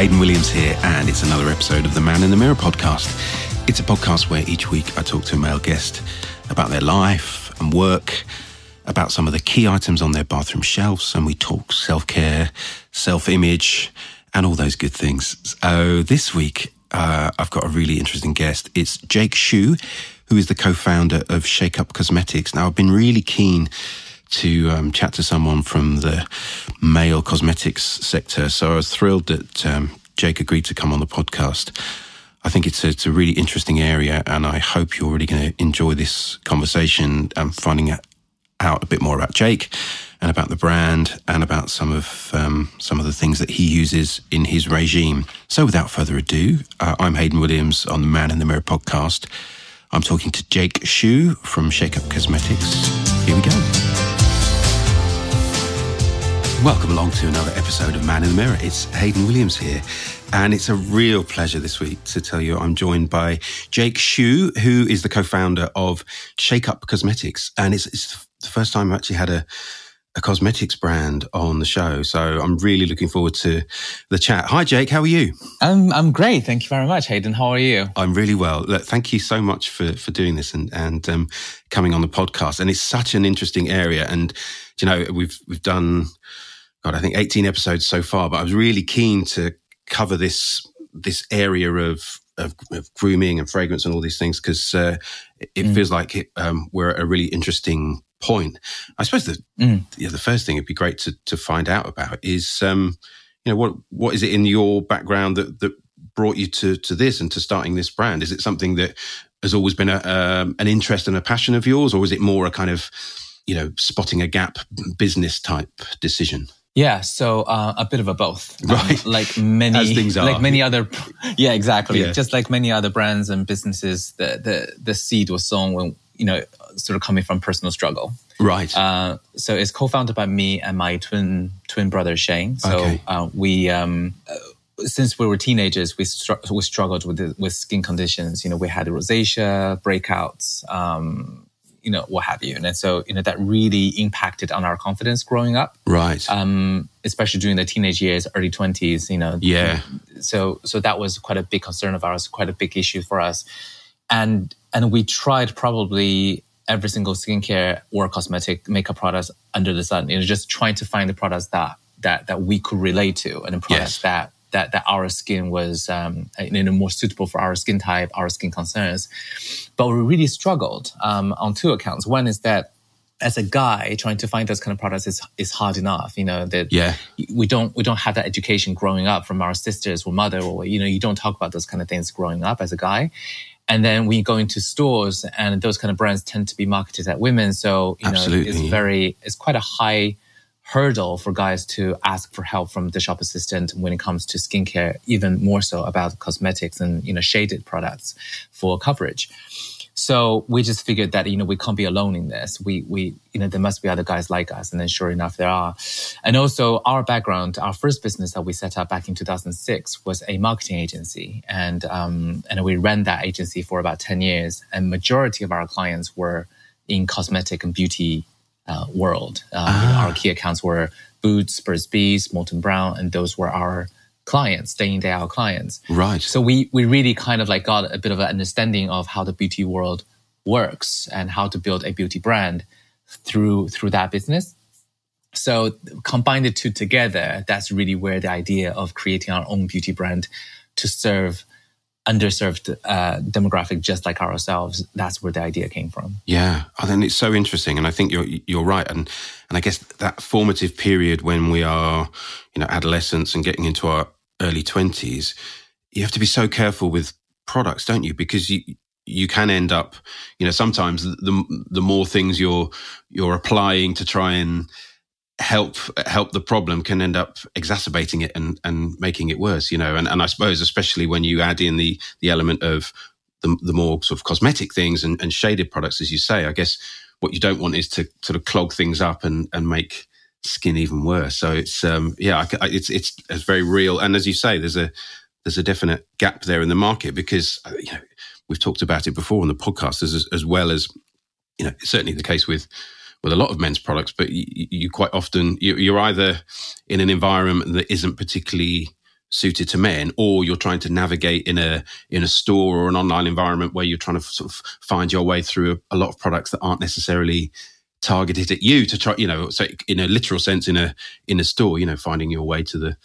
Hayden 0.00 0.18
Williams 0.18 0.48
here, 0.48 0.78
and 0.82 1.10
it's 1.10 1.24
another 1.24 1.50
episode 1.50 1.84
of 1.84 1.92
the 1.92 2.00
Man 2.00 2.22
in 2.22 2.30
the 2.30 2.36
Mirror 2.36 2.54
podcast. 2.54 3.06
It's 3.68 3.80
a 3.80 3.82
podcast 3.82 4.30
where 4.30 4.42
each 4.48 4.70
week 4.70 4.96
I 4.96 5.02
talk 5.02 5.24
to 5.24 5.36
a 5.36 5.38
male 5.38 5.58
guest 5.58 6.00
about 6.48 6.70
their 6.70 6.80
life 6.80 7.52
and 7.60 7.70
work, 7.70 8.24
about 8.86 9.12
some 9.12 9.26
of 9.26 9.34
the 9.34 9.38
key 9.38 9.68
items 9.68 10.00
on 10.00 10.12
their 10.12 10.24
bathroom 10.24 10.62
shelves, 10.62 11.14
and 11.14 11.26
we 11.26 11.34
talk 11.34 11.70
self 11.70 12.06
care, 12.06 12.50
self 12.92 13.28
image, 13.28 13.92
and 14.32 14.46
all 14.46 14.54
those 14.54 14.74
good 14.74 14.94
things. 14.94 15.36
So 15.60 16.02
this 16.02 16.34
week, 16.34 16.72
uh, 16.92 17.30
I've 17.38 17.50
got 17.50 17.66
a 17.66 17.68
really 17.68 17.98
interesting 17.98 18.32
guest. 18.32 18.70
It's 18.74 18.96
Jake 18.96 19.34
Xu, 19.34 19.78
who 20.30 20.36
is 20.38 20.46
the 20.46 20.54
co 20.54 20.72
founder 20.72 21.24
of 21.28 21.44
Shakeup 21.44 21.92
Cosmetics. 21.92 22.54
Now, 22.54 22.68
I've 22.68 22.74
been 22.74 22.90
really 22.90 23.20
keen 23.20 23.68
to 24.30 24.70
um, 24.70 24.92
chat 24.92 25.12
to 25.14 25.22
someone 25.22 25.62
from 25.62 25.96
the 25.96 26.26
male 26.80 27.22
cosmetics 27.22 27.82
sector. 27.82 28.48
So 28.48 28.72
I 28.72 28.76
was 28.76 28.94
thrilled 28.94 29.26
that 29.26 29.66
um, 29.66 29.90
Jake 30.16 30.40
agreed 30.40 30.64
to 30.66 30.74
come 30.74 30.92
on 30.92 31.00
the 31.00 31.06
podcast. 31.06 31.78
I 32.42 32.48
think 32.48 32.66
it's 32.66 32.84
a, 32.84 32.88
it's 32.88 33.06
a 33.06 33.12
really 33.12 33.32
interesting 33.32 33.80
area, 33.80 34.22
and 34.26 34.46
I 34.46 34.58
hope 34.58 34.98
you're 34.98 35.10
really 35.12 35.26
going 35.26 35.52
to 35.52 35.62
enjoy 35.62 35.94
this 35.94 36.36
conversation 36.44 37.30
and 37.36 37.54
finding 37.54 37.90
out 38.60 38.82
a 38.82 38.86
bit 38.86 39.02
more 39.02 39.16
about 39.16 39.34
Jake 39.34 39.74
and 40.20 40.30
about 40.30 40.48
the 40.48 40.56
brand 40.56 41.20
and 41.28 41.42
about 41.42 41.70
some 41.70 41.92
of 41.92 42.30
um, 42.32 42.70
some 42.78 42.98
of 42.98 43.06
the 43.06 43.12
things 43.12 43.38
that 43.38 43.50
he 43.50 43.64
uses 43.64 44.20
in 44.30 44.46
his 44.46 44.68
regime. 44.68 45.26
So, 45.48 45.64
without 45.64 45.90
further 45.90 46.16
ado, 46.16 46.58
uh, 46.78 46.96
I'm 46.98 47.14
Hayden 47.14 47.40
Williams 47.40 47.86
on 47.86 48.02
the 48.02 48.06
Man 48.06 48.30
in 48.30 48.38
the 48.38 48.44
Mirror 48.44 48.62
podcast. 48.62 49.26
I'm 49.92 50.02
talking 50.02 50.30
to 50.30 50.48
Jake 50.50 50.80
Xu 50.80 51.36
from 51.38 51.70
Shakeup 51.70 52.08
Cosmetics. 52.10 52.86
Here 53.26 53.34
we 53.34 53.42
go. 53.42 54.19
Welcome 56.64 56.90
along 56.90 57.12
to 57.12 57.26
another 57.26 57.52
episode 57.52 57.96
of 57.96 58.04
Man 58.04 58.22
in 58.22 58.28
the 58.28 58.34
Mirror. 58.34 58.58
It's 58.60 58.84
Hayden 58.94 59.26
Williams 59.26 59.56
here, 59.56 59.80
and 60.34 60.52
it's 60.52 60.68
a 60.68 60.74
real 60.74 61.24
pleasure 61.24 61.58
this 61.58 61.80
week 61.80 62.04
to 62.04 62.20
tell 62.20 62.38
you 62.38 62.58
I'm 62.58 62.74
joined 62.74 63.08
by 63.08 63.38
Jake 63.70 63.94
Xu, 63.94 64.54
who 64.58 64.86
is 64.86 65.02
the 65.02 65.08
co-founder 65.08 65.70
of 65.74 66.04
Shakeup 66.38 66.86
Cosmetics, 66.86 67.50
and 67.56 67.72
it's, 67.72 67.86
it's 67.86 68.26
the 68.42 68.48
first 68.48 68.74
time 68.74 68.92
I've 68.92 68.98
actually 68.98 69.16
had 69.16 69.30
a 69.30 69.46
a 70.16 70.20
cosmetics 70.20 70.74
brand 70.74 71.24
on 71.32 71.60
the 71.60 71.64
show. 71.64 72.02
So 72.02 72.20
I'm 72.20 72.58
really 72.58 72.84
looking 72.84 73.08
forward 73.08 73.34
to 73.34 73.62
the 74.10 74.18
chat. 74.18 74.46
Hi, 74.46 74.64
Jake. 74.64 74.90
How 74.90 75.00
are 75.00 75.06
you? 75.06 75.32
I'm 75.62 75.92
I'm 75.92 76.12
great. 76.12 76.44
Thank 76.44 76.64
you 76.64 76.68
very 76.68 76.86
much, 76.86 77.06
Hayden. 77.06 77.32
How 77.32 77.46
are 77.46 77.58
you? 77.58 77.86
I'm 77.96 78.12
really 78.12 78.34
well. 78.34 78.62
Look, 78.62 78.82
thank 78.82 79.12
you 79.12 79.18
so 79.18 79.40
much 79.40 79.70
for 79.70 79.92
for 79.94 80.10
doing 80.10 80.34
this 80.34 80.52
and 80.52 80.68
and 80.74 81.08
um, 81.08 81.28
coming 81.70 81.94
on 81.94 82.00
the 82.00 82.08
podcast. 82.08 82.60
And 82.60 82.68
it's 82.68 82.80
such 82.80 83.14
an 83.14 83.24
interesting 83.24 83.70
area. 83.70 84.06
And 84.08 84.32
you 84.80 84.86
know, 84.86 85.06
we've 85.12 85.38
we've 85.46 85.62
done 85.62 86.06
God, 86.82 86.94
I 86.94 86.98
think 86.98 87.16
18 87.16 87.46
episodes 87.46 87.86
so 87.86 88.02
far, 88.02 88.30
but 88.30 88.38
I 88.38 88.42
was 88.42 88.54
really 88.54 88.82
keen 88.82 89.24
to 89.26 89.52
cover 89.86 90.16
this 90.16 90.66
this 90.92 91.26
area 91.30 91.72
of 91.72 92.20
of, 92.38 92.54
of 92.72 92.92
grooming 92.94 93.38
and 93.38 93.48
fragrance 93.48 93.84
and 93.84 93.94
all 93.94 94.00
these 94.00 94.18
things 94.18 94.40
because 94.40 94.74
uh, 94.74 94.96
it, 95.38 95.50
it 95.54 95.66
mm. 95.66 95.74
feels 95.74 95.90
like 95.90 96.16
it, 96.16 96.28
um, 96.36 96.68
we're 96.72 96.90
at 96.90 97.00
a 97.00 97.06
really 97.06 97.26
interesting 97.26 98.00
point. 98.20 98.58
I 98.98 99.02
suppose 99.04 99.24
the 99.24 99.38
mm. 99.60 99.84
yeah, 99.96 100.08
the 100.08 100.18
first 100.18 100.46
thing 100.46 100.56
it'd 100.56 100.66
be 100.66 100.74
great 100.74 100.98
to 100.98 101.14
to 101.26 101.36
find 101.36 101.68
out 101.68 101.88
about 101.88 102.18
is 102.22 102.62
um, 102.62 102.96
you 103.44 103.52
know 103.52 103.56
what 103.56 103.74
what 103.90 104.14
is 104.14 104.22
it 104.22 104.32
in 104.32 104.46
your 104.46 104.82
background 104.82 105.36
that 105.36 105.60
that 105.60 105.72
brought 106.14 106.36
you 106.36 106.46
to 106.46 106.76
to 106.76 106.94
this 106.94 107.20
and 107.20 107.30
to 107.32 107.40
starting 107.40 107.74
this 107.74 107.90
brand? 107.90 108.22
Is 108.22 108.32
it 108.32 108.40
something 108.40 108.76
that 108.76 108.96
has 109.42 109.54
always 109.54 109.74
been 109.74 109.88
a, 109.88 110.02
um, 110.04 110.54
an 110.58 110.66
interest 110.66 111.08
and 111.08 111.16
a 111.16 111.22
passion 111.22 111.54
of 111.54 111.66
yours, 111.66 111.94
or 111.94 112.04
is 112.04 112.12
it 112.12 112.20
more 112.20 112.46
a 112.46 112.50
kind 112.50 112.70
of 112.70 112.90
you 113.46 113.54
know 113.54 113.72
spotting 113.76 114.22
a 114.22 114.26
gap 114.26 114.58
business 114.98 115.40
type 115.40 115.70
decision? 116.00 116.48
Yeah, 116.74 117.00
so 117.00 117.42
uh, 117.42 117.74
a 117.76 117.84
bit 117.84 117.98
of 118.00 118.06
a 118.06 118.14
both, 118.14 118.56
um, 118.70 118.76
right? 118.76 119.04
Um, 119.04 119.12
like 119.12 119.36
many, 119.36 120.10
like 120.12 120.40
many 120.40 120.62
other, 120.62 120.88
yeah, 121.36 121.52
exactly. 121.52 122.00
Yeah. 122.00 122.12
Just 122.12 122.32
like 122.32 122.48
many 122.48 122.70
other 122.70 122.90
brands 122.90 123.28
and 123.28 123.46
businesses, 123.46 124.12
the 124.12 124.40
the 124.42 124.72
the 124.80 124.94
seed 124.94 125.30
was 125.30 125.44
sown 125.44 125.72
when 125.72 125.96
you 126.20 126.26
know, 126.26 126.42
sort 126.76 126.96
of 126.96 127.02
coming 127.02 127.24
from 127.24 127.40
personal 127.40 127.72
struggle. 127.72 128.12
Right. 128.38 128.76
Uh, 128.76 129.16
so 129.36 129.54
it's 129.54 129.70
co-founded 129.70 130.14
by 130.14 130.26
me 130.26 130.60
and 130.60 130.76
my 130.76 130.98
twin 130.98 131.50
twin 131.66 131.88
brother 131.88 132.16
Shane. 132.16 132.58
So 132.58 132.78
okay. 132.78 133.02
uh, 133.06 133.28
we. 133.34 133.70
Um, 133.70 134.14
uh, 134.30 134.36
since 134.86 135.18
we 135.18 135.26
were 135.26 135.36
teenagers, 135.36 135.98
we 135.98 136.04
str- 136.04 136.40
we 136.50 136.62
struggled 136.62 137.04
with 137.04 137.18
the, 137.18 137.34
with 137.38 137.52
skin 137.52 137.82
conditions. 137.82 138.44
You 138.44 138.50
know, 138.50 138.56
we 138.56 138.68
had 138.68 138.86
rosacea, 138.86 139.80
breakouts, 139.82 140.66
um, 140.72 141.46
you 141.82 141.90
know, 141.90 142.04
what 142.08 142.24
have 142.24 142.42
you. 142.42 142.56
And 142.56 142.76
so, 142.76 143.04
you 143.06 143.14
know, 143.14 143.22
that 143.22 143.38
really 143.40 143.88
impacted 143.88 144.52
on 144.52 144.64
our 144.64 144.76
confidence 144.76 145.22
growing 145.22 145.56
up. 145.56 145.76
Right. 145.86 146.24
Um, 146.28 146.88
especially 147.04 147.40
during 147.40 147.56
the 147.56 147.64
teenage 147.64 148.02
years, 148.02 148.26
early 148.34 148.50
twenties, 148.50 149.08
you 149.10 149.18
know. 149.18 149.38
Yeah. 149.40 149.80
So, 150.20 150.60
so 150.64 150.80
that 150.80 150.98
was 150.98 151.18
quite 151.18 151.38
a 151.38 151.42
big 151.42 151.62
concern 151.62 151.94
of 151.94 152.04
ours, 152.04 152.28
quite 152.28 152.48
a 152.48 152.52
big 152.52 152.76
issue 152.76 153.02
for 153.02 153.20
us. 153.20 153.44
And, 154.10 154.54
and 154.74 154.90
we 154.92 155.04
tried 155.04 155.54
probably 155.56 156.44
every 156.68 156.88
single 156.88 157.14
skincare 157.14 157.80
or 157.90 158.08
cosmetic 158.08 158.68
makeup 158.68 158.96
products 158.96 159.30
under 159.54 159.72
the 159.72 159.84
sun, 159.84 160.08
you 160.08 160.18
know, 160.18 160.22
just 160.22 160.50
trying 160.50 160.74
to 160.76 160.84
find 160.84 161.08
the 161.08 161.14
products 161.14 161.46
that, 161.48 161.76
that, 162.00 162.26
that 162.26 162.42
we 162.42 162.60
could 162.60 162.80
relate 162.80 163.16
to 163.16 163.42
and 163.44 163.54
the 163.54 163.60
products 163.60 163.96
yes. 163.96 164.02
that 164.02 164.32
that 164.52 164.72
that 164.72 164.84
our 164.86 165.08
skin 165.08 165.50
was 165.50 165.88
um, 165.88 166.30
you 166.38 166.62
know 166.62 166.72
more 166.72 166.90
suitable 166.90 167.26
for 167.26 167.40
our 167.40 167.54
skin 167.54 167.78
type, 167.78 168.10
our 168.14 168.28
skin 168.28 168.50
concerns. 168.50 169.08
But 169.76 169.88
we 169.88 169.94
really 169.94 170.26
struggled 170.26 170.92
um, 171.02 171.34
on 171.38 171.54
two 171.54 171.72
accounts. 171.72 172.06
One 172.06 172.26
is 172.26 172.40
that 172.40 172.72
as 173.20 173.36
a 173.36 173.42
guy 173.42 173.96
trying 173.98 174.16
to 174.16 174.26
find 174.26 174.48
those 174.48 174.60
kind 174.60 174.72
of 174.72 174.80
products 174.80 175.06
is 175.06 175.20
is 175.36 175.52
hard 175.52 175.76
enough. 175.76 176.16
You 176.16 176.24
know 176.24 176.46
that 176.46 176.72
yeah. 176.72 176.96
we 177.32 177.46
don't 177.46 177.74
we 177.76 177.82
don't 177.82 177.98
have 177.98 178.14
that 178.14 178.26
education 178.26 178.74
growing 178.74 179.06
up 179.06 179.26
from 179.26 179.42
our 179.42 179.54
sisters 179.54 180.04
or 180.04 180.12
mother 180.12 180.40
or 180.40 180.64
you 180.64 180.78
know 180.78 180.86
you 180.86 181.00
don't 181.00 181.16
talk 181.16 181.36
about 181.36 181.52
those 181.52 181.66
kind 181.66 181.82
of 181.82 181.88
things 181.88 182.10
growing 182.10 182.44
up 182.44 182.60
as 182.60 182.72
a 182.72 182.76
guy. 182.76 183.10
And 183.68 183.84
then 183.84 184.06
we 184.06 184.20
go 184.20 184.36
into 184.36 184.60
stores 184.60 185.24
and 185.38 185.62
those 185.62 185.78
kind 185.78 185.92
of 185.92 185.96
brands 185.96 186.24
tend 186.24 186.48
to 186.48 186.56
be 186.56 186.66
marketed 186.66 187.06
at 187.06 187.20
women. 187.20 187.52
So, 187.52 187.96
you 188.00 188.08
Absolutely. 188.08 188.52
know, 188.52 188.58
it's 188.58 188.68
very, 188.68 189.16
it's 189.22 189.36
quite 189.36 189.54
a 189.54 189.60
high 189.60 190.16
hurdle 190.70 191.18
for 191.18 191.32
guys 191.32 191.66
to 191.66 191.96
ask 192.04 192.32
for 192.32 192.44
help 192.44 192.70
from 192.70 192.90
the 192.90 193.00
shop 193.00 193.20
assistant 193.20 193.72
when 193.72 193.92
it 193.92 193.98
comes 193.98 194.24
to 194.24 194.38
skincare, 194.38 194.94
even 195.06 195.42
more 195.42 195.60
so 195.60 195.82
about 195.82 196.20
cosmetics 196.20 196.80
and, 196.80 197.04
you 197.04 197.12
know, 197.12 197.20
shaded 197.20 197.66
products 197.66 198.14
for 198.52 198.78
coverage. 198.78 199.28
So 199.94 200.44
we 200.46 200.62
just 200.62 200.86
figured 200.86 201.10
that, 201.10 201.26
you 201.26 201.36
know, 201.36 201.44
we 201.44 201.56
can't 201.56 201.76
be 201.76 201.84
alone 201.84 202.14
in 202.14 202.28
this. 202.28 202.60
We, 202.60 202.84
we, 202.88 203.16
you 203.32 203.40
know, 203.40 203.48
there 203.48 203.60
must 203.60 203.82
be 203.82 203.88
other 203.88 204.04
guys 204.04 204.30
like 204.30 204.52
us. 204.52 204.70
And 204.70 204.80
then 204.80 204.86
sure 204.86 205.10
enough, 205.10 205.36
there 205.36 205.48
are. 205.48 205.74
And 206.22 206.36
also 206.36 206.80
our 206.86 207.02
background, 207.02 207.58
our 207.58 207.72
first 207.72 208.00
business 208.00 208.32
that 208.34 208.42
we 208.42 208.52
set 208.52 208.78
up 208.78 208.88
back 208.88 209.08
in 209.08 209.16
2006 209.16 210.06
was 210.06 210.22
a 210.28 210.38
marketing 210.38 210.78
agency. 210.78 211.42
And, 211.48 211.84
um, 211.86 212.44
and 212.48 212.62
we 212.62 212.76
ran 212.76 213.02
that 213.02 213.26
agency 213.26 213.62
for 213.62 213.80
about 213.80 213.98
10 213.98 214.20
years. 214.20 214.62
And 214.72 214.88
majority 214.88 215.42
of 215.42 215.50
our 215.50 215.66
clients 215.66 216.16
were 216.16 216.46
in 216.86 217.08
cosmetic 217.08 217.64
and 217.64 217.74
beauty 217.74 218.24
uh, 218.70 218.86
world. 218.94 219.42
Um, 219.52 219.64
ah. 219.66 220.06
Our 220.06 220.14
key 220.14 220.30
accounts 220.30 220.62
were 220.62 220.90
Boots, 221.22 221.58
Burt's 221.60 221.86
Bees, 221.86 222.28
Molton 222.28 222.60
Brown, 222.60 222.98
and 222.98 223.12
those 223.12 223.36
were 223.36 223.50
our 223.50 223.88
clients, 224.24 224.74
day 224.74 224.94
in 224.94 225.00
day 225.00 225.10
out 225.10 225.28
clients. 225.28 225.80
Right. 225.90 226.22
So 226.22 226.40
we 226.40 226.70
we 226.72 226.84
really 226.84 227.14
kind 227.14 227.42
of 227.42 227.48
like 227.48 227.64
got 227.64 227.92
a 227.92 227.98
bit 227.98 228.12
of 228.12 228.20
an 228.20 228.28
understanding 228.28 228.88
of 228.88 229.08
how 229.08 229.24
the 229.24 229.32
beauty 229.32 229.64
world 229.64 230.04
works 230.44 231.08
and 231.12 231.30
how 231.30 231.48
to 231.48 231.58
build 231.58 231.84
a 231.84 231.92
beauty 231.92 232.18
brand 232.18 232.64
through 233.08 233.68
through 233.68 233.90
that 233.90 234.10
business. 234.10 234.54
So 235.34 235.72
combine 236.02 236.42
the 236.42 236.50
two 236.52 236.70
together, 236.70 237.44
that's 237.46 237.70
really 237.70 237.94
where 237.94 238.20
the 238.20 238.30
idea 238.30 238.72
of 238.72 238.94
creating 238.94 239.32
our 239.34 239.44
own 239.48 239.66
beauty 239.66 239.92
brand 239.92 240.28
to 240.76 240.88
serve 240.88 241.44
underserved 242.12 242.76
uh, 242.84 243.16
demographic 243.36 243.80
just 243.80 244.04
like 244.06 244.20
ourselves 244.20 244.84
that's 244.94 245.22
where 245.22 245.32
the 245.32 245.40
idea 245.40 245.68
came 245.68 245.90
from. 245.90 246.16
Yeah. 246.26 246.64
Think 246.84 247.04
it's 247.04 247.14
so 247.14 247.32
interesting 247.32 247.78
and 247.78 247.86
i 247.86 247.92
think 247.92 248.10
you're 248.10 248.26
you're 248.46 248.64
right 248.64 248.88
and 248.90 249.08
and 249.48 249.56
i 249.58 249.60
guess 249.60 249.78
that 249.98 250.20
formative 250.20 250.76
period 250.76 251.22
when 251.22 251.50
we 251.50 251.62
are 251.62 252.08
you 252.54 252.60
know 252.60 252.66
adolescents 252.68 253.34
and 253.34 253.44
getting 253.44 253.64
into 253.64 253.86
our 253.86 254.08
early 254.40 254.62
20s 254.62 255.34
you 255.92 256.02
have 256.02 256.12
to 256.12 256.20
be 256.20 256.26
so 256.26 256.48
careful 256.48 256.90
with 256.90 257.12
products 257.46 257.84
don't 257.84 258.04
you? 258.04 258.14
Because 258.14 258.48
you 258.50 258.60
you 259.06 259.26
can 259.26 259.50
end 259.50 259.72
up 259.72 259.96
you 260.38 260.46
know 260.46 260.52
sometimes 260.52 261.02
the 261.02 261.64
the 261.70 261.82
more 261.82 262.06
things 262.06 262.38
you're 262.38 262.70
you're 263.08 263.34
applying 263.34 263.94
to 263.94 264.04
try 264.04 264.32
and 264.32 264.70
help 265.40 265.76
help 266.06 266.32
the 266.32 266.40
problem 266.40 266.82
can 266.82 267.02
end 267.02 267.16
up 267.16 267.38
exacerbating 267.56 268.20
it 268.20 268.30
and 268.34 268.60
and 268.62 268.94
making 269.00 269.30
it 269.30 269.38
worse 269.38 269.70
you 269.72 269.78
know? 269.78 269.96
And 269.96 270.06
and 270.06 270.22
I 270.22 270.26
suppose 270.26 270.60
especially 270.60 271.06
when 271.06 271.24
you 271.24 271.40
add 271.40 271.60
in 271.60 271.76
the 271.76 272.00
the 272.20 272.30
element 272.30 272.62
of 272.62 272.92
the, 273.42 273.56
the 273.62 273.72
more 273.72 274.02
sort 274.02 274.20
of 274.20 274.24
cosmetic 274.24 274.74
things 274.74 275.02
and, 275.02 275.20
and 275.22 275.32
shaded 275.32 275.70
products 275.70 276.00
as 276.00 276.12
you 276.12 276.18
say 276.18 276.44
I 276.44 276.52
guess 276.52 276.78
what 277.20 277.34
you 277.34 277.40
don't 277.40 277.60
want 277.60 277.74
is 277.74 277.88
to 277.90 278.06
sort 278.22 278.36
of 278.36 278.44
clog 278.44 278.72
things 278.72 279.00
up 279.00 279.24
and 279.24 279.48
and 279.52 279.68
make 279.68 280.08
skin 280.42 280.76
even 280.76 281.04
worse. 281.04 281.36
So 281.36 281.52
it's 281.52 281.84
um 281.84 282.14
yeah 282.18 282.46
I, 282.60 282.68
it's 282.68 282.90
it's 282.90 283.14
it's 283.28 283.44
very 283.44 283.62
real. 283.62 283.98
And 283.98 284.16
as 284.16 284.26
you 284.26 284.34
say 284.34 284.58
there's 284.58 284.76
a 284.76 284.90
there's 285.44 285.58
a 285.58 285.62
definite 285.62 286.06
gap 286.18 286.42
there 286.42 286.62
in 286.62 286.68
the 286.68 286.74
market 286.74 287.14
because 287.14 287.60
uh, 287.64 287.72
you 287.78 287.92
know 287.92 288.00
we've 288.48 288.58
talked 288.58 288.82
about 288.82 289.06
it 289.06 289.12
before 289.12 289.42
on 289.42 289.48
the 289.48 289.54
podcast 289.54 290.02
as 290.02 290.26
as 290.32 290.44
well 290.44 290.70
as 290.70 290.88
you 291.58 291.64
know 291.64 291.72
certainly 291.80 292.12
the 292.12 292.22
case 292.22 292.46
with 292.46 292.66
with 293.22 293.32
a 293.32 293.36
lot 293.36 293.50
of 293.50 293.60
men's 293.60 293.78
products, 293.78 294.12
but 294.12 294.30
you, 294.30 294.66
you 294.70 294.90
quite 294.90 295.10
often 295.12 295.58
you, 295.60 295.94
are 295.94 296.00
either 296.00 296.40
in 296.86 297.00
an 297.00 297.10
environment 297.10 297.72
that 297.74 297.92
isn't 297.92 298.16
particularly 298.16 298.88
suited 299.30 299.68
to 299.68 299.78
men 299.78 300.10
or 300.16 300.44
you're 300.44 300.56
trying 300.56 300.80
to 300.80 300.92
navigate 300.92 301.46
in 301.46 301.56
a 301.56 301.84
in 302.10 302.24
a 302.24 302.28
store 302.28 302.78
or 302.78 302.88
an 302.88 302.96
online 302.96 303.28
environment 303.28 303.72
where 303.72 303.84
you're 303.84 303.96
trying 303.96 304.16
to 304.16 304.22
sort 304.22 304.50
of 304.50 304.60
find 304.82 305.12
your 305.12 305.22
way 305.22 305.40
through 305.40 305.72
a, 305.72 305.94
a 305.94 305.96
lot 305.96 306.08
of 306.08 306.18
products 306.18 306.50
that 306.50 306.58
aren't 306.60 306.80
necessarily 306.80 307.52
targeted 308.02 308.50
at 308.50 308.62
you 308.62 308.86
to 308.86 308.98
try 308.98 309.14
you 309.18 309.26
know 309.26 309.48
so 309.48 309.66
in 309.86 310.00
a 310.00 310.08
literal 310.08 310.40
sense 310.40 310.66
in 310.66 310.76
a 310.76 310.94
in 311.28 311.38
a 311.38 311.44
store 311.44 311.78
you 311.78 311.86
know 311.86 311.96
finding 311.96 312.30
your 312.30 312.42
way 312.42 312.62
to 312.62 312.76
the 312.76 312.96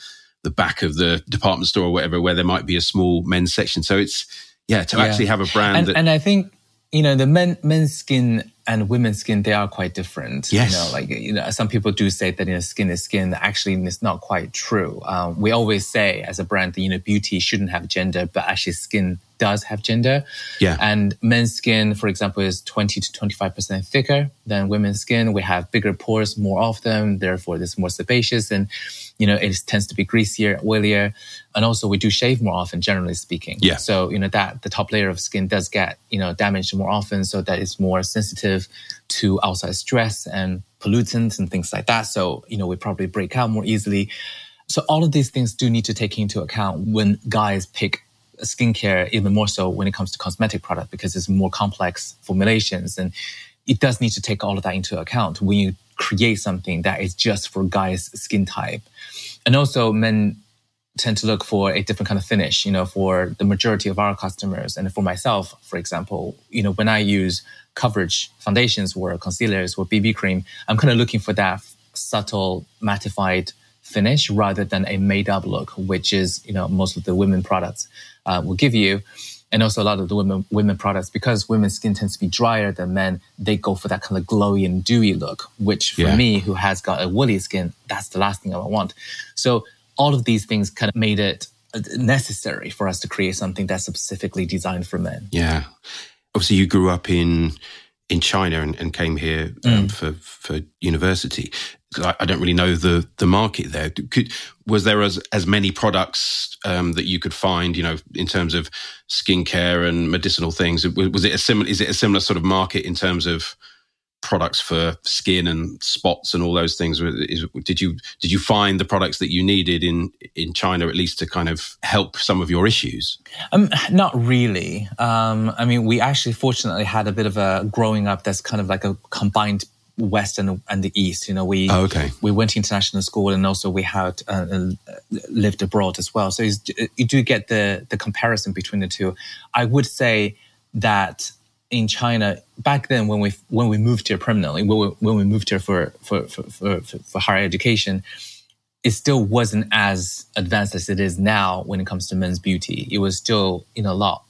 the 0.43 0.49
back 0.49 0.81
of 0.81 0.95
the 0.95 1.23
department 1.29 1.67
store 1.67 1.85
or 1.85 1.93
whatever 1.93 2.19
where 2.21 2.33
there 2.33 2.45
might 2.45 2.65
be 2.65 2.75
a 2.75 2.81
small 2.81 3.21
men's 3.23 3.53
section 3.53 3.83
so 3.83 3.97
it's 3.97 4.25
yeah 4.67 4.83
to 4.83 4.97
yeah. 4.97 5.03
actually 5.03 5.25
have 5.25 5.41
a 5.41 5.45
brand 5.47 5.77
and, 5.77 5.87
that, 5.87 5.97
and 5.97 6.09
i 6.09 6.17
think 6.17 6.51
you 6.91 7.03
know 7.03 7.13
the 7.13 7.27
men 7.27 7.57
men's 7.61 7.93
skin 7.93 8.51
and 8.67 8.89
women's 8.89 9.19
skin 9.19 9.43
they 9.43 9.53
are 9.53 9.67
quite 9.67 9.93
different 9.93 10.51
yes. 10.51 10.71
you 10.71 10.77
know 10.77 10.91
like 10.91 11.09
you 11.09 11.33
know 11.33 11.49
some 11.49 11.67
people 11.67 11.91
do 11.91 12.09
say 12.09 12.31
that 12.31 12.47
you 12.47 12.53
know 12.53 12.59
skin 12.59 12.89
is 12.89 13.03
skin 13.03 13.33
actually 13.33 13.75
it's 13.85 14.01
not 14.01 14.21
quite 14.21 14.53
true 14.53 15.01
um, 15.05 15.39
we 15.39 15.51
always 15.51 15.87
say 15.87 16.21
as 16.21 16.39
a 16.39 16.43
brand 16.43 16.73
that 16.73 16.81
you 16.81 16.89
know 16.89 16.97
beauty 16.97 17.39
shouldn't 17.39 17.69
have 17.69 17.87
gender 17.87 18.27
but 18.31 18.43
actually 18.45 18.73
skin 18.73 19.19
does 19.37 19.63
have 19.63 19.81
gender 19.81 20.23
yeah 20.59 20.77
and 20.79 21.17
men's 21.21 21.53
skin 21.53 21.93
for 21.93 22.07
example 22.07 22.41
is 22.41 22.61
20 22.61 23.01
to 23.01 23.11
25 23.11 23.53
percent 23.55 23.85
thicker 23.85 24.31
than 24.47 24.69
women's 24.69 25.01
skin 25.01 25.33
we 25.33 25.41
have 25.41 25.69
bigger 25.71 25.93
pores 25.93 26.37
more 26.37 26.61
of 26.61 26.81
them 26.81 27.19
therefore 27.19 27.57
it's 27.57 27.77
more 27.77 27.89
sebaceous 27.89 28.49
and 28.49 28.67
you 29.17 29.27
know, 29.27 29.35
it 29.35 29.55
tends 29.65 29.87
to 29.87 29.95
be 29.95 30.03
greasier, 30.03 30.57
oilier. 30.57 31.13
And 31.55 31.63
also 31.63 31.87
we 31.87 31.97
do 31.97 32.09
shave 32.09 32.41
more 32.41 32.55
often, 32.55 32.81
generally 32.81 33.13
speaking. 33.13 33.59
Yeah. 33.61 33.77
So, 33.77 34.09
you 34.09 34.19
know, 34.19 34.27
that 34.29 34.61
the 34.61 34.69
top 34.69 34.91
layer 34.91 35.07
of 35.09 35.19
skin 35.19 35.47
does 35.47 35.69
get, 35.69 35.99
you 36.09 36.19
know, 36.19 36.33
damaged 36.33 36.75
more 36.75 36.89
often. 36.89 37.23
So 37.23 37.41
that 37.41 37.59
is 37.59 37.79
more 37.79 38.03
sensitive 38.03 38.54
to 39.07 39.39
outside 39.43 39.75
stress 39.75 40.27
and 40.27 40.63
pollutants 40.79 41.39
and 41.39 41.49
things 41.49 41.73
like 41.73 41.85
that. 41.87 42.03
So, 42.03 42.43
you 42.47 42.57
know, 42.57 42.67
we 42.67 42.75
probably 42.75 43.07
break 43.07 43.35
out 43.35 43.49
more 43.49 43.65
easily. 43.65 44.09
So 44.67 44.83
all 44.89 45.03
of 45.03 45.11
these 45.11 45.29
things 45.29 45.53
do 45.53 45.69
need 45.69 45.85
to 45.85 45.93
take 45.93 46.17
into 46.17 46.41
account 46.41 46.87
when 46.87 47.19
guys 47.29 47.65
pick 47.67 48.01
skincare, 48.39 49.09
even 49.11 49.33
more 49.33 49.47
so 49.47 49.69
when 49.69 49.87
it 49.87 49.93
comes 49.93 50.11
to 50.11 50.17
cosmetic 50.17 50.61
product, 50.61 50.91
because 50.91 51.15
it's 51.15 51.29
more 51.29 51.49
complex 51.49 52.15
formulations 52.21 52.97
and 52.97 53.13
it 53.67 53.79
does 53.79 54.01
need 54.01 54.11
to 54.11 54.21
take 54.21 54.43
all 54.43 54.57
of 54.57 54.63
that 54.63 54.75
into 54.75 54.99
account 54.99 55.41
when 55.41 55.57
you 55.57 55.73
create 55.97 56.35
something 56.35 56.81
that 56.83 57.01
is 57.01 57.13
just 57.13 57.49
for 57.49 57.63
guys' 57.63 58.11
skin 58.19 58.45
type. 58.45 58.81
And 59.45 59.55
also 59.55 59.91
men 59.91 60.37
tend 60.97 61.17
to 61.17 61.27
look 61.27 61.43
for 61.43 61.73
a 61.73 61.81
different 61.81 62.07
kind 62.07 62.17
of 62.17 62.25
finish, 62.25 62.65
you 62.65 62.71
know, 62.71 62.85
for 62.85 63.35
the 63.37 63.45
majority 63.45 63.89
of 63.89 63.99
our 63.99 64.15
customers. 64.15 64.77
And 64.77 64.91
for 64.93 65.03
myself, 65.03 65.55
for 65.61 65.77
example, 65.77 66.35
you 66.49 66.63
know, 66.63 66.71
when 66.73 66.87
I 66.87 66.99
use 66.99 67.41
coverage 67.75 68.31
foundations 68.39 68.95
or 68.95 69.17
concealers 69.17 69.75
or 69.75 69.85
BB 69.85 70.15
cream, 70.15 70.45
I'm 70.67 70.77
kind 70.77 70.91
of 70.91 70.97
looking 70.97 71.19
for 71.19 71.33
that 71.33 71.61
subtle 71.93 72.65
mattified 72.81 73.51
finish 73.81 74.29
rather 74.29 74.63
than 74.63 74.87
a 74.87 74.97
made 74.97 75.29
up 75.29 75.45
look, 75.45 75.71
which 75.71 76.13
is, 76.13 76.45
you 76.45 76.53
know, 76.53 76.67
most 76.67 76.97
of 76.97 77.03
the 77.03 77.13
women 77.13 77.43
products 77.43 77.87
uh, 78.25 78.41
will 78.43 78.55
give 78.55 78.73
you 78.73 79.01
and 79.51 79.63
also 79.63 79.81
a 79.81 79.85
lot 79.85 79.99
of 79.99 80.09
the 80.09 80.15
women 80.15 80.45
women 80.51 80.77
products 80.77 81.09
because 81.09 81.47
women's 81.47 81.75
skin 81.75 81.93
tends 81.93 82.13
to 82.13 82.19
be 82.19 82.27
drier 82.27 82.71
than 82.71 82.93
men 82.93 83.21
they 83.39 83.55
go 83.55 83.75
for 83.75 83.87
that 83.87 84.01
kind 84.01 84.17
of 84.17 84.25
glowy 84.25 84.65
and 84.65 84.83
dewy 84.83 85.13
look 85.13 85.49
which 85.59 85.93
for 85.93 86.01
yeah. 86.01 86.15
me 86.15 86.39
who 86.39 86.55
has 86.55 86.81
got 86.81 87.01
a 87.01 87.07
woolly 87.07 87.39
skin 87.39 87.71
that's 87.87 88.09
the 88.09 88.19
last 88.19 88.41
thing 88.41 88.53
i 88.53 88.57
want 88.57 88.93
so 89.35 89.65
all 89.97 90.13
of 90.13 90.25
these 90.25 90.45
things 90.45 90.69
kind 90.69 90.89
of 90.89 90.95
made 90.95 91.19
it 91.19 91.47
uh, 91.73 91.79
necessary 91.97 92.69
for 92.69 92.87
us 92.87 92.99
to 92.99 93.07
create 93.07 93.35
something 93.35 93.67
that's 93.67 93.85
specifically 93.85 94.45
designed 94.45 94.87
for 94.87 94.97
men 94.97 95.27
yeah 95.31 95.63
obviously 96.33 96.55
you 96.55 96.67
grew 96.67 96.89
up 96.89 97.09
in 97.09 97.51
in 98.09 98.19
China 98.19 98.61
and, 98.61 98.75
and 98.75 98.93
came 98.93 99.17
here 99.17 99.53
um, 99.65 99.87
mm. 99.87 99.91
for 99.91 100.13
for 100.13 100.59
university. 100.79 101.51
I, 101.97 102.15
I, 102.19 102.25
don't 102.25 102.39
really 102.39 102.53
know 102.53 102.75
the 102.75 103.07
the 103.17 103.25
market 103.25 103.71
there. 103.71 103.89
Could, 103.89 104.31
was 104.67 104.83
there 104.83 105.01
as 105.01 105.17
as 105.31 105.47
many 105.47 105.71
products 105.71 106.57
um, 106.65 106.93
that 106.93 107.05
you 107.05 107.19
could 107.19 107.33
find? 107.33 107.75
You 107.75 107.83
know, 107.83 107.97
in 108.13 108.27
terms 108.27 108.53
of 108.53 108.69
skincare 109.09 109.87
and 109.87 110.11
medicinal 110.11 110.51
things. 110.51 110.85
Was, 110.85 111.09
was 111.09 111.25
it 111.25 111.33
a 111.33 111.37
similar? 111.37 111.67
Is 111.67 111.81
it 111.81 111.89
a 111.89 111.93
similar 111.93 112.19
sort 112.19 112.37
of 112.37 112.43
market 112.43 112.85
in 112.85 112.93
terms 112.93 113.25
of 113.25 113.55
products 114.25 114.59
for 114.59 114.97
skin 115.03 115.47
and 115.47 115.81
spots 115.83 116.33
and 116.33 116.43
all 116.43 116.53
those 116.53 116.75
things 116.75 116.99
is, 116.99 117.45
did 117.63 117.79
you 117.79 117.95
did 118.19 118.31
you 118.31 118.39
find 118.39 118.79
the 118.79 118.85
products 118.85 119.19
that 119.19 119.31
you 119.31 119.43
needed 119.43 119.83
in 119.83 120.11
in 120.33 120.51
China 120.53 120.87
at 120.87 120.95
least 120.95 121.19
to 121.19 121.27
kind 121.27 121.47
of 121.47 121.77
help 121.83 122.17
some 122.17 122.41
of 122.41 122.49
your 122.49 122.65
issues? 122.65 123.19
Um 123.51 123.69
not 123.91 124.13
really. 124.15 124.89
Um 124.97 125.53
i 125.57 125.65
mean 125.65 125.85
we 125.85 126.01
actually 126.01 126.33
fortunately 126.33 126.83
had 126.83 127.07
a 127.07 127.11
bit 127.11 127.25
of 127.25 127.37
a 127.37 127.67
growing 127.71 128.07
up 128.07 128.23
that's 128.23 128.41
kind 128.41 128.59
of 128.59 128.67
like 128.67 128.83
a 128.83 128.95
combined 129.11 129.65
west 129.97 130.37
and, 130.39 130.61
and 130.69 130.83
the 130.83 130.91
east 130.93 131.29
you 131.29 131.33
know 131.33 131.45
we 131.45 131.69
oh, 131.69 131.83
okay. 131.83 132.11
we 132.21 132.29
went 132.29 132.49
to 132.49 132.57
international 132.57 133.01
school 133.01 133.29
and 133.29 133.45
also 133.45 133.69
we 133.69 133.81
had 133.81 134.21
uh, 134.27 134.45
uh 134.51 134.71
lived 135.29 135.61
abroad 135.61 135.97
as 135.99 136.13
well. 136.13 136.31
So 136.31 136.43
you 136.95 137.05
do 137.05 137.21
get 137.21 137.47
the 137.47 137.85
the 137.89 137.97
comparison 137.97 138.53
between 138.53 138.81
the 138.81 138.87
two. 138.87 139.15
I 139.53 139.65
would 139.65 139.85
say 139.85 140.35
that 140.73 141.31
in 141.75 141.87
China 141.87 142.37
back 142.57 142.87
then 142.87 143.07
when 143.07 143.19
we 143.19 143.33
when 143.49 143.67
we 143.67 143.77
moved 143.77 144.07
here 144.07 144.17
permanently 144.17 144.63
when 144.63 144.77
we, 144.77 144.87
when 144.99 145.15
we 145.15 145.23
moved 145.23 145.49
here 145.49 145.59
for 145.59 145.93
for, 146.01 146.23
for 146.27 146.43
for 146.43 146.79
for 146.81 147.19
higher 147.19 147.43
education 147.43 148.03
it 148.83 148.91
still 148.91 149.23
wasn't 149.23 149.65
as 149.71 150.25
advanced 150.35 150.75
as 150.75 150.89
it 150.89 150.99
is 150.99 151.17
now 151.17 151.63
when 151.63 151.81
it 151.81 151.87
comes 151.87 152.07
to 152.07 152.15
men's 152.15 152.39
beauty 152.39 152.87
it 152.91 152.99
was 152.99 153.17
still 153.17 153.65
you 153.75 153.83
know 153.83 153.91
a 153.91 153.93
lot 153.93 154.23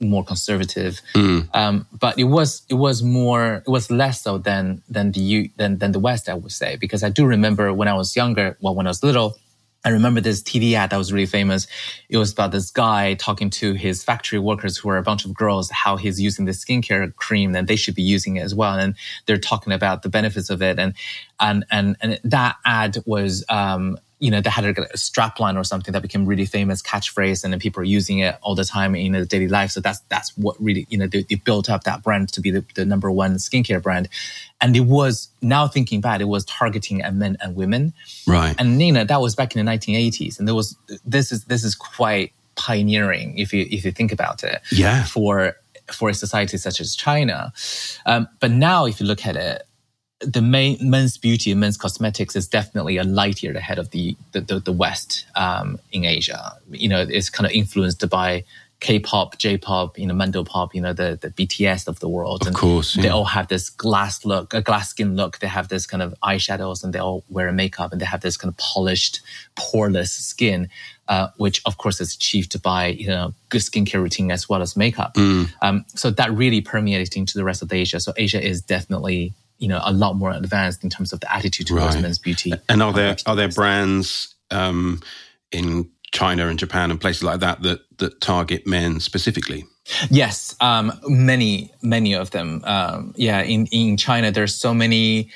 more 0.00 0.24
conservative 0.24 1.00
mm. 1.14 1.48
um, 1.54 1.86
but 1.98 2.18
it 2.18 2.24
was 2.24 2.62
it 2.68 2.74
was 2.74 3.02
more 3.02 3.62
it 3.66 3.70
was 3.70 3.90
less 3.90 4.22
so 4.22 4.38
than 4.38 4.82
than 4.88 5.12
the 5.12 5.50
than 5.56 5.78
than 5.78 5.92
the 5.92 5.98
west 5.98 6.28
i 6.28 6.34
would 6.34 6.52
say 6.52 6.76
because 6.76 7.02
i 7.02 7.08
do 7.08 7.24
remember 7.24 7.72
when 7.72 7.88
i 7.88 7.94
was 7.94 8.14
younger 8.16 8.56
well 8.60 8.74
when 8.74 8.86
i 8.86 8.90
was 8.90 9.02
little 9.02 9.36
I 9.84 9.90
remember 9.90 10.20
this 10.20 10.42
TV 10.42 10.74
ad 10.74 10.90
that 10.90 10.96
was 10.96 11.12
really 11.12 11.26
famous. 11.26 11.66
It 12.08 12.16
was 12.16 12.32
about 12.32 12.52
this 12.52 12.70
guy 12.70 13.14
talking 13.14 13.50
to 13.50 13.72
his 13.72 14.04
factory 14.04 14.38
workers 14.38 14.76
who 14.76 14.88
are 14.90 14.96
a 14.96 15.02
bunch 15.02 15.24
of 15.24 15.34
girls, 15.34 15.70
how 15.70 15.96
he's 15.96 16.20
using 16.20 16.44
the 16.44 16.52
skincare 16.52 17.14
cream 17.16 17.54
and 17.56 17.66
they 17.66 17.76
should 17.76 17.94
be 17.94 18.02
using 18.02 18.36
it 18.36 18.42
as 18.42 18.54
well. 18.54 18.78
And 18.78 18.94
they're 19.26 19.38
talking 19.38 19.72
about 19.72 20.02
the 20.02 20.08
benefits 20.08 20.50
of 20.50 20.62
it. 20.62 20.78
And, 20.78 20.94
and, 21.40 21.64
and, 21.70 21.96
and 22.00 22.20
that 22.24 22.56
ad 22.64 22.98
was, 23.06 23.44
um, 23.48 23.98
you 24.22 24.30
know, 24.30 24.40
they 24.40 24.50
had 24.50 24.64
a, 24.64 24.94
a 24.94 24.96
strap 24.96 25.40
line 25.40 25.56
or 25.56 25.64
something 25.64 25.90
that 25.90 26.00
became 26.00 26.26
really 26.26 26.46
famous 26.46 26.80
catchphrase, 26.80 27.42
and 27.42 27.52
then 27.52 27.58
people 27.58 27.80
are 27.80 27.84
using 27.84 28.20
it 28.20 28.36
all 28.40 28.54
the 28.54 28.64
time 28.64 28.94
in 28.94 29.10
their 29.10 29.24
daily 29.24 29.48
life. 29.48 29.72
So 29.72 29.80
that's 29.80 29.98
that's 30.10 30.30
what 30.38 30.54
really, 30.62 30.86
you 30.90 30.96
know, 30.96 31.08
they, 31.08 31.24
they 31.24 31.34
built 31.34 31.68
up 31.68 31.82
that 31.84 32.04
brand 32.04 32.32
to 32.34 32.40
be 32.40 32.52
the, 32.52 32.64
the, 32.76 32.84
number 32.84 33.10
one 33.10 33.34
skincare 33.34 33.82
brand. 33.82 34.08
And 34.60 34.76
it 34.76 34.86
was 34.86 35.28
now 35.42 35.66
thinking 35.66 36.00
back, 36.00 36.20
it 36.20 36.28
was 36.28 36.44
targeting 36.44 37.02
at 37.02 37.16
men 37.16 37.36
and 37.40 37.56
women, 37.56 37.94
right? 38.24 38.54
And 38.60 38.80
you 38.80 38.92
know, 38.92 39.02
that 39.02 39.20
was 39.20 39.34
back 39.34 39.56
in 39.56 39.66
the 39.66 39.68
1980s, 39.68 40.38
and 40.38 40.46
there 40.46 40.54
was 40.54 40.76
this 41.04 41.32
is 41.32 41.46
this 41.46 41.64
is 41.64 41.74
quite 41.74 42.32
pioneering 42.54 43.36
if 43.36 43.52
you 43.52 43.66
if 43.72 43.84
you 43.84 43.90
think 43.90 44.12
about 44.12 44.44
it, 44.44 44.62
yeah, 44.70 45.02
for 45.02 45.56
for 45.90 46.10
a 46.10 46.14
society 46.14 46.58
such 46.58 46.80
as 46.80 46.94
China. 46.94 47.52
Um, 48.06 48.28
but 48.38 48.52
now, 48.52 48.86
if 48.86 49.00
you 49.00 49.06
look 49.06 49.26
at 49.26 49.34
it, 49.34 49.66
the 50.22 50.42
main 50.42 50.78
men's 50.80 51.16
beauty 51.16 51.50
and 51.50 51.60
men's 51.60 51.76
cosmetics 51.76 52.36
is 52.36 52.48
definitely 52.48 52.96
a 52.96 53.04
light 53.04 53.42
year 53.42 53.56
ahead 53.56 53.78
of 53.78 53.90
the 53.90 54.16
the, 54.32 54.40
the, 54.40 54.60
the 54.60 54.72
West 54.72 55.26
um, 55.36 55.78
in 55.90 56.04
Asia. 56.04 56.56
You 56.70 56.88
know, 56.88 57.06
it's 57.08 57.30
kind 57.30 57.46
of 57.46 57.52
influenced 57.52 58.08
by 58.08 58.44
K-pop, 58.82 59.38
J-pop, 59.38 59.96
you 59.96 60.08
know, 60.08 60.14
Mandopop, 60.14 60.74
you 60.74 60.80
know, 60.80 60.92
the, 60.92 61.16
the 61.20 61.30
BTS 61.30 61.86
of 61.86 62.00
the 62.00 62.08
world. 62.08 62.42
Of 62.42 62.48
and 62.48 62.56
course. 62.56 62.96
Yeah. 62.96 63.02
They 63.02 63.08
all 63.10 63.26
have 63.26 63.46
this 63.46 63.70
glass 63.70 64.24
look, 64.24 64.52
a 64.52 64.60
glass 64.60 64.88
skin 64.88 65.14
look. 65.14 65.38
They 65.38 65.46
have 65.46 65.68
this 65.68 65.86
kind 65.86 66.02
of 66.02 66.16
eyeshadows 66.20 66.82
and 66.82 66.92
they 66.92 66.98
all 66.98 67.22
wear 67.30 67.52
makeup 67.52 67.92
and 67.92 68.00
they 68.00 68.04
have 68.04 68.22
this 68.22 68.36
kind 68.36 68.52
of 68.52 68.58
polished, 68.58 69.20
poreless 69.54 70.08
skin, 70.08 70.68
uh, 71.06 71.28
which 71.36 71.62
of 71.64 71.78
course 71.78 72.00
is 72.00 72.16
achieved 72.16 72.60
by, 72.60 72.88
you 72.88 73.06
know, 73.06 73.34
good 73.50 73.60
skincare 73.60 74.02
routine 74.02 74.32
as 74.32 74.48
well 74.48 74.62
as 74.62 74.76
makeup. 74.76 75.14
Mm. 75.14 75.52
Um, 75.62 75.84
so 75.94 76.10
that 76.10 76.32
really 76.32 76.60
permeates 76.60 77.14
into 77.14 77.38
the 77.38 77.44
rest 77.44 77.62
of 77.62 77.72
Asia. 77.72 78.00
So 78.00 78.12
Asia 78.16 78.42
is 78.42 78.62
definitely 78.62 79.32
you 79.62 79.68
know 79.68 79.80
a 79.84 79.92
lot 79.92 80.14
more 80.14 80.32
advanced 80.32 80.82
in 80.82 80.90
terms 80.90 81.12
of 81.12 81.20
the 81.20 81.32
attitude 81.32 81.68
towards 81.68 81.94
right. 81.94 82.02
men's 82.02 82.18
beauty. 82.18 82.52
And 82.68 82.82
are 82.82 82.92
there 82.92 83.16
are 83.26 83.36
there 83.36 83.48
brands 83.48 84.34
um, 84.50 85.00
in 85.52 85.88
China 86.10 86.48
and 86.48 86.58
Japan 86.58 86.90
and 86.90 87.00
places 87.00 87.22
like 87.22 87.40
that 87.40 87.62
that 87.62 87.80
that 87.98 88.20
target 88.20 88.66
men 88.66 88.98
specifically? 88.98 89.64
Yes, 90.10 90.56
um, 90.60 90.92
many 91.06 91.72
many 91.80 92.14
of 92.14 92.32
them. 92.32 92.62
Um, 92.64 93.14
yeah, 93.16 93.40
in 93.42 93.66
in 93.66 93.96
China, 93.96 94.32
there's 94.32 94.54
so 94.54 94.74
many 94.74 95.30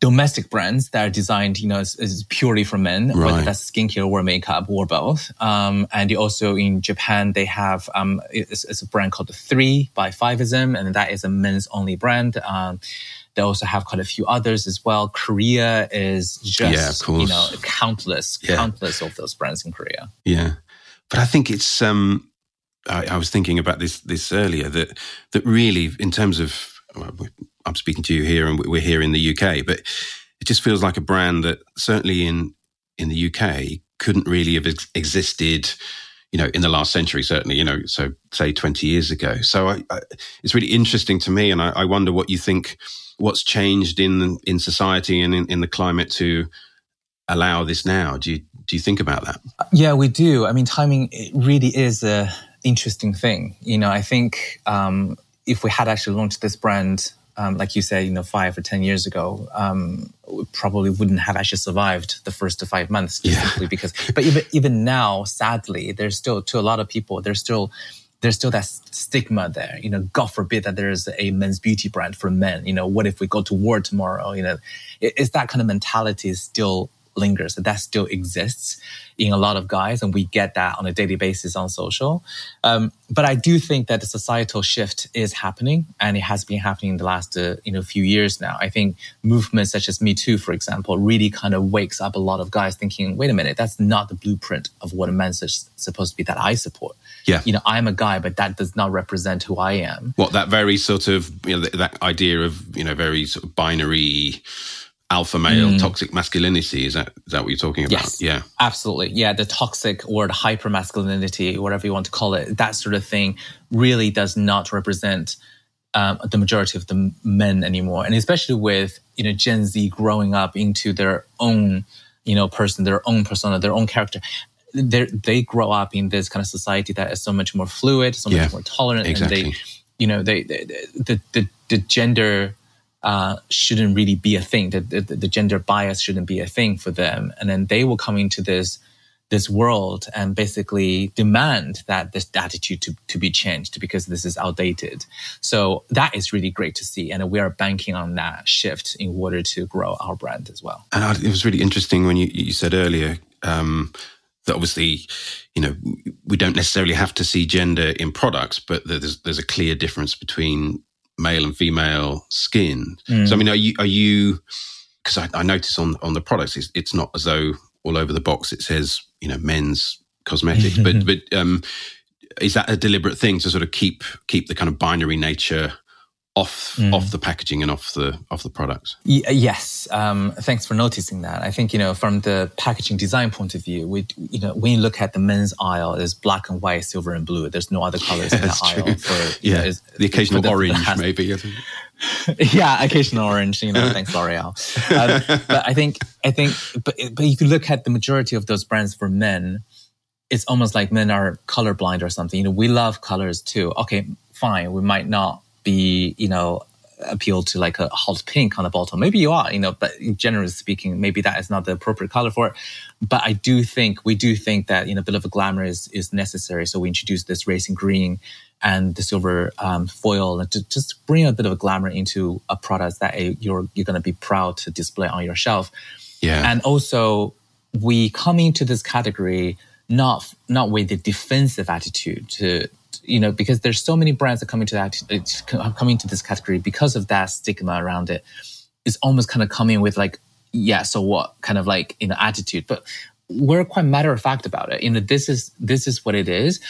domestic 0.00 0.50
brands 0.50 0.90
that 0.90 1.06
are 1.06 1.10
designed, 1.10 1.58
you 1.58 1.66
know, 1.66 1.78
as, 1.78 1.94
as 1.96 2.24
purely 2.28 2.64
for 2.64 2.76
men, 2.76 3.08
right. 3.08 3.24
whether 3.24 3.40
that's 3.42 3.70
skincare 3.70 4.06
or 4.06 4.22
makeup 4.22 4.66
or 4.68 4.84
both. 4.84 5.30
Um, 5.40 5.86
and 5.94 6.14
also 6.14 6.56
in 6.56 6.82
Japan, 6.82 7.32
they 7.32 7.46
have 7.46 7.88
um, 7.94 8.20
it's, 8.30 8.64
it's, 8.64 8.82
a 8.82 8.86
brand 8.86 9.12
called 9.12 9.28
the 9.28 9.32
Three 9.32 9.90
by 9.94 10.10
Fiveism, 10.10 10.78
and 10.78 10.94
that 10.94 11.10
is 11.10 11.24
a 11.24 11.30
men's 11.30 11.66
only 11.70 11.96
brand. 11.96 12.36
Um, 12.38 12.80
they 13.34 13.42
also 13.42 13.66
have 13.66 13.84
quite 13.84 14.00
a 14.00 14.04
few 14.04 14.24
others 14.26 14.66
as 14.66 14.84
well. 14.84 15.08
Korea 15.08 15.88
is 15.90 16.36
just, 16.38 17.08
yeah, 17.08 17.18
you 17.18 17.26
know, 17.26 17.48
countless, 17.62 18.38
yeah. 18.42 18.56
countless 18.56 19.00
of 19.02 19.14
those 19.16 19.34
brands 19.34 19.64
in 19.64 19.72
Korea. 19.72 20.10
Yeah. 20.24 20.54
But 21.10 21.18
I 21.18 21.24
think 21.24 21.50
it's, 21.50 21.82
um, 21.82 22.30
I, 22.88 23.06
I 23.06 23.16
was 23.16 23.30
thinking 23.30 23.58
about 23.58 23.78
this, 23.78 24.00
this 24.00 24.32
earlier 24.32 24.68
that, 24.68 24.98
that 25.32 25.44
really 25.44 25.90
in 25.98 26.10
terms 26.10 26.38
of, 26.38 26.72
well, 26.96 27.10
I'm 27.66 27.74
speaking 27.74 28.04
to 28.04 28.14
you 28.14 28.22
here 28.22 28.46
and 28.46 28.58
we're 28.58 28.80
here 28.80 29.02
in 29.02 29.12
the 29.12 29.30
UK, 29.30 29.66
but 29.66 29.80
it 30.40 30.46
just 30.46 30.62
feels 30.62 30.82
like 30.82 30.96
a 30.96 31.02
brand 31.02 31.44
that 31.44 31.58
certainly 31.76 32.26
in, 32.26 32.54
in 32.98 33.08
the 33.08 33.26
UK 33.32 33.80
couldn't 33.98 34.28
really 34.28 34.54
have 34.54 34.66
ex- 34.66 34.90
existed 34.94 35.72
you 36.34 36.38
know, 36.38 36.50
in 36.52 36.62
the 36.62 36.68
last 36.68 36.90
century, 36.90 37.22
certainly, 37.22 37.54
you 37.56 37.62
know, 37.62 37.78
so 37.86 38.10
say 38.32 38.52
20 38.52 38.88
years 38.88 39.12
ago. 39.12 39.40
So 39.40 39.68
I, 39.68 39.84
I, 39.88 40.00
it's 40.42 40.52
really 40.52 40.66
interesting 40.66 41.20
to 41.20 41.30
me. 41.30 41.52
And 41.52 41.62
I, 41.62 41.68
I, 41.76 41.84
wonder 41.84 42.12
what 42.12 42.28
you 42.28 42.38
think, 42.38 42.76
what's 43.18 43.42
changed 43.42 44.00
in, 44.00 44.38
in 44.46 44.58
society 44.58 45.20
and 45.20 45.34
in, 45.34 45.46
in 45.46 45.60
the 45.60 45.68
climate 45.68 46.10
to 46.12 46.46
allow 47.28 47.64
this 47.64 47.86
now. 47.86 48.16
Do 48.16 48.32
you, 48.32 48.42
do 48.66 48.76
you 48.76 48.80
think 48.80 49.00
about 49.00 49.24
that? 49.24 49.40
Yeah, 49.72 49.94
we 49.94 50.08
do. 50.08 50.46
I 50.46 50.52
mean, 50.52 50.64
timing 50.64 51.10
really 51.34 51.68
is 51.68 52.02
a 52.02 52.30
interesting 52.64 53.14
thing. 53.14 53.56
You 53.60 53.78
know, 53.78 53.90
I 53.90 54.02
think 54.02 54.60
um, 54.66 55.16
if 55.46 55.62
we 55.62 55.70
had 55.70 55.88
actually 55.88 56.16
launched 56.16 56.40
this 56.40 56.56
brand 56.56 57.12
um, 57.36 57.56
like 57.56 57.74
you 57.74 57.82
said, 57.82 58.06
you 58.06 58.12
know, 58.12 58.22
five 58.22 58.56
or 58.56 58.62
10 58.62 58.82
years 58.82 59.06
ago, 59.06 59.48
um, 59.54 60.12
probably 60.52 60.90
wouldn't 60.90 61.20
have 61.20 61.36
actually 61.36 61.58
survived 61.58 62.24
the 62.24 62.30
first 62.30 62.60
to 62.60 62.66
five 62.66 62.90
months 62.90 63.20
yeah. 63.24 63.42
simply 63.42 63.66
because, 63.66 63.92
but 64.14 64.24
even, 64.24 64.42
even 64.52 64.84
now, 64.84 65.24
sadly, 65.24 65.92
there's 65.92 66.16
still, 66.16 66.42
to 66.42 66.58
a 66.58 66.62
lot 66.62 66.78
of 66.78 66.88
people, 66.88 67.20
there's 67.20 67.40
still, 67.40 67.72
there's 68.24 68.36
still 68.36 68.50
that 68.50 68.64
stigma 68.64 69.50
there. 69.50 69.78
You 69.82 69.90
know, 69.90 70.00
God 70.14 70.28
forbid 70.28 70.64
that 70.64 70.76
there's 70.76 71.10
a 71.18 71.30
men's 71.30 71.60
beauty 71.60 71.90
brand 71.90 72.16
for 72.16 72.30
men. 72.30 72.66
You 72.66 72.72
know, 72.72 72.86
what 72.86 73.06
if 73.06 73.20
we 73.20 73.26
go 73.26 73.42
to 73.42 73.52
war 73.52 73.80
tomorrow? 73.80 74.32
You 74.32 74.42
know, 74.42 74.56
it, 75.02 75.12
it's 75.18 75.30
that 75.30 75.48
kind 75.48 75.60
of 75.60 75.66
mentality 75.66 76.32
still 76.32 76.88
lingers, 77.16 77.54
that 77.54 77.64
that 77.64 77.80
still 77.80 78.06
exists 78.06 78.80
in 79.18 79.30
a 79.32 79.36
lot 79.36 79.56
of 79.56 79.68
guys, 79.68 80.02
and 80.02 80.12
we 80.14 80.24
get 80.24 80.54
that 80.54 80.76
on 80.78 80.86
a 80.86 80.92
daily 80.92 81.16
basis 81.16 81.54
on 81.54 81.68
social. 81.68 82.24
Um, 82.64 82.92
but 83.10 83.26
I 83.26 83.34
do 83.34 83.58
think 83.58 83.88
that 83.88 84.00
the 84.00 84.06
societal 84.06 84.62
shift 84.62 85.06
is 85.12 85.34
happening, 85.34 85.84
and 86.00 86.16
it 86.16 86.20
has 86.20 86.46
been 86.46 86.58
happening 86.58 86.92
in 86.92 86.96
the 86.96 87.04
last 87.04 87.36
uh, 87.36 87.56
you 87.62 87.72
know 87.72 87.82
few 87.82 88.02
years 88.02 88.40
now. 88.40 88.56
I 88.58 88.70
think 88.70 88.96
movements 89.22 89.70
such 89.70 89.86
as 89.86 90.00
Me 90.00 90.14
Too, 90.14 90.38
for 90.38 90.52
example, 90.52 90.96
really 90.98 91.28
kind 91.28 91.52
of 91.52 91.70
wakes 91.70 92.00
up 92.00 92.16
a 92.16 92.18
lot 92.18 92.40
of 92.40 92.50
guys 92.50 92.74
thinking, 92.74 93.18
"Wait 93.18 93.28
a 93.28 93.34
minute, 93.34 93.58
that's 93.58 93.78
not 93.78 94.08
the 94.08 94.14
blueprint 94.14 94.70
of 94.80 94.94
what 94.94 95.10
a 95.10 95.12
man's 95.12 95.68
supposed 95.76 96.12
to 96.12 96.16
be 96.16 96.22
that 96.24 96.40
I 96.40 96.54
support." 96.54 96.96
Yeah, 97.24 97.42
you 97.44 97.52
know, 97.52 97.60
I'm 97.64 97.86
a 97.86 97.92
guy, 97.92 98.18
but 98.18 98.36
that 98.36 98.56
does 98.56 98.76
not 98.76 98.92
represent 98.92 99.42
who 99.42 99.56
I 99.56 99.72
am. 99.72 100.12
What 100.16 100.32
that 100.32 100.48
very 100.48 100.76
sort 100.76 101.08
of 101.08 101.30
you 101.46 101.58
know 101.58 101.66
that 101.74 102.02
idea 102.02 102.40
of 102.40 102.76
you 102.76 102.84
know 102.84 102.94
very 102.94 103.26
sort 103.26 103.44
of 103.44 103.54
binary 103.54 104.42
alpha 105.10 105.38
male 105.38 105.68
mm. 105.68 105.78
toxic 105.78 106.12
masculinity 106.12 106.86
is 106.86 106.94
that 106.94 107.12
is 107.26 107.32
that 107.32 107.42
what 107.42 107.48
you're 107.50 107.58
talking 107.58 107.84
about? 107.84 107.92
Yes, 107.92 108.22
yeah. 108.22 108.42
Absolutely. 108.58 109.10
Yeah 109.10 109.32
the 109.32 109.44
toxic 109.44 110.06
or 110.08 110.26
the 110.26 110.32
hyper 110.32 110.70
masculinity 110.70 111.58
whatever 111.58 111.86
you 111.86 111.92
want 111.92 112.06
to 112.06 112.12
call 112.12 112.34
it 112.34 112.56
that 112.56 112.74
sort 112.74 112.94
of 112.94 113.04
thing 113.04 113.36
really 113.70 114.10
does 114.10 114.36
not 114.36 114.72
represent 114.72 115.36
um, 115.92 116.18
the 116.28 116.38
majority 116.38 116.76
of 116.76 116.86
the 116.88 117.12
men 117.22 117.62
anymore. 117.62 118.04
And 118.04 118.14
especially 118.14 118.56
with 118.56 118.98
you 119.16 119.24
know 119.24 119.32
gen 119.32 119.66
z 119.66 119.88
growing 119.88 120.34
up 120.34 120.56
into 120.56 120.92
their 120.92 121.24
own 121.38 121.84
you 122.24 122.34
know 122.34 122.48
person 122.48 122.84
their 122.84 123.06
own 123.08 123.24
persona 123.24 123.58
their 123.58 123.72
own 123.72 123.86
character 123.86 124.20
they 124.74 125.06
they 125.06 125.42
grow 125.42 125.70
up 125.70 125.94
in 125.94 126.08
this 126.08 126.28
kind 126.28 126.42
of 126.42 126.48
society 126.48 126.92
that 126.92 127.12
is 127.12 127.22
so 127.22 127.32
much 127.32 127.54
more 127.54 127.66
fluid 127.66 128.14
so 128.14 128.28
much 128.28 128.52
more 128.52 128.62
tolerant 128.62 129.06
exactly. 129.06 129.42
and 129.42 129.52
they 129.52 129.58
you 129.98 130.06
know 130.06 130.22
they, 130.22 130.42
they 130.42 130.64
the, 130.94 131.20
the 131.32 131.48
the 131.68 131.78
gender 131.78 132.54
uh, 133.04 133.36
shouldn't 133.50 133.94
really 133.94 134.14
be 134.14 134.34
a 134.34 134.40
thing. 134.40 134.70
The, 134.70 134.80
the, 134.80 135.00
the, 135.02 135.28
gender 135.28 135.58
bias 135.58 136.00
shouldn't 136.00 136.26
be 136.26 136.40
a 136.40 136.46
thing 136.46 136.78
for 136.78 136.90
them. 136.90 137.34
And 137.38 137.50
then 137.50 137.66
they 137.66 137.84
will 137.84 137.98
come 137.98 138.16
into 138.16 138.40
this 138.40 138.78
this 139.30 139.48
world 139.48 140.06
and 140.14 140.34
basically 140.34 141.08
demand 141.14 141.82
that 141.86 142.12
this 142.12 142.30
attitude 142.34 142.80
to, 142.82 142.94
to 143.08 143.18
be 143.18 143.30
changed 143.30 143.80
because 143.80 144.06
this 144.06 144.24
is 144.24 144.36
outdated. 144.36 145.04
So 145.40 145.84
that 145.90 146.14
is 146.14 146.32
really 146.32 146.50
great 146.50 146.74
to 146.76 146.84
see. 146.84 147.10
And 147.10 147.30
we 147.30 147.40
are 147.40 147.50
banking 147.50 147.94
on 147.94 148.14
that 148.14 148.46
shift 148.46 148.96
in 149.00 149.16
order 149.18 149.42
to 149.42 149.66
grow 149.66 149.96
our 149.98 150.14
brand 150.14 150.50
as 150.50 150.62
well. 150.62 150.86
And 150.92 151.22
it 151.22 151.28
was 151.28 151.44
really 151.44 151.62
interesting 151.62 152.06
when 152.06 152.16
you, 152.16 152.30
you 152.32 152.52
said 152.52 152.74
earlier 152.74 153.18
um, 153.42 153.92
that 154.46 154.54
obviously, 154.54 155.00
you 155.54 155.62
know, 155.62 155.74
we 156.26 156.36
don't 156.36 156.56
necessarily 156.56 156.94
have 156.94 157.14
to 157.14 157.24
see 157.24 157.46
gender 157.46 157.94
in 157.98 158.12
products, 158.12 158.58
but 158.58 158.86
there's, 158.86 159.20
there's 159.22 159.38
a 159.38 159.46
clear 159.46 159.74
difference 159.74 160.14
between 160.14 160.82
male 161.18 161.44
and 161.44 161.56
female 161.56 162.26
skin. 162.30 162.96
Mm. 163.08 163.28
So 163.28 163.34
I 163.34 163.38
mean, 163.38 163.48
are 163.48 163.54
you 163.54 163.74
are 163.78 163.86
you? 163.86 164.40
Because 165.02 165.18
I, 165.18 165.38
I 165.38 165.42
notice 165.42 165.78
on 165.78 165.96
on 166.02 166.14
the 166.14 166.20
products, 166.20 166.56
it's, 166.56 166.70
it's 166.74 166.94
not 166.94 167.10
as 167.14 167.24
though 167.24 167.52
all 167.84 167.96
over 167.98 168.12
the 168.12 168.20
box 168.20 168.52
it 168.52 168.62
says 168.62 169.00
you 169.20 169.28
know 169.28 169.38
men's 169.38 170.02
cosmetics, 170.24 170.78
but 170.82 171.06
but 171.06 171.20
um, 171.36 171.62
is 172.40 172.54
that 172.54 172.70
a 172.70 172.76
deliberate 172.76 173.18
thing 173.18 173.38
to 173.40 173.50
sort 173.50 173.62
of 173.62 173.70
keep 173.70 174.02
keep 174.26 174.48
the 174.48 174.54
kind 174.54 174.68
of 174.68 174.78
binary 174.78 175.16
nature 175.16 175.72
off 176.36 176.74
mm. 176.76 176.92
off 176.92 177.12
the 177.12 177.18
packaging 177.18 177.62
and 177.62 177.70
off 177.70 177.94
the 177.94 178.18
off 178.30 178.42
the 178.42 178.50
products. 178.50 178.96
Y- 179.06 179.22
yes, 179.30 179.86
um, 179.92 180.32
thanks 180.40 180.66
for 180.66 180.74
noticing 180.74 181.22
that. 181.22 181.42
I 181.42 181.50
think 181.50 181.72
you 181.72 181.78
know 181.78 181.94
from 181.94 182.20
the 182.20 182.50
packaging 182.56 182.96
design 182.96 183.30
point 183.30 183.54
of 183.54 183.62
view, 183.62 183.86
we 183.86 184.06
you 184.16 184.40
know 184.40 184.54
when 184.54 184.72
you 184.72 184.78
look 184.78 185.00
at 185.00 185.12
the 185.12 185.20
men's 185.20 185.54
aisle, 185.60 185.96
there's 185.96 186.14
black 186.14 186.50
and 186.50 186.60
white, 186.60 186.84
silver 186.84 187.12
and 187.12 187.24
blue. 187.24 187.48
There's 187.48 187.70
no 187.70 187.82
other 187.82 187.98
colors 187.98 188.32
in 188.32 188.40
that 188.42 188.58
aisle. 188.62 188.94
For, 188.96 189.38
yeah, 189.42 189.64
know, 189.64 189.72
the 189.98 190.06
occasional 190.06 190.42
the, 190.42 190.50
orange, 190.50 190.84
has, 190.84 190.98
maybe. 190.98 191.36
yeah, 192.52 192.82
occasional 192.82 193.26
orange. 193.26 193.62
You 193.62 193.72
know, 193.72 193.90
thanks 193.90 194.12
L'Oreal. 194.12 194.48
Um, 194.90 195.40
but 195.48 195.68
I 195.68 195.72
think 195.72 195.98
I 196.24 196.32
think, 196.32 196.52
but 196.84 196.96
but 197.12 197.24
if 197.24 197.40
you 197.40 197.46
look 197.46 197.70
at 197.70 197.84
the 197.84 197.90
majority 197.90 198.34
of 198.34 198.46
those 198.46 198.64
brands 198.64 198.92
for 198.92 199.08
men, 199.08 199.62
it's 200.30 200.44
almost 200.46 200.74
like 200.74 200.90
men 200.90 201.12
are 201.12 201.38
colorblind 201.46 202.02
or 202.02 202.08
something. 202.08 202.38
You 202.38 202.44
know, 202.44 202.50
we 202.50 202.66
love 202.66 203.02
colors 203.02 203.40
too. 203.40 203.72
Okay, 203.76 204.08
fine, 204.32 204.72
we 204.72 204.82
might 204.82 205.06
not 205.06 205.43
be, 205.64 206.14
you 206.18 206.28
know, 206.28 206.62
appeal 207.00 207.42
to 207.42 207.58
like 207.58 207.78
a 207.80 207.88
hot 207.88 208.22
pink 208.24 208.56
on 208.56 208.64
the 208.64 208.70
bottle. 208.70 208.96
Maybe 208.96 209.18
you 209.18 209.32
are, 209.32 209.52
you 209.52 209.58
know, 209.58 209.72
but 209.72 209.90
generally 210.16 210.48
speaking, 210.48 211.00
maybe 211.00 211.20
that 211.22 211.38
is 211.40 211.50
not 211.50 211.64
the 211.64 211.72
appropriate 211.72 212.10
color 212.10 212.30
for 212.30 212.46
it. 212.46 212.52
But 213.02 213.22
I 213.24 213.32
do 213.32 213.64
think, 213.64 214.04
we 214.04 214.14
do 214.14 214.36
think 214.36 214.68
that, 214.68 214.86
you 214.86 214.94
know, 214.94 215.00
a 215.00 215.04
bit 215.04 215.16
of 215.16 215.24
a 215.24 215.28
glamour 215.28 215.64
is, 215.64 215.88
is 215.88 216.12
necessary. 216.12 216.66
So 216.66 216.78
we 216.78 216.88
introduced 216.88 217.26
this 217.26 217.46
racing 217.46 217.74
green 217.74 218.20
and 218.62 218.94
the 218.94 219.02
silver 219.02 219.52
um, 219.58 219.88
foil 219.88 220.46
to 220.46 220.68
just 220.68 221.04
bring 221.06 221.26
a 221.26 221.32
bit 221.32 221.46
of 221.46 221.52
a 221.52 221.56
glamour 221.56 221.88
into 221.88 222.40
a 222.48 222.56
product 222.56 223.00
that 223.00 223.42
you're, 223.42 223.68
you're 223.74 223.84
going 223.84 223.94
to 223.94 224.00
be 224.00 224.12
proud 224.12 224.56
to 224.58 224.70
display 224.70 225.08
on 225.08 225.24
your 225.24 225.34
shelf. 225.34 225.72
Yeah. 226.20 226.50
And 226.50 226.62
also 226.62 227.34
we 227.78 228.08
come 228.10 228.38
into 228.38 228.64
this 228.64 228.82
category 228.82 229.58
not, 229.88 230.32
not 230.48 230.70
with 230.70 230.88
the 230.88 230.96
defensive 230.96 231.68
attitude 231.68 232.30
to, 232.30 232.68
you 233.04 233.20
know, 233.20 233.32
because 233.32 233.60
there's 233.60 233.82
so 233.82 233.96
many 233.96 234.12
brands 234.12 234.40
that 234.40 234.46
come 234.46 234.60
into 234.60 234.74
that, 234.74 235.42
coming 235.76 235.98
to 235.98 236.06
this 236.06 236.22
category 236.22 236.58
because 236.58 236.96
of 236.96 237.08
that 237.08 237.26
stigma 237.26 237.82
around 237.82 238.10
it. 238.10 238.24
It's 238.84 238.96
almost 239.02 239.28
kind 239.28 239.42
of 239.42 239.48
coming 239.48 239.80
with 239.80 239.96
like, 239.96 240.18
yeah, 240.52 240.82
so 240.82 241.00
what 241.00 241.34
kind 241.40 241.58
of 241.58 241.66
like, 241.66 241.96
you 242.00 242.08
know, 242.08 242.16
attitude. 242.18 242.66
But 242.66 242.84
we're 243.28 243.64
quite 243.64 243.84
matter 243.84 244.12
of 244.12 244.20
fact 244.20 244.46
about 244.46 244.72
it. 244.72 244.82
You 244.82 244.90
know, 244.90 245.00
this 245.00 245.28
is, 245.28 245.50
this 245.58 245.86
is 245.86 246.04
what 246.04 246.14
it 246.14 246.28
is. 246.28 246.60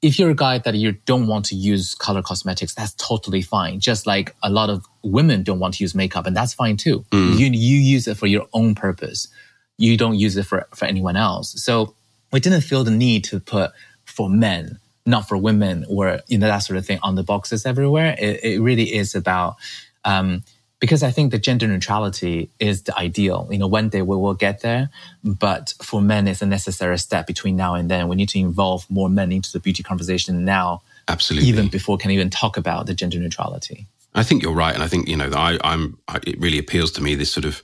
If 0.00 0.18
you're 0.18 0.30
a 0.30 0.34
guy 0.34 0.58
that 0.58 0.74
you 0.74 0.92
don't 1.06 1.26
want 1.26 1.44
to 1.46 1.56
use 1.56 1.94
color 1.94 2.22
cosmetics, 2.22 2.74
that's 2.74 2.94
totally 2.94 3.42
fine. 3.42 3.80
Just 3.80 4.06
like 4.06 4.34
a 4.42 4.50
lot 4.50 4.70
of 4.70 4.86
women 5.02 5.42
don't 5.42 5.58
want 5.58 5.74
to 5.74 5.84
use 5.84 5.94
makeup 5.94 6.26
and 6.26 6.36
that's 6.36 6.54
fine 6.54 6.76
too. 6.76 7.04
Mm. 7.10 7.38
You, 7.38 7.46
you 7.46 7.78
use 7.78 8.06
it 8.06 8.16
for 8.16 8.26
your 8.26 8.46
own 8.52 8.74
purpose. 8.74 9.28
You 9.76 9.96
don't 9.96 10.14
use 10.16 10.36
it 10.36 10.44
for, 10.44 10.66
for 10.74 10.84
anyone 10.84 11.16
else. 11.16 11.62
So 11.62 11.94
we 12.32 12.40
didn't 12.40 12.60
feel 12.62 12.84
the 12.84 12.90
need 12.90 13.24
to 13.24 13.40
put 13.40 13.72
for 14.04 14.30
men 14.30 14.78
not 15.08 15.26
for 15.26 15.36
women 15.36 15.86
or 15.88 16.20
you 16.28 16.38
know 16.38 16.46
that 16.46 16.58
sort 16.58 16.76
of 16.76 16.86
thing 16.86 16.98
on 17.02 17.14
the 17.14 17.22
boxes 17.22 17.64
everywhere. 17.64 18.14
It, 18.18 18.44
it 18.44 18.60
really 18.60 18.94
is 18.94 19.14
about 19.14 19.56
um, 20.04 20.44
because 20.80 21.02
I 21.02 21.10
think 21.10 21.32
the 21.32 21.38
gender 21.38 21.66
neutrality 21.66 22.50
is 22.60 22.82
the 22.82 22.96
ideal. 22.96 23.48
You 23.50 23.58
know, 23.58 23.66
one 23.66 23.88
day 23.88 24.02
we 24.02 24.16
will 24.16 24.34
get 24.34 24.60
there, 24.60 24.90
but 25.24 25.74
for 25.82 26.00
men, 26.00 26.28
it's 26.28 26.42
a 26.42 26.46
necessary 26.46 26.98
step 26.98 27.26
between 27.26 27.56
now 27.56 27.74
and 27.74 27.90
then. 27.90 28.08
We 28.08 28.16
need 28.16 28.28
to 28.30 28.38
involve 28.38 28.88
more 28.90 29.08
men 29.08 29.32
into 29.32 29.50
the 29.50 29.60
beauty 29.60 29.82
conversation 29.82 30.44
now. 30.44 30.82
Absolutely. 31.08 31.48
Even 31.48 31.68
before 31.68 31.96
we 31.96 32.02
can 32.02 32.10
even 32.10 32.30
talk 32.30 32.56
about 32.56 32.86
the 32.86 32.94
gender 32.94 33.18
neutrality. 33.18 33.86
I 34.14 34.22
think 34.22 34.42
you're 34.42 34.54
right, 34.54 34.74
and 34.74 34.82
I 34.82 34.88
think 34.88 35.08
you 35.08 35.16
know 35.16 35.30
I, 35.34 35.58
I'm. 35.64 35.98
I, 36.06 36.16
it 36.26 36.38
really 36.40 36.58
appeals 36.58 36.92
to 36.92 37.02
me 37.02 37.14
this 37.14 37.32
sort 37.32 37.44
of 37.44 37.62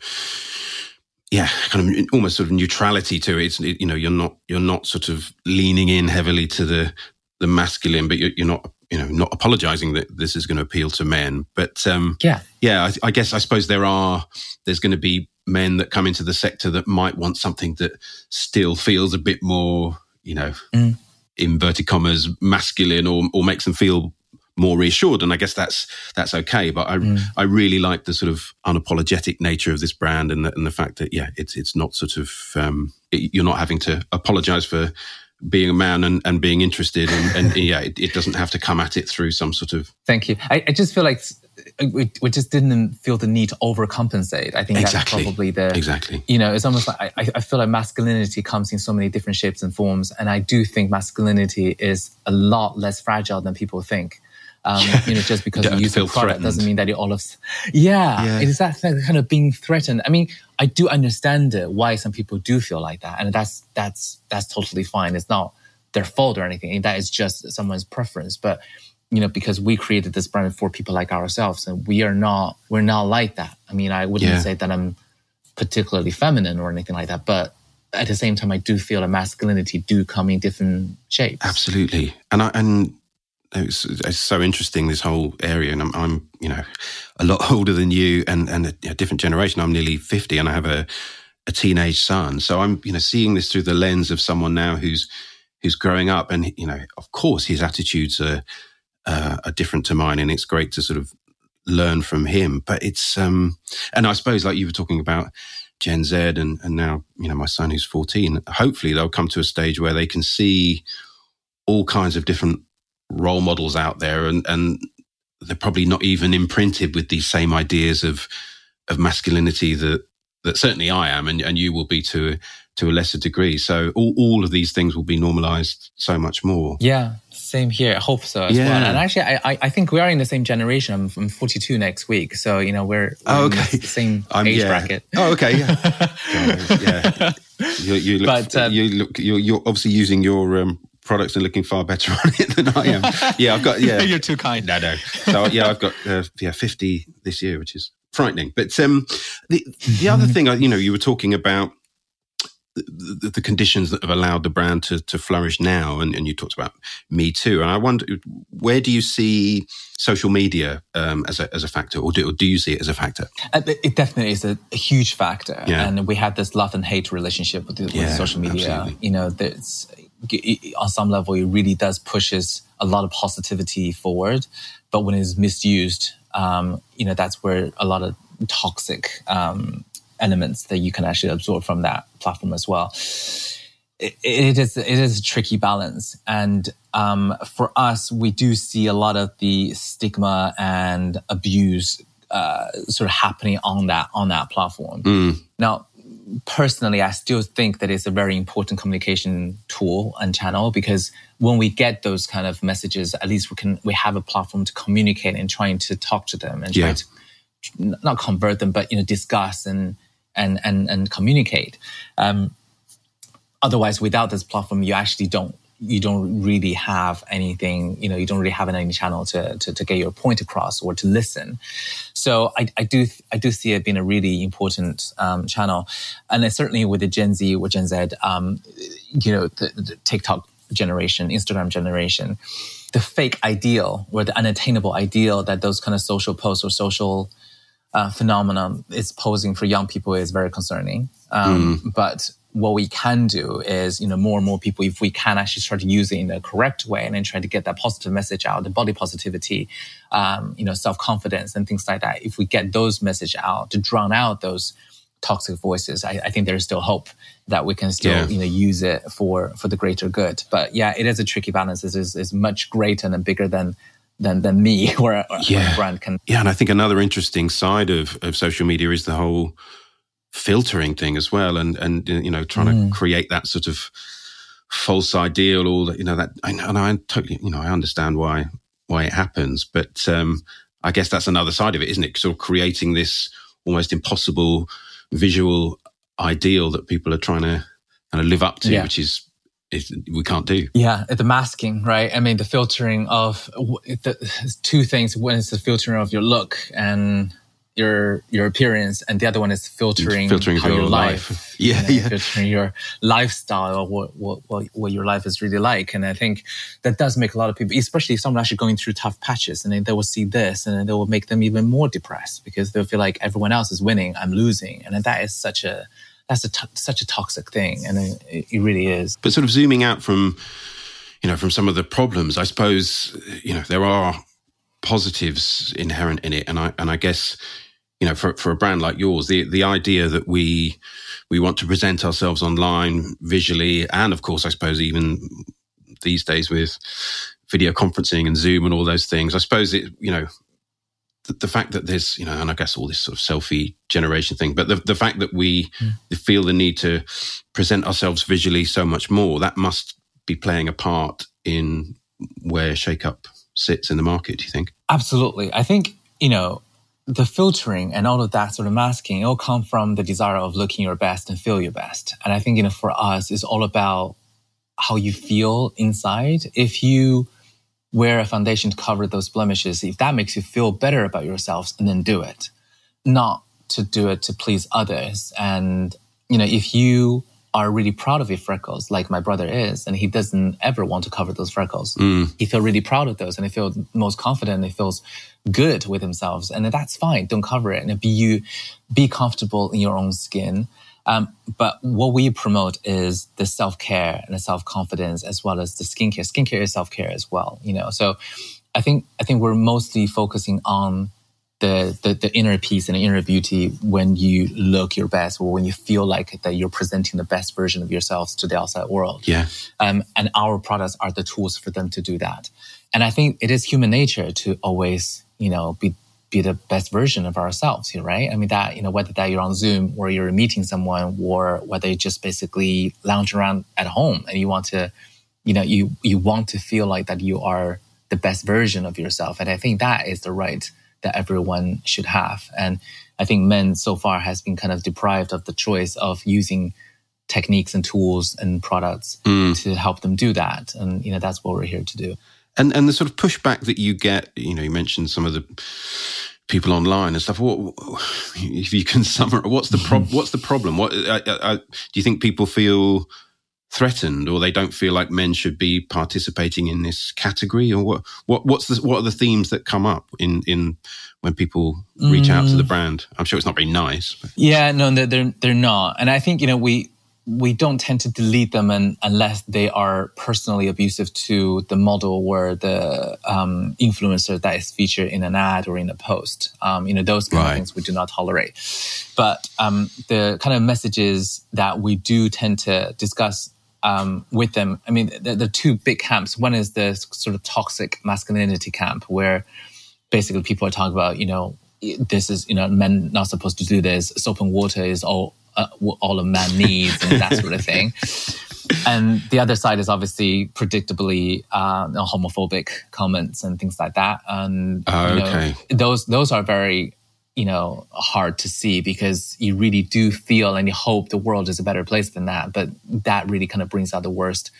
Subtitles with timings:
[1.30, 3.46] yeah, kind of almost sort of neutrality to it.
[3.46, 6.92] It's, you know, you're not you're not sort of leaning in heavily to the
[7.40, 10.62] the masculine, but you're, you're not you know not apologizing that this is going to
[10.62, 11.46] appeal to men.
[11.54, 14.24] But um, yeah, yeah, I, I guess I suppose there are
[14.64, 17.92] there's going to be men that come into the sector that might want something that
[18.30, 20.96] still feels a bit more you know mm.
[21.36, 24.12] inverted commas masculine or or makes them feel
[24.56, 27.20] more reassured and i guess that's that's okay but i mm.
[27.36, 30.70] i really like the sort of unapologetic nature of this brand and the, and the
[30.70, 34.64] fact that yeah it's it's not sort of um, it, you're not having to apologize
[34.64, 34.92] for
[35.48, 38.58] being a man and, and being interested and, and yeah it, it, doesn't have to
[38.58, 40.36] come at it through some sort of thank you.
[40.50, 41.22] I, I just feel like
[41.92, 44.54] we, we just didn't feel the need to overcompensate.
[44.54, 45.22] I think exactly.
[45.22, 46.22] that's probably the exactly.
[46.26, 49.36] you know it's almost like I, I feel like masculinity comes in so many different
[49.36, 53.82] shapes and forms and i do think masculinity is a lot less fragile than people
[53.82, 54.20] think
[54.64, 56.44] um, you know, just because you use a product threatened.
[56.44, 57.22] doesn't mean that it all of,
[57.72, 58.40] yeah, yeah.
[58.40, 60.02] it is that kind of being threatened.
[60.04, 60.28] I mean,
[60.58, 63.20] I do understand it, why some people do feel like that.
[63.20, 65.14] And that's, that's, that's totally fine.
[65.16, 65.54] It's not
[65.92, 66.82] their fault or anything.
[66.82, 68.36] That is just someone's preference.
[68.36, 68.60] But,
[69.10, 72.56] you know, because we created this brand for people like ourselves and we are not,
[72.68, 73.56] we're not like that.
[73.68, 74.40] I mean, I wouldn't yeah.
[74.40, 74.96] say that I'm
[75.56, 77.54] particularly feminine or anything like that, but
[77.92, 81.46] at the same time, I do feel that masculinity do come in different shapes.
[81.46, 82.14] Absolutely.
[82.32, 82.94] And I, and
[83.54, 86.62] it's, it's, so interesting this whole area and I'm, I'm, you know
[87.18, 89.60] a lot older than you and and a, a, different generation.
[89.60, 90.86] I'm nearly 50 and i have a,
[91.46, 92.40] a teenage son.
[92.40, 95.08] So i'm you know seeing this through the lens of someone now who's
[95.62, 98.42] who's growing up and you know of course his attitudes are
[99.06, 101.12] uh, are different to mine and it's great to sort of
[101.66, 102.62] learn from him.
[102.64, 103.56] But it's um
[103.92, 105.30] and i suppose like you were talking about
[105.80, 109.40] gen z and and now you know my son who's 14 hopefully they'll come to
[109.40, 110.84] a stage where they can see
[111.66, 112.60] all kinds of different
[113.10, 114.80] role models out there and, and
[115.40, 118.28] they're probably not even imprinted with these same ideas of
[118.88, 120.04] of masculinity that
[120.42, 122.38] that certainly I am and, and you will be to
[122.76, 123.56] to a lesser degree.
[123.56, 126.76] So all, all of these things will be normalized so much more.
[126.80, 127.94] Yeah, same here.
[127.94, 128.68] I hope so as yeah.
[128.68, 128.82] well.
[128.82, 130.94] And actually, I, I think we are in the same generation.
[130.94, 133.76] I'm, I'm 42 next week, so you know we're, we're oh, okay.
[133.76, 134.68] the same I'm, age yeah.
[134.68, 135.04] bracket.
[135.16, 136.12] Oh, okay, yeah,
[136.80, 137.32] yeah.
[137.78, 141.42] You, you look, but, um, you look, you're, you're obviously using your um, products and
[141.42, 143.34] looking far better on it than I am.
[143.38, 144.00] yeah, I've got yeah.
[144.02, 144.66] You're too kind.
[144.66, 144.96] No, no.
[144.96, 148.52] So yeah, I've got uh, yeah 50 this year, which is frightening.
[148.54, 149.06] But um,
[149.48, 149.64] the
[150.00, 151.72] the other thing, you know, you were talking about
[152.76, 156.34] the, the, conditions that have allowed the brand to, to flourish now, and, and you
[156.34, 156.72] talked about
[157.08, 158.04] Me Too, and I wonder
[158.50, 162.32] where do you see social media um, as a as a factor, or do, or
[162.32, 163.28] do you see it as a factor?
[163.52, 165.86] Uh, it definitely is a, a huge factor, yeah.
[165.86, 168.70] and we have this love and hate relationship with, with yeah, social media.
[168.70, 169.06] Absolutely.
[169.06, 169.86] You know, there's
[170.76, 174.46] on some level, it really does pushes a lot of positivity forward.
[174.90, 178.16] But when it's misused, um, you know, that's where a lot of
[178.48, 179.84] toxic um,
[180.20, 182.92] elements that you can actually absorb from that platform as well.
[183.98, 188.86] It, it is it is a tricky balance, and um, for us, we do see
[188.86, 194.50] a lot of the stigma and abuse uh, sort of happening on that on that
[194.50, 195.02] platform.
[195.04, 195.42] Mm.
[195.58, 195.86] Now,
[196.46, 201.58] personally, I still think that it's a very important communication tool and channel because when
[201.58, 204.72] we get those kind of messages, at least we can we have a platform to
[204.72, 206.86] communicate and trying to talk to them and yeah.
[206.86, 207.04] try to
[207.78, 209.96] not convert them, but you know discuss and
[210.34, 211.78] and and and communicate.
[212.16, 212.54] Um,
[213.62, 215.56] otherwise, without this platform, you actually don't
[215.86, 219.72] you don't really have anything, you know, you don't really have any channel to, to,
[219.72, 221.58] to get your point across or to listen.
[222.14, 225.86] So I, I do, I do see it being a really important um, channel.
[226.30, 228.60] And certainly with the Gen Z or Gen Z, um,
[229.10, 232.38] you know, the, the TikTok generation, Instagram generation,
[232.92, 237.30] the fake ideal or the unattainable ideal that those kind of social posts or social
[237.92, 241.08] uh, phenomenon is posing for young people is very concerning.
[241.30, 241.94] Um, mm.
[241.94, 245.38] But what we can do is, you know, more and more people, if we can
[245.38, 247.76] actually start to use it in the correct way and then try to get that
[247.76, 249.68] positive message out, the body positivity,
[250.12, 252.22] um, you know, self confidence and things like that.
[252.22, 254.72] If we get those message out to drown out those
[255.20, 257.08] toxic voices, I, I think there's still hope
[257.48, 258.26] that we can still, yeah.
[258.28, 260.44] you know, use it for for the greater good.
[260.48, 261.82] But yeah, it is a tricky balance.
[261.82, 263.74] It is is much greater and bigger than
[264.20, 265.72] than than me or, or yeah.
[265.72, 266.20] a brand can.
[266.28, 269.56] Yeah, and I think another interesting side of of social media is the whole
[270.34, 272.88] filtering thing as well, and and you know trying mm.
[272.88, 273.90] to create that sort of
[274.70, 276.30] false ideal, or you know that.
[276.42, 278.46] And I totally, you know, I understand why
[278.88, 280.42] why it happens, but um,
[280.82, 282.18] I guess that's another side of it, isn't it?
[282.18, 283.30] Sort of creating this
[283.64, 284.68] almost impossible
[285.12, 285.78] visual
[286.18, 287.64] ideal that people are trying to
[288.12, 288.82] kind of live up to, yeah.
[288.82, 289.22] which is
[290.12, 290.68] we can't do.
[290.74, 292.14] Yeah, the masking, right?
[292.14, 295.16] I mean, the filtering of the two things.
[295.16, 297.32] One is the filtering of your look and
[297.76, 301.80] your your appearance, and the other one is filtering, filtering how your, life, life yeah,
[301.82, 305.58] you know, yeah, filtering your lifestyle or what, what what what your life is really
[305.58, 305.92] like.
[305.92, 306.44] And I think
[306.82, 309.64] that does make a lot of people, especially if someone actually going through tough patches,
[309.64, 312.44] and then they will see this, and then they will make them even more depressed
[312.44, 315.88] because they'll feel like everyone else is winning, I'm losing, and that is such a
[316.28, 319.16] that's a t- such a toxic thing, and it, it really is.
[319.20, 320.36] But sort of zooming out from
[321.22, 324.14] you know from some of the problems, I suppose you know there are
[324.80, 327.36] positives inherent in it, and I and I guess
[328.00, 330.78] you know, for, for a brand like yours, the, the idea that we,
[331.30, 333.88] we want to present ourselves online visually.
[333.90, 335.28] And of course, I suppose even
[336.02, 336.78] these days with
[337.50, 340.26] video conferencing and Zoom and all those things, I suppose it, you know,
[341.24, 343.76] the, the, fact that there's, you know, and I guess all this sort of selfie
[343.88, 346.18] generation thing, but the, the fact that we mm.
[346.18, 347.02] feel the need to
[347.54, 351.94] present ourselves visually so much more, that must be playing a part in
[352.42, 354.72] where Shakeup sits in the market, do you think?
[354.90, 355.52] Absolutely.
[355.52, 356.62] I think, you know,
[357.06, 360.36] the filtering and all of that sort of masking it all come from the desire
[360.36, 362.14] of looking your best and feel your best.
[362.24, 364.16] And I think, you know, for us, it's all about
[364.78, 366.50] how you feel inside.
[366.54, 367.28] If you
[367.92, 371.74] wear a foundation to cover those blemishes, if that makes you feel better about yourselves,
[371.78, 372.50] and then do it,
[373.04, 375.32] not to do it to please others.
[375.38, 375.94] And,
[376.28, 377.22] you know, if you
[377.54, 381.04] are really proud of your freckles, like my brother is, and he doesn't ever want
[381.04, 381.94] to cover those freckles.
[381.94, 382.34] Mm.
[382.36, 384.56] He feels really proud of those and he feels most confident.
[384.56, 385.02] and He feels
[385.50, 387.26] good with themselves, and that's fine.
[387.26, 388.42] Don't cover it and be you,
[388.92, 390.68] be comfortable in your own skin.
[391.06, 391.28] Um,
[391.58, 395.76] but what we promote is the self care and the self confidence, as well as
[395.76, 396.20] the skincare.
[396.20, 397.90] Skincare is self care as well, you know.
[397.90, 398.16] So,
[398.74, 401.10] I think I think we're mostly focusing on
[401.60, 405.50] the, the, the inner peace and the inner beauty when you look your best or
[405.52, 408.88] when you feel like that you're presenting the best version of yourselves to the outside
[408.88, 409.26] world.
[409.26, 409.46] Yeah.
[409.80, 412.50] Um, and our products are the tools for them to do that.
[412.92, 415.94] And I think it is human nature to always, you know, be
[416.30, 418.28] be the best version of ourselves here, right?
[418.32, 421.58] I mean that, you know, whether that you're on Zoom or you're meeting someone or
[421.64, 424.90] whether you just basically lounge around at home and you want to,
[425.44, 428.98] you know, you you want to feel like that you are the best version of
[428.98, 429.38] yourself.
[429.40, 430.68] And I think that is the right
[431.02, 432.48] that everyone should have.
[432.58, 432.80] And
[433.18, 436.74] I think men so far has been kind of deprived of the choice of using
[437.28, 439.60] techniques and tools and products mm.
[439.62, 440.74] to help them do that.
[440.74, 442.16] And you know that's what we're here to do.
[442.56, 445.32] And and the sort of pushback that you get, you know, you mentioned some of
[445.32, 445.44] the
[446.48, 447.40] people online and stuff.
[447.40, 447.74] What
[448.36, 449.44] if you can summarize?
[449.44, 450.78] What's the pro- What's the problem?
[450.78, 451.62] What I, I, do
[451.94, 453.08] you think people feel
[453.74, 458.06] threatened or they don't feel like men should be participating in this category or what
[458.26, 460.76] what what's the, what are the themes that come up in in
[461.22, 462.30] when people reach mm.
[462.30, 462.68] out to the mm.
[462.68, 464.30] brand i'm sure it's not very nice but.
[464.36, 466.88] yeah no they're they're not and i think you know we
[467.26, 472.26] we don't tend to delete them and, unless they are personally abusive to the model
[472.26, 476.54] or the um, influencer that is featured in an ad or in a post.
[476.60, 477.50] Um, you know, those kind right.
[477.50, 478.52] of things we do not tolerate.
[479.16, 483.50] But um, the kind of messages that we do tend to discuss
[483.82, 484.80] um, with them.
[484.86, 486.36] I mean, the, the two big camps.
[486.36, 489.46] One is the sort of toxic masculinity camp, where
[490.10, 493.64] basically people are talking about, you know, this is, you know, men not supposed to
[493.64, 494.12] do this.
[494.16, 495.66] Soap and water is all uh,
[496.00, 497.92] all a man needs, and that sort of thing.
[498.86, 504.20] and the other side is obviously predictably uh, homophobic comments and things like that.
[504.28, 505.54] And uh, okay.
[505.70, 506.94] know, those those are very
[507.36, 511.48] you know, hard to see because you really do feel and you hope the world
[511.48, 512.52] is a better place than that.
[512.52, 514.50] But that really kind of brings out the worst,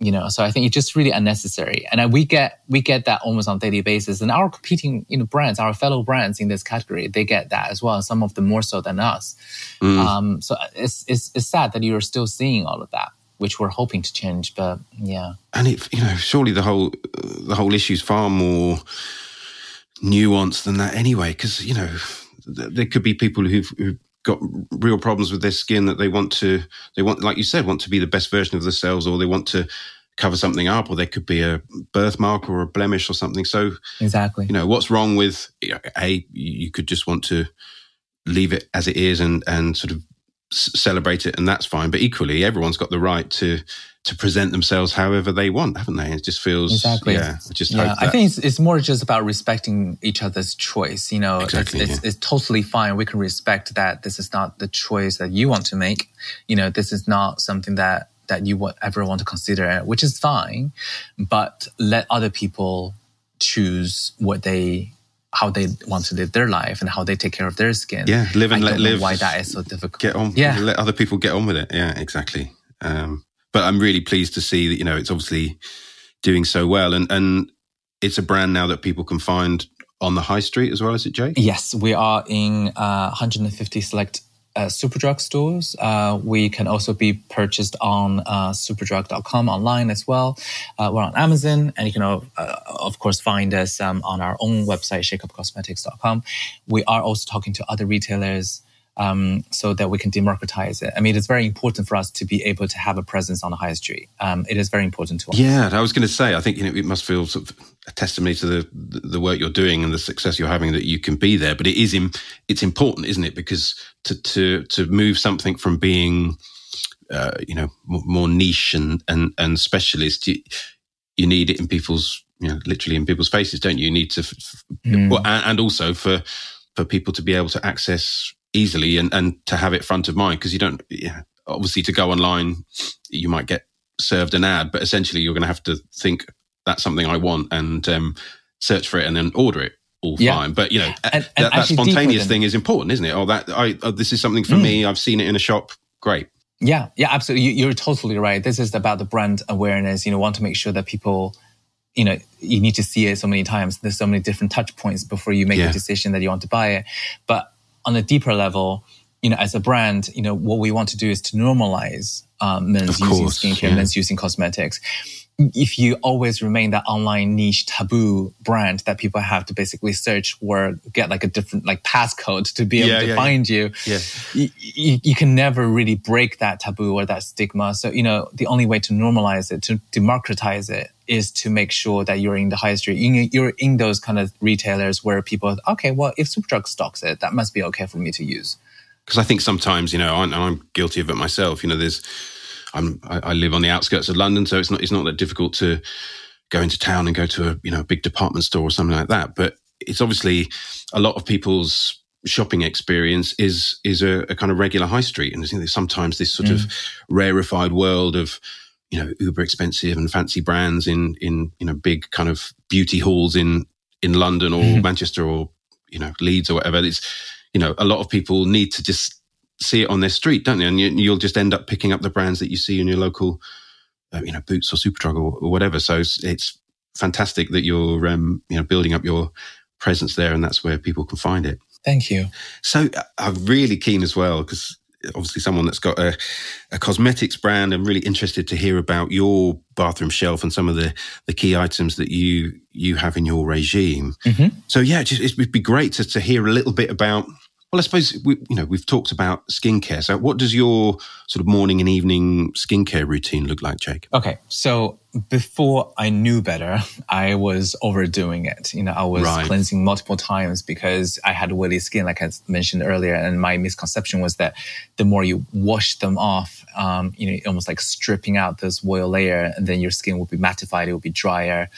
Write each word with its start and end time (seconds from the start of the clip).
you 0.00 0.10
know. 0.10 0.28
So 0.28 0.42
I 0.42 0.50
think 0.50 0.66
it's 0.66 0.74
just 0.74 0.96
really 0.96 1.10
unnecessary. 1.10 1.86
And 1.92 2.12
we 2.12 2.24
get 2.24 2.60
we 2.68 2.80
get 2.80 3.04
that 3.04 3.20
almost 3.22 3.48
on 3.48 3.58
daily 3.58 3.82
basis. 3.82 4.20
And 4.20 4.30
our 4.30 4.50
competing, 4.50 5.06
you 5.08 5.18
know, 5.18 5.26
brands, 5.26 5.58
our 5.58 5.74
fellow 5.74 6.02
brands 6.02 6.40
in 6.40 6.48
this 6.48 6.62
category, 6.62 7.06
they 7.06 7.24
get 7.24 7.50
that 7.50 7.70
as 7.70 7.82
well. 7.82 8.02
Some 8.02 8.22
of 8.22 8.34
them 8.34 8.46
more 8.46 8.62
so 8.62 8.80
than 8.80 8.98
us. 8.98 9.36
Mm. 9.80 9.98
Um, 9.98 10.40
so 10.40 10.56
it's, 10.74 11.04
it's 11.06 11.30
it's 11.34 11.46
sad 11.46 11.72
that 11.72 11.82
you're 11.82 12.00
still 12.00 12.26
seeing 12.26 12.66
all 12.66 12.82
of 12.82 12.90
that 12.90 13.10
which 13.38 13.58
we're 13.58 13.68
hoping 13.68 14.02
to 14.02 14.12
change. 14.12 14.54
But 14.54 14.80
yeah, 14.98 15.34
and 15.54 15.66
it 15.66 15.88
you 15.92 16.02
know 16.02 16.14
surely 16.16 16.52
the 16.52 16.62
whole 16.62 16.92
the 17.14 17.54
whole 17.54 17.72
issue 17.72 17.94
is 17.94 18.02
far 18.02 18.28
more 18.28 18.78
nuanced 20.02 20.64
than 20.64 20.76
that 20.76 20.94
anyway, 20.94 21.30
because 21.30 21.64
you 21.64 21.74
know 21.74 21.88
there 22.46 22.86
could 22.86 23.02
be 23.02 23.14
people 23.14 23.46
who've, 23.46 23.68
who've 23.78 23.98
got 24.22 24.38
real 24.70 24.98
problems 24.98 25.32
with 25.32 25.42
their 25.42 25.50
skin 25.50 25.86
that 25.86 25.98
they 25.98 26.08
want 26.08 26.30
to 26.30 26.62
they 26.94 27.02
want 27.02 27.22
like 27.22 27.36
you 27.36 27.42
said 27.42 27.66
want 27.66 27.80
to 27.80 27.90
be 27.90 27.98
the 27.98 28.06
best 28.06 28.30
version 28.30 28.56
of 28.56 28.62
themselves 28.62 29.06
or 29.06 29.18
they 29.18 29.26
want 29.26 29.46
to 29.46 29.66
cover 30.20 30.36
something 30.36 30.68
up 30.68 30.90
or 30.90 30.96
there 30.96 31.06
could 31.06 31.26
be 31.26 31.40
a 31.40 31.62
birthmark 31.92 32.48
or 32.48 32.60
a 32.60 32.66
blemish 32.66 33.08
or 33.08 33.14
something. 33.14 33.44
So 33.44 33.72
exactly. 34.00 34.46
you 34.46 34.52
know 34.52 34.66
what's 34.66 34.90
wrong 34.90 35.16
with 35.16 35.50
a 35.98 36.24
you 36.30 36.70
could 36.70 36.86
just 36.86 37.06
want 37.06 37.24
to 37.24 37.46
leave 38.26 38.52
it 38.52 38.68
as 38.74 38.86
it 38.86 38.96
is 38.96 39.18
and 39.18 39.42
and 39.46 39.76
sort 39.76 39.90
of 39.90 40.02
celebrate 40.52 41.26
it 41.26 41.38
and 41.38 41.46
that's 41.46 41.66
fine. 41.66 41.90
But 41.90 42.00
equally 42.00 42.44
everyone's 42.44 42.76
got 42.76 42.90
the 42.90 42.98
right 42.98 43.28
to 43.30 43.60
to 44.02 44.16
present 44.16 44.50
themselves 44.50 44.94
however 44.94 45.30
they 45.30 45.50
want 45.50 45.76
haven't 45.76 45.96
they? 45.96 46.12
It 46.12 46.24
just 46.24 46.40
feels 46.40 46.72
exactly. 46.72 47.14
yeah 47.14 47.36
I 47.48 47.52
just 47.52 47.72
yeah, 47.72 47.94
I 48.00 48.08
think 48.08 48.26
it's, 48.26 48.38
it's, 48.38 48.58
more 48.58 48.78
just 48.80 49.02
about 49.02 49.24
respecting 49.24 49.98
each 50.00 50.22
other's 50.22 50.54
choice 50.54 51.12
you 51.12 51.20
know 51.20 51.40
exactly, 51.40 51.80
it's, 51.80 51.98
it's, 51.98 52.04
it's, 52.04 52.16
totally 52.16 52.62
fine. 52.62 52.96
We 52.96 53.04
can 53.04 53.18
respect 53.18 53.74
that 53.74 54.02
this 54.02 54.18
is 54.18 54.32
not 54.32 54.58
the 54.58 54.68
choice 54.68 55.18
that 55.18 55.30
you 55.30 55.48
want 55.48 55.66
to 55.66 55.76
make. 55.76 56.10
You 56.48 56.56
know 56.56 56.70
this 56.70 56.92
is 56.92 57.06
not 57.06 57.40
something 57.40 57.74
that 57.74 58.10
that 58.28 58.46
you 58.46 58.56
would 58.56 58.74
ever 58.80 59.04
want 59.04 59.18
to 59.18 59.24
consider 59.24 59.80
which 59.84 60.02
is 60.02 60.18
fine. 60.18 60.72
But 61.18 61.68
let 61.78 62.06
other 62.08 62.30
people 62.30 62.94
choose 63.40 64.12
what 64.18 64.42
they 64.42 64.92
how 65.32 65.50
they 65.50 65.68
want 65.86 66.04
to 66.06 66.14
live 66.14 66.32
their 66.32 66.48
life 66.48 66.80
and 66.80 66.90
how 66.90 67.04
they 67.04 67.14
take 67.16 67.32
care 67.32 67.46
of 67.46 67.56
their 67.56 67.72
skin. 67.72 68.04
Yeah, 68.06 68.26
live 68.34 68.52
and 68.52 68.64
let 68.64 68.80
live. 68.80 69.00
Why 69.00 69.16
that 69.16 69.40
is 69.40 69.52
so 69.52 69.62
difficult? 69.62 70.00
Get 70.00 70.16
on. 70.16 70.32
Yeah, 70.34 70.58
let 70.60 70.78
other 70.78 70.92
people 70.92 71.18
get 71.18 71.32
on 71.32 71.46
with 71.46 71.56
it. 71.56 71.70
Yeah, 71.72 71.98
exactly. 71.98 72.52
Um, 72.80 73.24
but 73.52 73.64
I'm 73.64 73.78
really 73.78 74.00
pleased 74.00 74.34
to 74.34 74.40
see 74.40 74.68
that 74.68 74.78
you 74.78 74.84
know 74.84 74.96
it's 74.96 75.10
obviously 75.10 75.58
doing 76.22 76.44
so 76.44 76.66
well, 76.66 76.94
and 76.94 77.10
and 77.10 77.50
it's 78.00 78.18
a 78.18 78.22
brand 78.22 78.52
now 78.52 78.66
that 78.66 78.82
people 78.82 79.04
can 79.04 79.18
find 79.18 79.66
on 80.00 80.14
the 80.14 80.22
high 80.22 80.40
street 80.40 80.72
as 80.72 80.82
well. 80.82 80.94
Is 80.94 81.06
it, 81.06 81.12
Jake? 81.12 81.34
Yes, 81.36 81.74
we 81.74 81.94
are 81.94 82.24
in 82.26 82.68
uh, 82.76 83.08
150 83.10 83.80
select 83.80 84.22
uh, 84.56 84.66
Superdrug 84.66 85.20
stores. 85.20 85.76
Uh, 85.78 86.18
we 86.22 86.48
can 86.48 86.66
also 86.66 86.92
be 86.92 87.14
purchased 87.14 87.76
on 87.80 88.20
uh, 88.20 88.50
superdrug.com 88.50 89.48
online 89.48 89.90
as 89.90 90.06
well. 90.06 90.38
Uh, 90.78 90.90
we're 90.92 91.02
on 91.02 91.16
Amazon, 91.16 91.72
and 91.76 91.86
you 91.86 91.92
can, 91.92 92.02
uh, 92.02 92.20
of 92.66 92.98
course, 92.98 93.20
find 93.20 93.54
us 93.54 93.80
um, 93.80 94.02
on 94.04 94.20
our 94.20 94.36
own 94.40 94.66
website, 94.66 95.00
shakeupcosmetics.com. 95.00 96.22
We 96.66 96.84
are 96.84 97.02
also 97.02 97.30
talking 97.30 97.52
to 97.54 97.64
other 97.70 97.86
retailers 97.86 98.62
um, 99.00 99.44
so 99.50 99.72
that 99.72 99.88
we 99.88 99.96
can 99.96 100.10
democratize 100.10 100.82
it. 100.82 100.92
I 100.94 101.00
mean, 101.00 101.16
it's 101.16 101.26
very 101.26 101.46
important 101.46 101.88
for 101.88 101.96
us 101.96 102.10
to 102.10 102.26
be 102.26 102.44
able 102.44 102.68
to 102.68 102.78
have 102.78 102.98
a 102.98 103.02
presence 103.02 103.42
on 103.42 103.50
the 103.50 103.56
high 103.56 103.72
street. 103.72 104.10
Um, 104.20 104.44
it 104.46 104.58
is 104.58 104.68
very 104.68 104.84
important 104.84 105.22
to 105.22 105.30
us. 105.30 105.38
Yeah, 105.38 105.70
I 105.72 105.80
was 105.80 105.94
going 105.94 106.06
to 106.06 106.12
say, 106.12 106.34
I 106.34 106.40
think 106.42 106.58
you 106.58 106.64
know, 106.64 106.78
it 106.78 106.84
must 106.84 107.04
feel 107.04 107.26
sort 107.26 107.50
of 107.50 107.56
a 107.88 107.92
testimony 107.92 108.34
to 108.34 108.46
the 108.46 108.68
the 108.72 109.18
work 109.18 109.38
you're 109.38 109.48
doing 109.48 109.82
and 109.82 109.92
the 109.92 109.98
success 109.98 110.38
you're 110.38 110.48
having 110.48 110.72
that 110.72 110.84
you 110.84 111.00
can 111.00 111.16
be 111.16 111.38
there. 111.38 111.54
But 111.54 111.66
it 111.66 111.80
is 111.80 111.94
in, 111.94 112.10
it's 112.46 112.62
important, 112.62 113.06
isn't 113.06 113.24
it? 113.24 113.34
Because 113.34 113.74
to 114.04 114.20
to 114.20 114.64
to 114.64 114.84
move 114.86 115.18
something 115.18 115.56
from 115.56 115.78
being 115.78 116.36
uh, 117.10 117.32
you 117.48 117.54
know 117.54 117.68
more 117.86 118.28
niche 118.28 118.74
and 118.74 119.02
and 119.08 119.32
and 119.38 119.58
specialist, 119.58 120.26
you, 120.26 120.42
you 121.16 121.26
need 121.26 121.48
it 121.48 121.58
in 121.58 121.68
people's 121.68 122.22
you 122.38 122.48
know 122.48 122.58
literally 122.66 122.96
in 122.96 123.06
people's 123.06 123.30
faces, 123.30 123.60
don't 123.60 123.78
you? 123.78 123.86
You 123.86 123.92
need 123.92 124.10
to, 124.10 124.20
mm. 124.20 125.10
well, 125.10 125.22
and, 125.24 125.46
and 125.46 125.60
also 125.60 125.94
for 125.94 126.22
for 126.76 126.84
people 126.84 127.14
to 127.14 127.22
be 127.22 127.32
able 127.32 127.48
to 127.48 127.66
access 127.66 128.34
easily 128.52 128.96
and, 128.96 129.12
and 129.14 129.44
to 129.46 129.56
have 129.56 129.72
it 129.72 129.84
front 129.84 130.08
of 130.08 130.16
mind 130.16 130.38
because 130.38 130.52
you 130.52 130.58
don't 130.58 130.82
yeah, 130.88 131.22
obviously 131.46 131.82
to 131.82 131.92
go 131.92 132.10
online 132.10 132.56
you 133.08 133.28
might 133.28 133.46
get 133.46 133.66
served 134.00 134.34
an 134.34 134.44
ad 134.44 134.72
but 134.72 134.82
essentially 134.82 135.20
you're 135.20 135.34
going 135.34 135.42
to 135.42 135.46
have 135.46 135.62
to 135.62 135.76
think 135.94 136.26
that's 136.66 136.82
something 136.82 137.06
i 137.06 137.16
want 137.16 137.48
and 137.52 137.88
um, 137.88 138.14
search 138.60 138.88
for 138.88 138.98
it 138.98 139.06
and 139.06 139.16
then 139.16 139.30
order 139.34 139.60
it 139.60 139.72
all 140.02 140.16
yeah. 140.18 140.34
fine 140.34 140.52
but 140.52 140.72
you 140.72 140.78
know 140.78 140.92
and, 141.12 141.28
and 141.36 141.44
that, 141.44 141.52
that 141.52 141.66
spontaneous 141.66 142.26
thing 142.26 142.42
is 142.42 142.54
important 142.54 142.90
isn't 142.92 143.04
it 143.04 143.12
oh 143.12 143.26
that 143.26 143.48
i 143.50 143.76
oh, 143.82 143.90
this 143.90 144.12
is 144.12 144.20
something 144.20 144.44
for 144.44 144.54
mm. 144.54 144.62
me 144.62 144.84
i've 144.84 144.98
seen 144.98 145.20
it 145.20 145.28
in 145.28 145.36
a 145.36 145.40
shop 145.40 145.72
great 146.00 146.28
yeah 146.60 146.88
yeah 146.96 147.08
absolutely 147.10 147.50
you're 147.50 147.72
totally 147.74 148.18
right 148.18 148.42
this 148.42 148.58
is 148.58 148.74
about 148.74 148.98
the 148.98 149.04
brand 149.04 149.42
awareness 149.48 150.06
you 150.06 150.12
know 150.12 150.18
want 150.18 150.34
to 150.34 150.42
make 150.42 150.56
sure 150.56 150.72
that 150.72 150.86
people 150.86 151.34
you 151.94 152.04
know 152.04 152.16
you 152.38 152.60
need 152.60 152.74
to 152.74 152.82
see 152.82 153.06
it 153.06 153.18
so 153.18 153.26
many 153.26 153.42
times 153.42 153.78
there's 153.78 153.98
so 153.98 154.06
many 154.06 154.22
different 154.22 154.50
touch 154.50 154.74
points 154.76 155.04
before 155.04 155.32
you 155.32 155.46
make 155.46 155.58
yeah. 155.58 155.68
a 155.68 155.72
decision 155.72 156.12
that 156.12 156.22
you 156.22 156.28
want 156.28 156.42
to 156.42 156.48
buy 156.48 156.68
it 156.68 156.84
but 157.26 157.49
on 157.84 157.96
a 157.96 158.02
deeper 158.02 158.34
level, 158.34 158.84
you 159.22 159.30
know, 159.30 159.36
as 159.36 159.54
a 159.54 159.60
brand, 159.60 160.08
you 160.14 160.22
know, 160.22 160.34
what 160.34 160.58
we 160.58 160.70
want 160.70 160.88
to 160.90 160.96
do 160.96 161.10
is 161.10 161.20
to 161.22 161.36
normalize 161.36 162.24
um, 162.40 162.72
men's 162.72 163.00
using 163.00 163.26
skincare, 163.26 163.70
yeah. 163.70 163.74
men's 163.74 163.96
using 163.96 164.16
cosmetics. 164.16 164.80
If 165.38 165.78
you 165.78 165.94
always 166.02 166.42
remain 166.42 166.70
that 166.72 166.84
online 166.86 167.34
niche 167.34 167.64
taboo 167.64 168.34
brand 168.42 168.80
that 168.80 168.98
people 168.98 169.22
have 169.22 169.46
to 169.46 169.54
basically 169.54 169.94
search 169.94 170.36
or 170.42 170.74
get 170.92 171.08
like 171.08 171.24
a 171.24 171.26
different 171.26 171.64
like 171.64 171.82
passcode 171.82 172.52
to 172.54 172.66
be 172.66 172.80
able 172.80 172.90
yeah, 172.90 173.00
to 173.00 173.06
yeah, 173.06 173.14
find 173.14 173.48
you, 173.48 173.70
you, 173.84 174.48
you, 174.58 174.98
you 175.02 175.14
can 175.14 175.34
never 175.34 175.66
really 175.66 175.94
break 175.94 176.38
that 176.38 176.60
taboo 176.60 176.94
or 176.94 177.06
that 177.06 177.22
stigma. 177.22 177.74
So, 177.74 177.90
you 177.90 178.02
know, 178.02 178.28
the 178.34 178.46
only 178.46 178.66
way 178.66 178.80
to 178.80 178.92
normalize 178.92 179.50
it, 179.50 179.62
to 179.62 179.80
democratize 179.92 180.68
it 180.68 180.90
is 181.10 181.32
to 181.32 181.50
make 181.50 181.72
sure 181.72 182.04
that 182.04 182.20
you're 182.20 182.36
in 182.36 182.50
the 182.50 182.56
high 182.56 182.76
street, 182.76 182.96
you're 183.32 183.52
in 183.58 183.78
those 183.78 183.98
kind 183.98 184.18
of 184.18 184.32
retailers 184.40 185.02
where 185.02 185.20
people, 185.20 185.48
are, 185.48 185.72
okay, 185.72 185.90
well, 185.90 186.12
if 186.16 186.28
Superdrug 186.28 186.68
stocks 186.68 187.02
it, 187.02 187.18
that 187.18 187.32
must 187.32 187.52
be 187.52 187.64
okay 187.64 187.86
for 187.86 187.98
me 187.98 188.12
to 188.12 188.24
use. 188.24 188.56
Because 189.04 189.18
I 189.18 189.24
think 189.24 189.40
sometimes, 189.40 189.92
you 189.92 189.98
know, 189.98 190.14
I'm, 190.14 190.32
I'm, 190.32 190.68
guilty 190.72 191.00
of 191.00 191.10
it 191.10 191.16
myself. 191.16 191.64
You 191.64 191.68
know, 191.68 191.76
there's, 191.76 192.00
I'm, 192.74 193.00
I, 193.02 193.32
live 193.32 193.54
on 193.54 193.62
the 193.62 193.68
outskirts 193.68 194.08
of 194.08 194.16
London, 194.16 194.46
so 194.46 194.60
it's 194.60 194.70
not, 194.70 194.82
it's 194.82 194.92
not 194.92 195.04
that 195.04 195.16
difficult 195.16 195.52
to 195.54 195.80
go 196.50 196.60
into 196.60 196.78
town 196.78 197.08
and 197.08 197.16
go 197.16 197.26
to 197.26 197.50
a, 197.50 197.56
you 197.64 197.72
know, 197.72 197.80
a 197.80 197.84
big 197.84 198.02
department 198.02 198.44
store 198.44 198.62
or 198.62 198.70
something 198.70 198.96
like 198.96 199.08
that. 199.08 199.34
But 199.34 199.56
it's 199.80 200.00
obviously 200.00 200.48
a 200.92 201.00
lot 201.00 201.16
of 201.16 201.26
people's 201.26 201.98
shopping 202.24 202.62
experience 202.62 203.34
is 203.38 203.80
is 203.82 204.02
a, 204.02 204.20
a, 204.28 204.36
kind 204.36 204.52
of 204.52 204.58
regular 204.58 204.86
high 204.86 205.00
street, 205.00 205.34
and 205.34 205.42
I 205.42 205.46
think 205.48 205.68
sometimes 205.68 206.18
this 206.18 206.32
sort 206.32 206.50
mm. 206.50 206.54
of 206.54 206.72
rarefied 207.08 207.72
world 207.72 208.14
of 208.14 208.38
you 208.90 209.02
know 209.02 209.12
uber 209.20 209.42
expensive 209.42 209.96
and 209.96 210.10
fancy 210.10 210.40
brands 210.40 210.86
in 210.86 211.14
in 211.20 211.52
you 211.58 211.66
know 211.66 211.74
big 211.74 212.10
kind 212.10 212.28
of 212.28 212.52
beauty 212.68 212.98
halls 212.98 213.36
in 213.36 213.66
in 214.02 214.14
London 214.14 214.52
or 214.52 214.62
mm-hmm. 214.62 214.82
Manchester 214.82 215.24
or 215.24 215.50
you 215.90 215.98
know 215.98 216.12
Leeds 216.20 216.50
or 216.50 216.54
whatever. 216.54 216.78
It's 216.78 217.00
you 217.52 217.60
know 217.60 217.74
a 217.78 217.84
lot 217.84 218.00
of 218.00 218.08
people 218.08 218.46
need 218.46 218.72
to 218.72 218.82
just 218.82 219.20
see 219.62 219.82
it 219.82 219.90
on 219.90 220.00
their 220.00 220.10
street, 220.10 220.44
don't 220.44 220.58
they? 220.58 220.64
And 220.64 220.80
you, 220.80 221.10
will 221.10 221.18
just 221.18 221.36
end 221.36 221.52
up 221.52 221.66
picking 221.66 221.92
up 221.92 222.00
the 222.00 222.10
brands 222.10 222.40
that 222.40 222.50
you 222.50 222.56
see 222.56 222.80
in 222.80 222.88
your 222.88 222.96
local, 222.96 223.40
uh, 224.12 224.22
you 224.24 224.32
know, 224.32 224.40
Boots 224.40 224.72
or 224.72 224.76
Superdrug 224.76 225.16
or, 225.16 225.38
or 225.38 225.50
whatever. 225.50 225.78
So 225.78 225.98
it's, 225.98 226.22
it's, 226.24 226.56
fantastic 226.96 227.50
that 227.50 227.62
you're 227.62 228.04
um, 228.08 228.42
you 228.48 228.56
know 228.56 228.64
building 228.64 228.92
up 228.92 229.04
your 229.04 229.30
presence 229.78 230.16
there, 230.16 230.34
and 230.34 230.42
that's 230.42 230.64
where 230.64 230.76
people 230.76 231.06
can 231.06 231.16
find 231.16 231.46
it. 231.46 231.58
Thank 231.84 232.10
you. 232.10 232.26
So 232.62 232.88
uh, 232.96 233.02
I'm 233.16 233.44
really 233.46 233.76
keen 233.76 234.02
as 234.02 234.16
well 234.16 234.42
because 234.42 234.76
obviously 235.08 235.40
someone 235.40 235.64
that's 235.64 235.78
got 235.78 235.98
a, 235.98 236.16
a, 236.72 236.78
cosmetics 236.78 237.36
brand 237.36 237.72
and 237.72 237.86
really 237.86 238.00
interested 238.00 238.46
to 238.48 238.56
hear 238.56 238.78
about 238.78 239.10
your 239.10 239.58
bathroom 239.74 240.10
shelf 240.10 240.42
and 240.42 240.52
some 240.52 240.68
of 240.68 240.76
the, 240.76 240.92
the 241.26 241.32
key 241.32 241.56
items 241.56 241.96
that 241.96 242.10
you 242.10 242.52
you 242.72 242.96
have 242.96 243.16
in 243.16 243.26
your 243.26 243.46
regime. 243.46 244.14
Mm-hmm. 244.24 244.58
So 244.68 244.80
yeah, 244.80 245.02
just, 245.02 245.20
it 245.20 245.36
would 245.38 245.50
be 245.50 245.60
great 245.60 245.92
to, 245.94 246.04
to 246.04 246.20
hear 246.20 246.46
a 246.46 246.52
little 246.52 246.72
bit 246.72 246.90
about 246.90 247.26
well, 247.72 247.78
I 247.78 247.82
suppose 247.82 248.18
we, 248.24 248.36
you 248.48 248.56
know 248.56 248.64
we've 248.64 248.84
talked 248.84 249.12
about 249.12 249.46
skincare. 249.46 250.02
So, 250.02 250.18
what 250.18 250.38
does 250.38 250.54
your 250.54 250.98
sort 251.28 251.40
of 251.40 251.46
morning 251.46 251.78
and 251.80 251.88
evening 251.88 252.52
skincare 252.54 253.06
routine 253.06 253.46
look 253.46 253.62
like, 253.62 253.78
Jake? 253.78 254.08
Okay, 254.12 254.38
so 254.48 254.98
before 255.28 255.92
I 255.96 256.10
knew 256.10 256.40
better, 256.40 256.78
I 257.08 257.34
was 257.34 257.74
overdoing 257.82 258.46
it. 258.46 258.72
You 258.74 258.82
know, 258.82 258.92
I 258.92 259.04
was 259.04 259.22
right. 259.22 259.46
cleansing 259.46 259.84
multiple 259.84 260.16
times 260.16 260.62
because 260.62 261.18
I 261.24 261.32
had 261.32 261.52
oily 261.52 261.78
skin, 261.78 262.06
like 262.06 262.22
I 262.22 262.30
mentioned 262.46 262.82
earlier. 262.82 263.14
And 263.14 263.40
my 263.40 263.56
misconception 263.56 264.20
was 264.20 264.36
that 264.36 264.54
the 264.96 265.04
more 265.04 265.24
you 265.24 265.44
wash 265.52 265.98
them 265.98 266.16
off, 266.16 266.64
um, 266.76 267.12
you 267.16 267.30
know, 267.30 267.38
almost 267.46 267.66
like 267.66 267.80
stripping 267.80 268.36
out 268.36 268.58
this 268.58 268.84
oil 268.84 269.08
layer, 269.08 269.52
and 269.56 269.66
then 269.66 269.80
your 269.80 269.90
skin 269.90 270.18
will 270.18 270.26
be 270.26 270.36
mattified, 270.36 270.86
it 270.86 270.92
will 270.92 271.00
be 271.00 271.10
drier. 271.10 271.68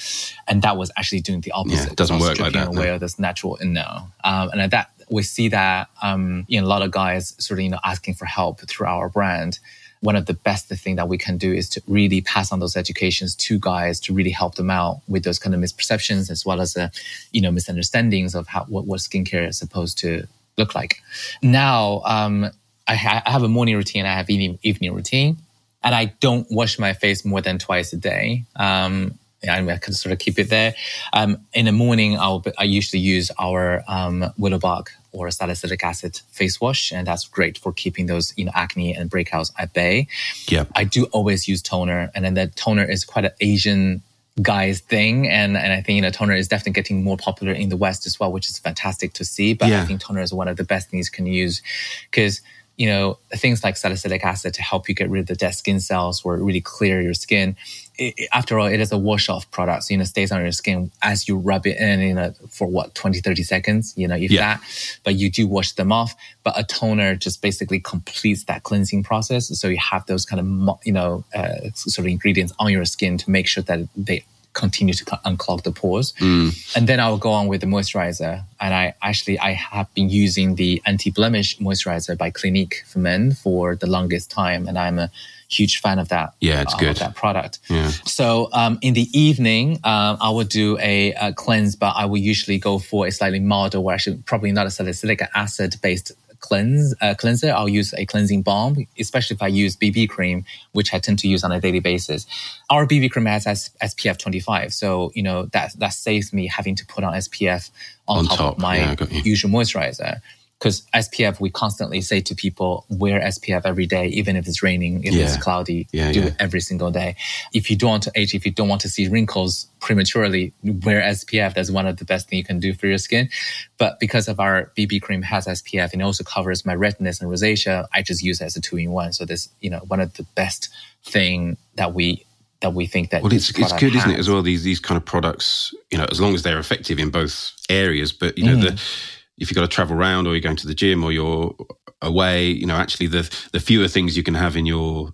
And 0.47 0.63
that 0.63 0.77
was 0.77 0.91
actually 0.97 1.21
doing 1.21 1.41
the 1.41 1.53
opposite. 1.53 1.87
Yeah, 1.87 1.93
it 1.93 1.97
doesn't 1.97 2.19
work 2.19 2.39
like 2.39 2.53
that. 2.53 2.69
Away 2.69 2.87
no. 2.87 2.99
this 2.99 3.19
natural, 3.19 3.57
and 3.57 3.75
no, 3.75 4.09
um, 4.25 4.51
and 4.51 4.61
at 4.61 4.71
that 4.71 4.91
we 5.11 5.23
see 5.23 5.49
that 5.49 5.89
um, 6.03 6.45
you 6.49 6.61
know, 6.61 6.67
a 6.67 6.69
lot 6.69 6.83
of 6.83 6.91
guys 6.91 7.35
sort 7.39 7.59
of 7.59 7.65
you 7.65 7.71
know 7.71 7.81
asking 7.85 8.15
for 8.15 8.27
help 8.27 8.61
through 8.61 8.87
our 8.87 9.09
brand. 9.09 9.59
One 10.01 10.17
of 10.17 10.27
the 10.27 10.35
best 10.35 10.67
thing 10.67 10.97
that 10.97 11.07
we 11.07 11.17
can 11.17 11.39
do 11.39 11.53
is 11.53 11.69
to 11.71 11.83
really 11.87 12.23
pass 12.23 12.51
on 12.51 12.59
those 12.59 12.77
educations 12.77 13.37
to 13.37 13.59
guys 13.61 14.01
to 14.01 14.13
really 14.13 14.31
help 14.31 14.57
them 14.57 14.69
out 14.69 15.01
with 15.07 15.23
those 15.23 15.39
kind 15.39 15.55
of 15.55 15.61
misperceptions 15.61 16.29
as 16.29 16.45
well 16.45 16.61
as 16.61 16.77
uh, 16.77 16.89
you 17.33 17.41
know 17.41 17.53
misunderstandings 17.53 18.35
of 18.35 18.49
how 18.49 18.65
what, 18.65 18.85
what 18.87 19.01
skincare 19.01 19.49
is 19.49 19.59
supposed 19.59 19.99
to 19.99 20.27
look 20.59 20.75
like. 20.75 21.01
Now 21.43 22.03
um, 22.05 22.51
I, 22.87 22.97
ha- 22.97 23.23
I, 23.25 23.31
have 23.31 23.43
a 23.43 23.49
morning 23.49 23.77
routine, 23.77 24.05
I 24.05 24.15
have 24.15 24.29
evening 24.29 24.59
evening 24.63 24.93
routine, 24.93 25.37
and 25.83 25.95
I 25.95 26.07
don't 26.21 26.47
wash 26.51 26.79
my 26.79 26.93
face 26.93 27.25
more 27.25 27.41
than 27.41 27.59
twice 27.59 27.93
a 27.93 27.97
day. 27.97 28.45
Um, 28.57 29.19
I 29.49 29.79
can 29.79 29.93
sort 29.95 30.13
of 30.13 30.19
keep 30.19 30.39
it 30.39 30.51
there. 30.51 30.75
Um, 31.13 31.39
in 31.53 31.67
the 31.67 31.73
morning, 31.73 32.19
I'll 32.19 32.45
I 32.59 32.65
usually 32.65 33.01
use 33.01 33.31
our 33.39 33.83
um, 33.89 34.33
willow 34.39 34.59
bark 34.59 34.93
or 35.13 35.31
salicylic 35.31 35.85
acid 35.85 36.21
face 36.31 36.61
wash, 36.61 36.93
and 36.93 37.07
that's 37.07 37.27
great 37.29 37.59
for 37.59 37.73
keeping 37.73 38.07
those 38.07 38.33
you 38.37 38.45
know 38.45 38.53
acne 38.55 38.95
and 38.95 39.11
breakouts 39.11 39.53
at 39.59 39.73
bay. 39.73 40.07
Yeah, 40.49 40.65
I 40.75 40.85
do 40.85 41.05
always 41.07 41.49
use 41.49 41.63
toner, 41.63 42.11
and 42.15 42.25
then 42.25 42.35
that 42.35 42.57
toner 42.57 42.85
is 42.85 43.05
quite 43.05 43.25
an 43.25 43.33
Asian 43.41 44.03
guy's 44.41 44.81
thing, 44.81 45.29
and 45.29 45.57
and 45.57 45.73
I 45.73 45.83
think 45.83 45.97
you 45.97 46.03
know 46.03 46.11
toner 46.11 46.35
is 46.35 46.49
definitely 46.49 46.73
getting 46.73 47.03
more 47.03 47.17
popular 47.17 47.53
in 47.53 47.69
the 47.69 47.77
West 47.77 48.07
as 48.07 48.21
well, 48.21 48.33
which 48.33 48.49
is 48.49 48.59
fantastic 48.59 49.13
to 49.15 49.25
see. 49.25 49.55
But 49.55 49.69
yeah. 49.69 49.83
I 49.83 49.85
think 49.85 50.01
toner 50.01 50.21
is 50.21 50.33
one 50.33 50.49
of 50.49 50.57
the 50.57 50.65
best 50.65 50.91
things 50.91 51.09
you 51.09 51.13
can 51.13 51.27
use 51.27 51.63
because 52.11 52.41
you 52.77 52.87
know, 52.87 53.19
things 53.35 53.63
like 53.63 53.77
salicylic 53.77 54.25
acid 54.25 54.55
to 54.55 54.63
help 54.63 54.89
you 54.89 54.95
get 54.95 55.11
rid 55.11 55.21
of 55.21 55.27
the 55.27 55.35
dead 55.35 55.53
skin 55.53 55.79
cells 55.79 56.23
or 56.25 56.37
really 56.39 56.61
clear 56.61 57.01
your 57.01 57.15
skin. 57.15 57.57
It, 57.99 58.29
after 58.33 58.59
all, 58.59 58.67
it 58.67 58.81
is 58.81 58.91
a 58.91 58.99
wash 58.99 59.29
off 59.29 59.51
product. 59.51 59.85
So, 59.85 59.95
you 59.95 59.99
know, 59.99 60.05
stays 60.05 60.33
on 60.33 60.43
your 60.43 60.53
skin 60.53 60.91
as 61.03 61.29
you 61.29 61.37
rub 61.37 61.67
it 61.67 61.77
in, 61.79 62.01
you 62.01 62.15
know, 62.15 62.33
for 62.49 62.67
what, 62.67 62.95
20, 62.95 63.21
30 63.21 63.43
seconds, 63.43 63.93
you 63.97 64.09
know, 64.09 64.17
if 64.17 64.31
yeah. 64.31 64.57
that, 64.57 65.01
but 65.05 65.15
you 65.17 65.31
do 65.31 65.47
wash 65.47 65.73
them 65.73 65.93
off. 65.93 66.15
But 66.43 66.59
a 66.59 66.65
toner 66.65 67.17
just 67.17 67.43
basically 67.43 67.81
completes 67.81 68.45
that 68.45 68.63
cleansing 68.63 69.03
process. 69.03 69.49
So 69.59 69.69
you 69.69 69.79
have 69.79 70.07
those 70.07 70.25
kind 70.25 70.41
of, 70.41 70.79
you 70.85 70.93
know, 70.93 71.25
uh, 71.35 71.71
sort 71.75 72.07
of 72.07 72.07
ingredients 72.07 72.53
on 72.59 72.73
your 72.73 72.85
skin 72.85 73.19
to 73.19 73.31
make 73.31 73.47
sure 73.47 73.63
that 73.65 73.89
they 73.97 74.25
continue 74.53 74.95
to 74.95 75.05
unclog 75.25 75.63
the 75.63 75.73
pores. 75.73 76.13
Mm. 76.21 76.77
And 76.77 76.87
then 76.87 77.01
I 77.01 77.09
will 77.09 77.19
go 77.19 77.33
on 77.33 77.49
with 77.49 77.61
the 77.61 77.67
moisturizer. 77.67 78.45
And 78.61 78.75
I 78.75 78.95
actually, 79.03 79.39
I 79.39 79.53
have 79.53 79.93
been 79.95 80.09
using 80.09 80.57
the 80.57 80.83
anti-blemish 80.85 81.59
moisturizer 81.59 82.17
by 82.17 82.31
Clinique 82.31 82.85
for 82.87 82.99
men 82.99 83.33
for 83.33 83.77
the 83.77 83.87
longest 83.87 84.31
time. 84.31 84.69
And 84.69 84.79
I'm 84.79 84.99
a 84.99 85.11
huge 85.53 85.81
fan 85.81 85.99
of 85.99 86.09
that. 86.09 86.35
Yeah, 86.41 86.63
it's 86.63 86.75
uh, 86.75 86.79
good. 86.79 86.97
That 86.97 87.15
product. 87.15 87.59
Yeah. 87.69 87.89
So 88.05 88.49
um, 88.53 88.79
in 88.83 88.95
the 88.95 89.09
evening, 89.19 89.79
um, 89.85 90.17
I 90.21 90.31
will 90.31 90.45
do 90.45 90.79
a, 90.79 91.13
a, 91.13 91.33
cleanse, 91.33 91.77
but 91.77 91.95
I 91.97 92.07
will 92.07 92.19
usually 92.19 92.59
go 92.59 92.79
for 92.79 93.07
a 93.07 93.11
slightly 93.11 93.41
milder, 93.41 93.79
or 93.79 93.93
actually 93.93 94.19
probably 94.25 94.53
not 94.53 94.67
a 94.67 94.71
salicylic 94.71 95.23
acid 95.35 95.77
based 95.83 96.13
cleanse 96.43 96.95
uh, 97.01 97.15
cleanser, 97.15 97.51
I'll 97.51 97.69
use 97.69 97.95
a 97.95 98.05
cleansing 98.05 98.43
balm, 98.43 98.87
especially 98.99 99.37
if 99.37 99.43
I 99.43 99.47
use 99.47 99.77
BB 99.77 100.11
cream, 100.11 100.45
which 100.73 100.93
I 100.93 100.99
tend 100.99 101.19
to 101.21 101.29
use 101.29 101.43
on 101.43 101.53
a 101.53 101.61
daily 101.61 101.81
basis. 101.81 102.27
Our 102.69 102.87
BB 102.87 103.11
cream 103.13 103.25
has 103.25 103.71
SPF 103.83 104.19
25, 104.19 104.75
so 104.75 105.11
you 105.15 105.23
know 105.23 105.47
that 105.47 105.73
that 105.79 105.95
saves 105.95 106.33
me 106.35 106.47
having 106.49 106.75
to 106.75 106.85
put 106.85 107.05
on 107.05 107.15
SPF 107.15 107.71
on, 108.07 108.19
on 108.19 108.25
top, 108.27 108.37
top, 108.37 108.53
of 108.55 108.59
my 108.59 108.77
yeah, 108.77 109.07
usual 109.25 109.51
moisturizer. 109.51 110.21
Because 110.63 110.83
SPF, 110.95 111.41
we 111.41 111.51
constantly 111.51 112.01
say 112.01 112.21
to 112.21 112.37
people, 112.37 112.87
wear 112.89 113.21
SPF 113.21 113.63
every 113.65 113.85
day, 113.85 114.07
even 114.07 114.37
if 114.37 114.47
it's 114.47 114.63
raining, 114.63 115.03
if 115.03 115.13
Yeah. 115.13 115.25
it's 115.25 115.37
cloudy, 115.37 115.89
Yeah, 115.91 116.13
do 116.13 116.21
yeah. 116.21 116.27
it 116.27 116.37
every 116.39 116.61
single 116.61 116.93
day. 116.93 117.17
If 117.53 117.69
you 117.69 117.75
don't 117.77 117.91
want 117.91 118.05
to 118.05 118.13
age, 118.15 118.33
if 118.33 118.47
you 118.47 118.53
don't 118.53 118.69
want 118.69 118.81
to 118.83 118.89
see 118.89 119.09
wrinkles 119.09 119.67
prematurely, 119.81 120.53
wear 120.63 121.03
SPF. 121.03 121.55
That's 121.55 121.73
one 121.73 121.89
of 121.89 121.97
the 121.97 122.05
best 122.05 122.29
things 122.29 122.39
you 122.39 122.45
can 122.45 122.61
do 122.61 122.75
for 122.75 122.87
your 122.87 122.99
skin. 122.99 123.29
But 123.77 123.99
because 123.99 124.29
of 124.29 124.39
our 124.39 124.71
BB 124.77 125.03
cream 125.03 125.23
has 125.23 125.49
SPF 125.49 125.93
and 125.93 126.01
it 126.01 126.05
also 126.05 126.23
covers 126.23 126.65
my 126.65 126.77
redness 126.77 127.21
and 127.21 127.29
rosacea, 127.29 127.89
I 127.93 128.03
just 128.03 128.23
use 128.23 128.41
it 128.41 128.45
as 128.45 128.55
a 128.55 128.61
two 128.61 128.77
in 128.77 128.93
one. 128.93 129.13
So 129.13 129.25
this, 129.25 129.49
you 129.63 129.69
know, 129.69 129.81
one 129.89 129.99
of 129.99 130.15
the 130.15 130.23
best 130.37 130.69
thing 131.05 131.57
that 131.75 131.93
we 131.93 132.25
that 132.61 132.73
we 132.73 132.87
think 132.87 133.11
that 133.11 133.25
Well, 133.25 133.33
it's 133.33 133.51
it's 133.51 133.73
good, 133.73 133.97
isn't 133.97 134.13
it, 134.13 134.21
as 134.21 134.31
well? 134.31 134.43
These 134.43 134.63
these 134.63 134.79
kind 134.79 134.97
of 134.97 135.05
products, 135.05 135.75
you 135.91 135.99
know, 135.99 136.07
as 136.13 136.21
long 136.21 136.37
as 136.37 136.45
they're 136.45 136.61
effective 136.61 137.01
in 137.01 137.11
both 137.11 137.51
areas. 137.69 138.13
But 138.13 138.39
you 138.39 138.45
know, 138.45 138.55
the, 138.55 138.69
mm-hmm. 138.69 139.22
If 139.43 139.51
you've 139.51 139.57
got 139.57 139.63
to 139.63 139.69
travel 139.77 139.97
around, 139.97 140.27
or 140.27 140.31
you're 140.33 140.41
going 140.41 140.57
to 140.57 140.67
the 140.67 140.75
gym, 140.75 141.05
or 141.05 141.13
you're 141.13 141.55
away, 142.01 142.49
you 142.51 142.67
know, 142.67 142.77
actually 142.77 143.09
the 143.09 143.29
the 143.53 143.61
fewer 143.61 143.89
things 143.89 144.17
you 144.17 144.23
can 144.23 144.35
have 144.35 144.57
in 144.57 144.65
your 144.67 145.13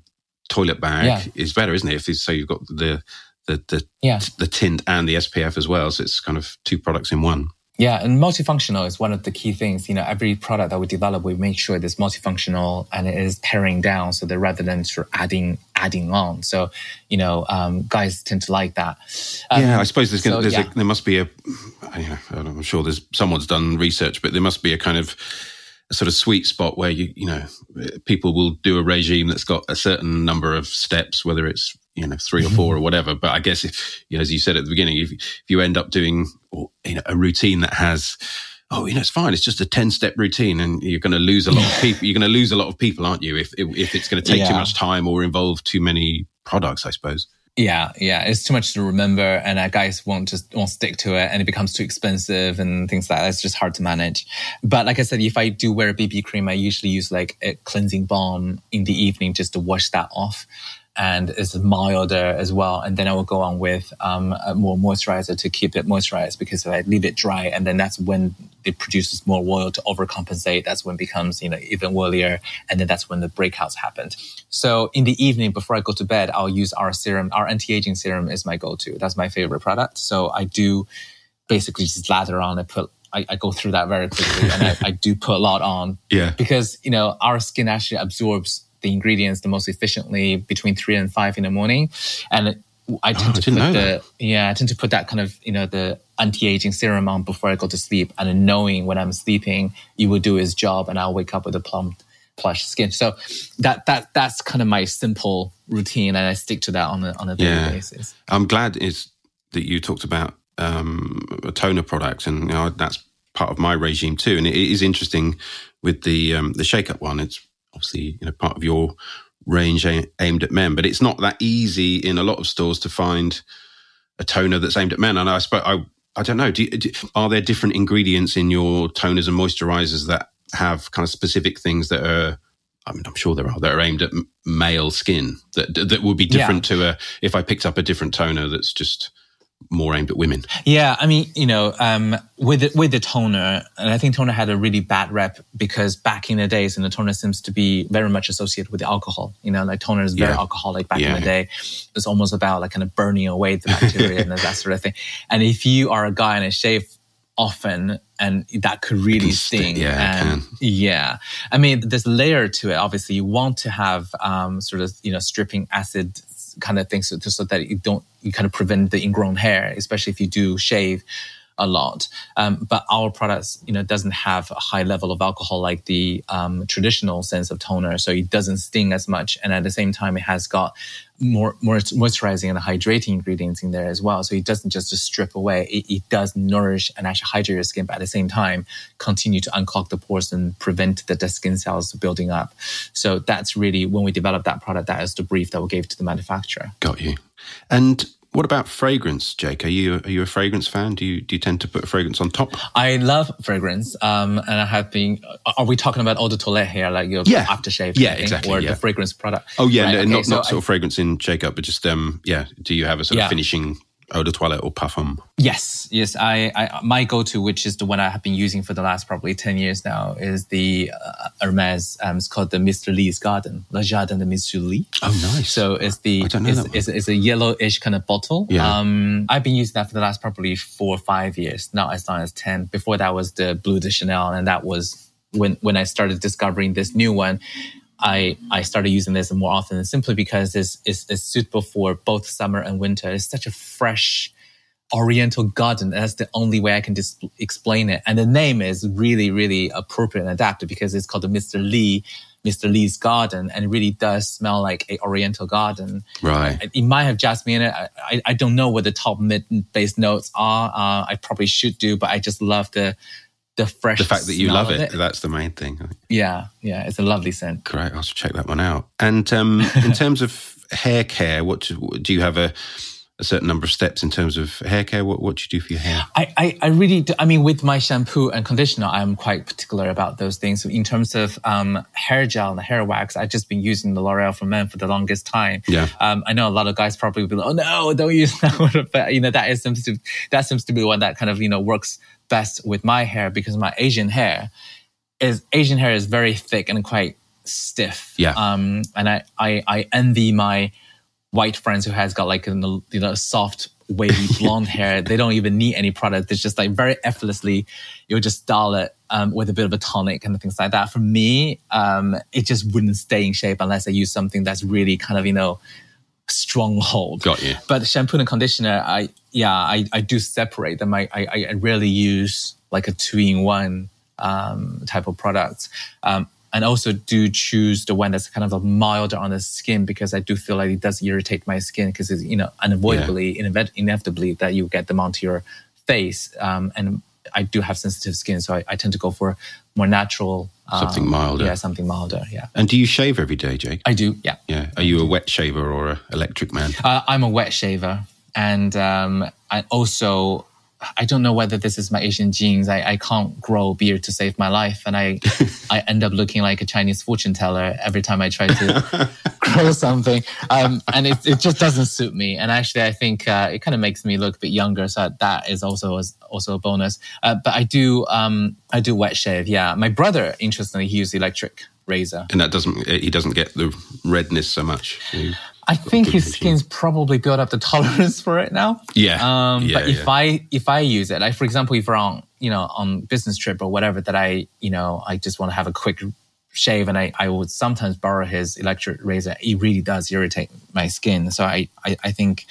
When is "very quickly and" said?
83.89-84.63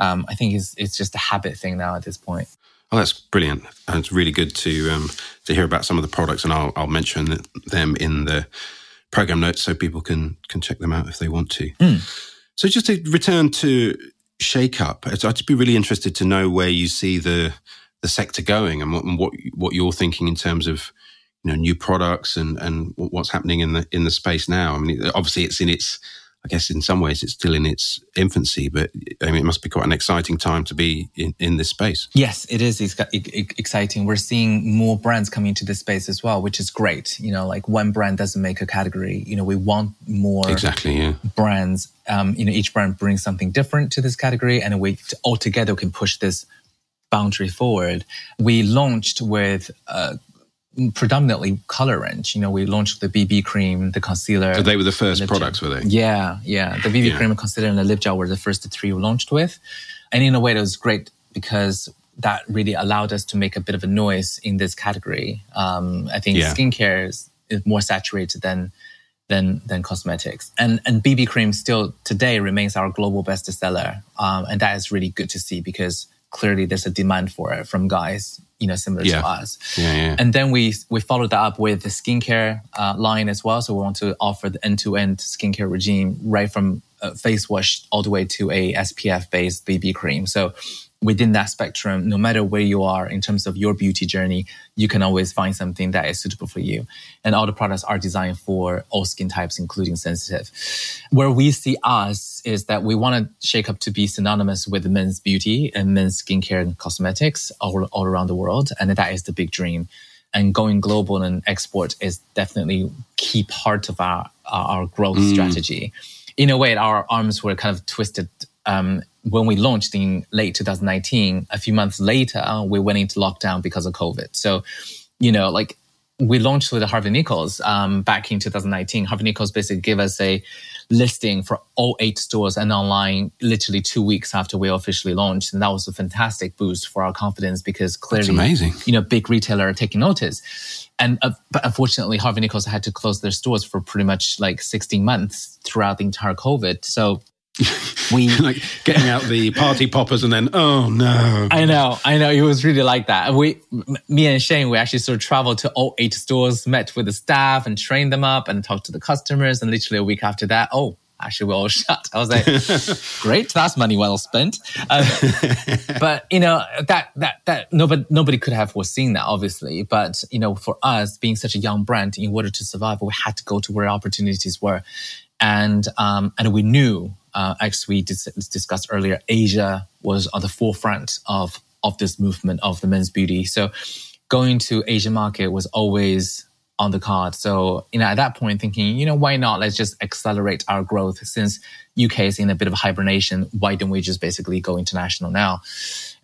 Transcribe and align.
um, 0.00 0.26
I 0.28 0.34
think 0.34 0.54
it's 0.54 0.74
it's 0.76 0.96
just 0.96 1.14
a 1.14 1.18
habit 1.18 1.56
thing 1.56 1.78
now 1.78 1.94
at 1.94 2.04
this 2.04 2.16
point. 2.16 2.48
Oh, 2.92 2.98
that's 2.98 3.12
brilliant. 3.12 3.64
And 3.88 3.98
it's 3.98 4.12
really 4.12 4.32
good 4.32 4.54
to 4.56 4.90
um, 4.90 5.10
to 5.44 5.54
hear 5.54 5.64
about 5.64 5.84
some 5.84 5.98
of 5.98 6.02
the 6.02 6.08
products, 6.08 6.42
and 6.42 6.52
I'll 6.52 6.72
I'll 6.74 6.88
mention 6.88 7.38
them 7.66 7.94
in 7.96 8.24
the 8.24 8.46
program 9.12 9.38
notes 9.38 9.62
so 9.62 9.72
people 9.72 10.00
can 10.00 10.36
can 10.48 10.60
check 10.60 10.78
them 10.78 10.92
out 10.92 11.08
if 11.08 11.20
they 11.20 11.28
want 11.28 11.50
to. 11.52 11.70
Mm. 11.74 12.32
So 12.56 12.68
just 12.68 12.86
to 12.86 13.02
return 13.10 13.50
to 13.50 13.96
Shakeup, 14.40 15.24
I'd 15.24 15.46
be 15.46 15.54
really 15.54 15.76
interested 15.76 16.14
to 16.16 16.24
know 16.24 16.48
where 16.48 16.68
you 16.68 16.88
see 16.88 17.18
the 17.18 17.54
the 18.02 18.08
sector 18.08 18.42
going 18.42 18.82
and 18.82 18.92
what 18.92 19.04
what, 19.04 19.32
what 19.54 19.74
you're 19.74 19.92
thinking 19.92 20.28
in 20.28 20.34
terms 20.34 20.66
of 20.66 20.92
you 21.44 21.50
know 21.50 21.56
new 21.56 21.74
products 21.74 22.36
and 22.36 22.58
and 22.58 22.92
what's 22.96 23.30
happening 23.30 23.60
in 23.60 23.74
the 23.74 23.86
in 23.92 24.04
the 24.04 24.10
space 24.10 24.48
now. 24.48 24.74
I 24.74 24.78
mean, 24.78 25.02
obviously 25.14 25.44
it's 25.44 25.60
in 25.60 25.68
its 25.68 25.98
I 26.46 26.48
guess 26.48 26.70
in 26.70 26.80
some 26.80 27.00
ways 27.00 27.24
it's 27.24 27.32
still 27.32 27.56
in 27.56 27.66
its 27.66 28.00
infancy, 28.14 28.68
but 28.68 28.90
I 29.20 29.26
mean, 29.26 29.36
it 29.36 29.44
must 29.44 29.64
be 29.64 29.68
quite 29.68 29.84
an 29.84 29.90
exciting 29.90 30.38
time 30.38 30.62
to 30.66 30.74
be 30.74 31.08
in, 31.16 31.34
in 31.40 31.56
this 31.56 31.70
space. 31.70 32.06
Yes, 32.14 32.46
it 32.48 32.62
is 32.62 32.80
exciting. 32.80 34.06
We're 34.06 34.14
seeing 34.14 34.76
more 34.76 34.96
brands 34.96 35.28
coming 35.28 35.48
into 35.48 35.64
this 35.64 35.80
space 35.80 36.08
as 36.08 36.22
well, 36.22 36.40
which 36.40 36.60
is 36.60 36.70
great. 36.70 37.18
You 37.18 37.32
know, 37.32 37.48
like 37.48 37.66
one 37.66 37.90
brand 37.90 38.18
doesn't 38.18 38.40
make 38.40 38.60
a 38.60 38.66
category. 38.66 39.24
You 39.26 39.34
know, 39.34 39.42
we 39.42 39.56
want 39.56 39.94
more 40.06 40.48
exactly 40.48 40.98
yeah. 40.98 41.14
brands. 41.34 41.88
Um, 42.08 42.36
you 42.36 42.44
know, 42.44 42.52
each 42.52 42.72
brand 42.72 42.96
brings 42.96 43.24
something 43.24 43.50
different 43.50 43.90
to 43.94 44.00
this 44.00 44.14
category, 44.14 44.62
and 44.62 44.78
we 44.78 44.98
all 45.24 45.36
together 45.36 45.74
can 45.74 45.90
push 45.90 46.18
this 46.18 46.46
boundary 47.10 47.48
forward. 47.48 48.04
We 48.38 48.62
launched 48.62 49.20
with 49.20 49.72
uh, 49.88 50.14
predominantly 50.94 51.58
color 51.68 52.00
range. 52.00 52.34
You 52.34 52.40
know, 52.40 52.50
we 52.50 52.66
launched 52.66 53.00
the 53.00 53.08
BB 53.08 53.44
cream, 53.44 53.92
the 53.92 54.00
concealer. 54.00 54.54
So 54.54 54.62
they 54.62 54.76
were 54.76 54.84
the 54.84 54.92
first 54.92 55.26
products, 55.26 55.60
gel. 55.60 55.70
were 55.70 55.80
they? 55.80 55.86
Yeah, 55.86 56.38
yeah. 56.44 56.76
The 56.78 56.88
BB 56.88 57.10
yeah. 57.10 57.16
cream, 57.16 57.34
concealer, 57.36 57.68
and 57.68 57.78
the 57.78 57.84
lip 57.84 58.00
gel 58.00 58.16
were 58.16 58.28
the 58.28 58.36
first 58.36 58.70
three 58.70 58.92
we 58.92 59.00
launched 59.00 59.32
with. 59.32 59.58
And 60.12 60.22
in 60.22 60.34
a 60.34 60.40
way, 60.40 60.56
it 60.56 60.60
was 60.60 60.76
great 60.76 61.10
because 61.32 61.88
that 62.18 62.42
really 62.48 62.74
allowed 62.74 63.12
us 63.12 63.24
to 63.26 63.36
make 63.36 63.56
a 63.56 63.60
bit 63.60 63.74
of 63.74 63.84
a 63.84 63.86
noise 63.86 64.40
in 64.42 64.56
this 64.56 64.74
category. 64.74 65.42
Um, 65.54 66.08
I 66.12 66.20
think 66.20 66.38
yeah. 66.38 66.52
skincare 66.52 67.08
is, 67.08 67.30
is 67.50 67.64
more 67.66 67.80
saturated 67.80 68.42
than 68.42 68.72
than 69.28 69.60
than 69.66 69.82
cosmetics. 69.82 70.52
And 70.58 70.80
and 70.86 71.02
BB 71.02 71.26
cream 71.26 71.52
still 71.52 71.94
today 72.04 72.38
remains 72.38 72.76
our 72.76 72.90
global 72.90 73.22
best 73.22 73.52
seller. 73.52 74.02
Um, 74.18 74.46
and 74.48 74.60
that 74.60 74.76
is 74.76 74.92
really 74.92 75.08
good 75.08 75.30
to 75.30 75.38
see 75.38 75.60
because 75.60 76.06
clearly 76.30 76.64
there's 76.64 76.86
a 76.86 76.90
demand 76.90 77.32
for 77.32 77.52
it 77.52 77.66
from 77.66 77.88
guys 77.88 78.40
you 78.58 78.66
know 78.66 78.74
similar 78.74 79.04
yeah. 79.04 79.20
to 79.20 79.26
us 79.26 79.58
yeah, 79.76 79.94
yeah. 79.94 80.16
and 80.18 80.32
then 80.32 80.50
we 80.50 80.74
we 80.88 81.00
followed 81.00 81.30
that 81.30 81.40
up 81.40 81.58
with 81.58 81.82
the 81.82 81.88
skincare 81.88 82.60
uh, 82.78 82.94
line 82.96 83.28
as 83.28 83.44
well 83.44 83.60
so 83.60 83.74
we 83.74 83.82
want 83.82 83.96
to 83.96 84.16
offer 84.20 84.48
the 84.48 84.64
end-to-end 84.64 85.18
skincare 85.18 85.70
regime 85.70 86.18
right 86.22 86.50
from 86.50 86.82
uh, 87.02 87.12
face 87.12 87.48
wash 87.48 87.84
all 87.90 88.02
the 88.02 88.10
way 88.10 88.24
to 88.24 88.50
a 88.50 88.72
spf 88.74 89.30
based 89.30 89.66
bb 89.66 89.94
cream 89.94 90.26
so 90.26 90.54
within 91.02 91.32
that 91.32 91.50
spectrum, 91.50 92.08
no 92.08 92.16
matter 92.16 92.42
where 92.42 92.60
you 92.60 92.82
are 92.82 93.06
in 93.06 93.20
terms 93.20 93.46
of 93.46 93.56
your 93.56 93.74
beauty 93.74 94.06
journey, 94.06 94.46
you 94.76 94.88
can 94.88 95.02
always 95.02 95.32
find 95.32 95.54
something 95.54 95.90
that 95.90 96.06
is 96.06 96.18
suitable 96.18 96.46
for 96.46 96.60
you. 96.60 96.86
And 97.22 97.34
all 97.34 97.46
the 97.46 97.52
products 97.52 97.84
are 97.84 97.98
designed 97.98 98.38
for 98.38 98.84
all 98.90 99.04
skin 99.04 99.28
types, 99.28 99.58
including 99.58 99.96
sensitive. 99.96 100.50
Where 101.10 101.30
we 101.30 101.50
see 101.50 101.76
us 101.82 102.40
is 102.44 102.64
that 102.64 102.82
we 102.82 102.94
want 102.94 103.30
to 103.40 103.46
Shakeup 103.46 103.78
to 103.80 103.90
be 103.90 104.06
synonymous 104.06 104.66
with 104.66 104.86
men's 104.86 105.20
beauty 105.20 105.70
and 105.74 105.92
men's 105.92 106.22
skincare 106.22 106.62
and 106.62 106.78
cosmetics 106.78 107.52
all, 107.60 107.84
all 107.92 108.04
around 108.04 108.28
the 108.28 108.34
world. 108.34 108.70
And 108.80 108.90
that 108.90 109.12
is 109.12 109.24
the 109.24 109.32
big 109.32 109.50
dream. 109.50 109.88
And 110.32 110.52
going 110.52 110.80
global 110.80 111.22
and 111.22 111.42
export 111.46 111.94
is 112.00 112.18
definitely 112.34 112.90
key 113.16 113.44
part 113.44 113.88
of 113.88 114.00
our, 114.00 114.30
our 114.44 114.86
growth 114.86 115.18
mm. 115.18 115.32
strategy. 115.32 115.92
In 116.36 116.50
a 116.50 116.58
way, 116.58 116.76
our 116.76 117.06
arms 117.08 117.42
were 117.42 117.54
kind 117.54 117.74
of 117.74 117.86
twisted 117.86 118.28
um, 118.66 119.02
when 119.22 119.46
we 119.46 119.56
launched 119.56 119.94
in 119.94 120.26
late 120.32 120.54
2019, 120.54 121.46
a 121.50 121.58
few 121.58 121.72
months 121.72 121.98
later, 122.00 122.44
we 122.66 122.78
went 122.78 122.98
into 122.98 123.18
lockdown 123.18 123.62
because 123.62 123.86
of 123.86 123.92
COVID. 123.92 124.28
So, 124.32 124.62
you 125.18 125.32
know, 125.32 125.50
like 125.50 125.76
we 126.18 126.38
launched 126.38 126.72
with 126.72 126.82
Harvey 126.82 127.10
Nichols 127.10 127.60
um, 127.60 128.02
back 128.02 128.32
in 128.32 128.40
2019. 128.40 129.04
Harvey 129.04 129.24
Nichols 129.24 129.50
basically 129.50 129.82
gave 129.82 129.98
us 129.98 130.18
a 130.20 130.42
listing 130.88 131.42
for 131.42 131.60
all 131.74 131.96
eight 132.00 132.18
stores 132.18 132.56
and 132.56 132.72
online 132.72 133.32
literally 133.42 133.82
two 133.82 134.02
weeks 134.02 134.34
after 134.34 134.56
we 134.56 134.70
officially 134.70 135.14
launched. 135.14 135.52
And 135.52 135.60
that 135.60 135.68
was 135.68 135.86
a 135.88 135.92
fantastic 135.92 136.56
boost 136.56 136.88
for 136.88 137.02
our 137.02 137.12
confidence 137.12 137.60
because 137.60 137.96
clearly, 137.96 138.28
That's 138.28 138.38
amazing. 138.38 138.72
you 138.86 138.92
know, 138.92 139.02
big 139.02 139.28
retailer 139.28 139.68
are 139.68 139.74
taking 139.74 140.00
notice. 140.00 140.88
And 140.98 141.18
uh, 141.20 141.32
but 141.50 141.66
unfortunately, 141.66 142.16
Harvey 142.16 142.40
Nichols 142.40 142.64
had 142.64 142.82
to 142.84 142.92
close 142.92 143.20
their 143.20 143.30
stores 143.30 143.64
for 143.64 143.82
pretty 143.82 144.04
much 144.04 144.40
like 144.40 144.62
16 144.62 145.04
months 145.04 145.58
throughout 145.64 145.98
the 145.98 146.04
entire 146.04 146.34
COVID. 146.34 146.84
So 146.84 147.20
we 148.12 148.36
like 148.38 148.62
getting 148.84 149.08
out 149.08 149.22
the 149.22 149.50
party 149.52 149.86
poppers 149.86 150.22
and 150.22 150.32
then 150.32 150.48
oh 150.52 150.88
no 150.90 151.48
i 151.50 151.64
know 151.64 151.98
i 152.04 152.18
know 152.18 152.30
it 152.30 152.42
was 152.42 152.64
really 152.64 152.82
like 152.82 153.06
that 153.06 153.32
we 153.32 153.60
me 154.08 154.26
and 154.26 154.42
shane 154.42 154.68
we 154.68 154.76
actually 154.76 154.98
sort 154.98 155.16
of 155.16 155.22
traveled 155.22 155.58
to 155.58 155.70
all 155.72 155.94
eight 155.98 156.12
stores 156.12 156.66
met 156.66 156.94
with 156.94 157.06
the 157.06 157.12
staff 157.12 157.66
and 157.66 157.78
trained 157.78 158.12
them 158.12 158.24
up 158.24 158.48
and 158.48 158.62
talked 158.62 158.86
to 158.86 158.92
the 158.92 159.00
customers 159.00 159.62
and 159.62 159.70
literally 159.70 159.98
a 159.98 160.04
week 160.04 160.22
after 160.22 160.46
that 160.46 160.68
oh 160.72 160.96
actually 161.20 161.48
we're 161.48 161.54
all 161.54 161.68
shut. 161.68 162.08
I 162.12 162.18
was 162.18 162.28
like, 162.28 163.22
great, 163.22 163.52
that's 163.52 163.76
money 163.76 163.96
well 163.96 164.18
spent. 164.18 164.58
Um, 164.90 165.04
but 166.00 166.26
you 166.30 166.40
know 166.40 166.62
that 166.86 167.10
that 167.16 167.40
that 167.46 167.72
nobody 167.72 168.04
nobody 168.10 168.38
could 168.38 168.52
have 168.52 168.72
foreseen 168.72 169.14
that, 169.14 169.24
obviously. 169.24 169.82
But 169.82 170.22
you 170.30 170.38
know, 170.38 170.54
for 170.54 170.78
us 170.82 171.18
being 171.18 171.36
such 171.36 171.54
a 171.54 171.58
young 171.58 171.84
brand, 171.84 172.18
in 172.18 172.34
order 172.34 172.50
to 172.50 172.64
survive, 172.64 173.00
we 173.00 173.12
had 173.24 173.36
to 173.38 173.44
go 173.44 173.60
to 173.60 173.72
where 173.72 173.88
opportunities 173.88 174.60
were, 174.60 174.82
and 175.40 175.86
um, 175.98 176.32
and 176.38 176.52
we 176.52 176.62
knew, 176.62 177.14
uh, 177.36 177.54
as 177.60 177.86
we 177.86 178.02
dis- 178.02 178.24
discussed 178.50 178.88
earlier, 178.90 179.20
Asia 179.28 179.86
was 180.02 180.26
on 180.28 180.40
the 180.40 180.48
forefront 180.48 181.20
of 181.26 181.60
of 181.84 181.96
this 181.98 182.18
movement 182.18 182.58
of 182.62 182.80
the 182.80 182.88
men's 182.88 183.10
beauty. 183.10 183.44
So 183.44 183.70
going 184.28 184.58
to 184.58 184.82
Asian 184.88 185.12
market 185.12 185.48
was 185.48 185.66
always 185.66 186.46
on 186.78 186.90
the 186.90 187.00
card. 187.00 187.34
So, 187.34 187.86
you 187.92 187.98
know, 187.98 188.06
at 188.06 188.16
that 188.16 188.36
point 188.36 188.60
thinking, 188.60 188.98
you 188.98 189.06
know, 189.06 189.14
why 189.14 189.36
not? 189.36 189.60
Let's 189.60 189.76
just 189.76 190.02
accelerate 190.02 190.64
our 190.68 190.82
growth 190.82 191.18
since 191.26 191.58
UK 192.02 192.20
is 192.20 192.38
in 192.38 192.50
a 192.50 192.54
bit 192.54 192.68
of 192.68 192.74
hibernation. 192.74 193.48
Why 193.58 193.76
don't 193.76 193.88
we 193.88 194.02
just 194.02 194.20
basically 194.20 194.60
go 194.60 194.76
international 194.76 195.30
now? 195.30 195.60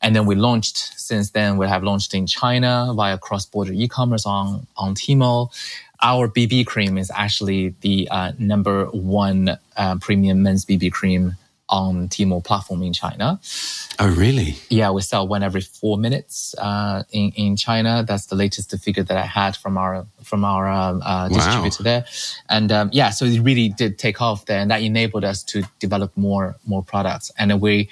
And 0.03 0.15
then 0.15 0.27
we 0.27 0.35
launched 0.35 0.77
since 1.01 1.31
then, 1.31 1.57
we 1.57 1.67
have 1.69 1.83
launched 1.83 2.13
in 2.13 2.27
China 2.27 2.93
via 2.95 3.17
cross-border 3.17 3.73
e-commerce 3.73 4.27
on, 4.27 4.67
on 4.77 4.95
Tmall. 4.95 5.51
Our 6.03 6.29
BB 6.29 6.67
cream 6.67 6.99
is 6.99 7.11
actually 7.15 7.75
the 7.81 8.09
uh, 8.11 8.33
number 8.39 8.87
one 8.87 9.57
uh, 9.77 9.97
premium 9.99 10.43
men's 10.43 10.65
BB 10.65 10.93
cream 10.93 11.37
on 11.73 12.09
Tmall 12.09 12.45
platform 12.45 12.83
in 12.83 12.93
China. 12.93 13.41
Oh, 13.99 14.15
really? 14.15 14.57
Yeah, 14.69 14.91
we 14.91 15.01
sell 15.01 15.27
one 15.27 15.43
every 15.43 15.63
four 15.63 15.97
minutes 15.97 16.55
uh, 16.59 17.03
in 17.11 17.33
in 17.33 17.57
China. 17.57 18.05
That's 18.07 18.27
the 18.27 18.37
latest 18.37 18.77
figure 18.79 19.03
that 19.03 19.17
I 19.17 19.27
had 19.27 19.57
from 19.57 19.79
our 19.79 20.07
from 20.23 20.45
our 20.45 20.69
um, 20.69 21.03
uh, 21.05 21.29
distributor 21.29 21.83
wow. 21.83 21.85
there, 21.85 22.05
and 22.49 22.71
um, 22.71 22.91
yeah, 22.93 23.11
so 23.11 23.25
it 23.25 23.41
really 23.41 23.71
did 23.71 23.99
take 23.99 24.21
off 24.21 24.47
there, 24.47 24.61
and 24.61 24.71
that 24.71 24.83
enabled 24.83 25.25
us 25.25 25.43
to 25.45 25.63
develop 25.79 26.17
more 26.17 26.57
more 26.67 26.83
products. 26.83 27.31
And 27.39 27.61
we, 27.61 27.89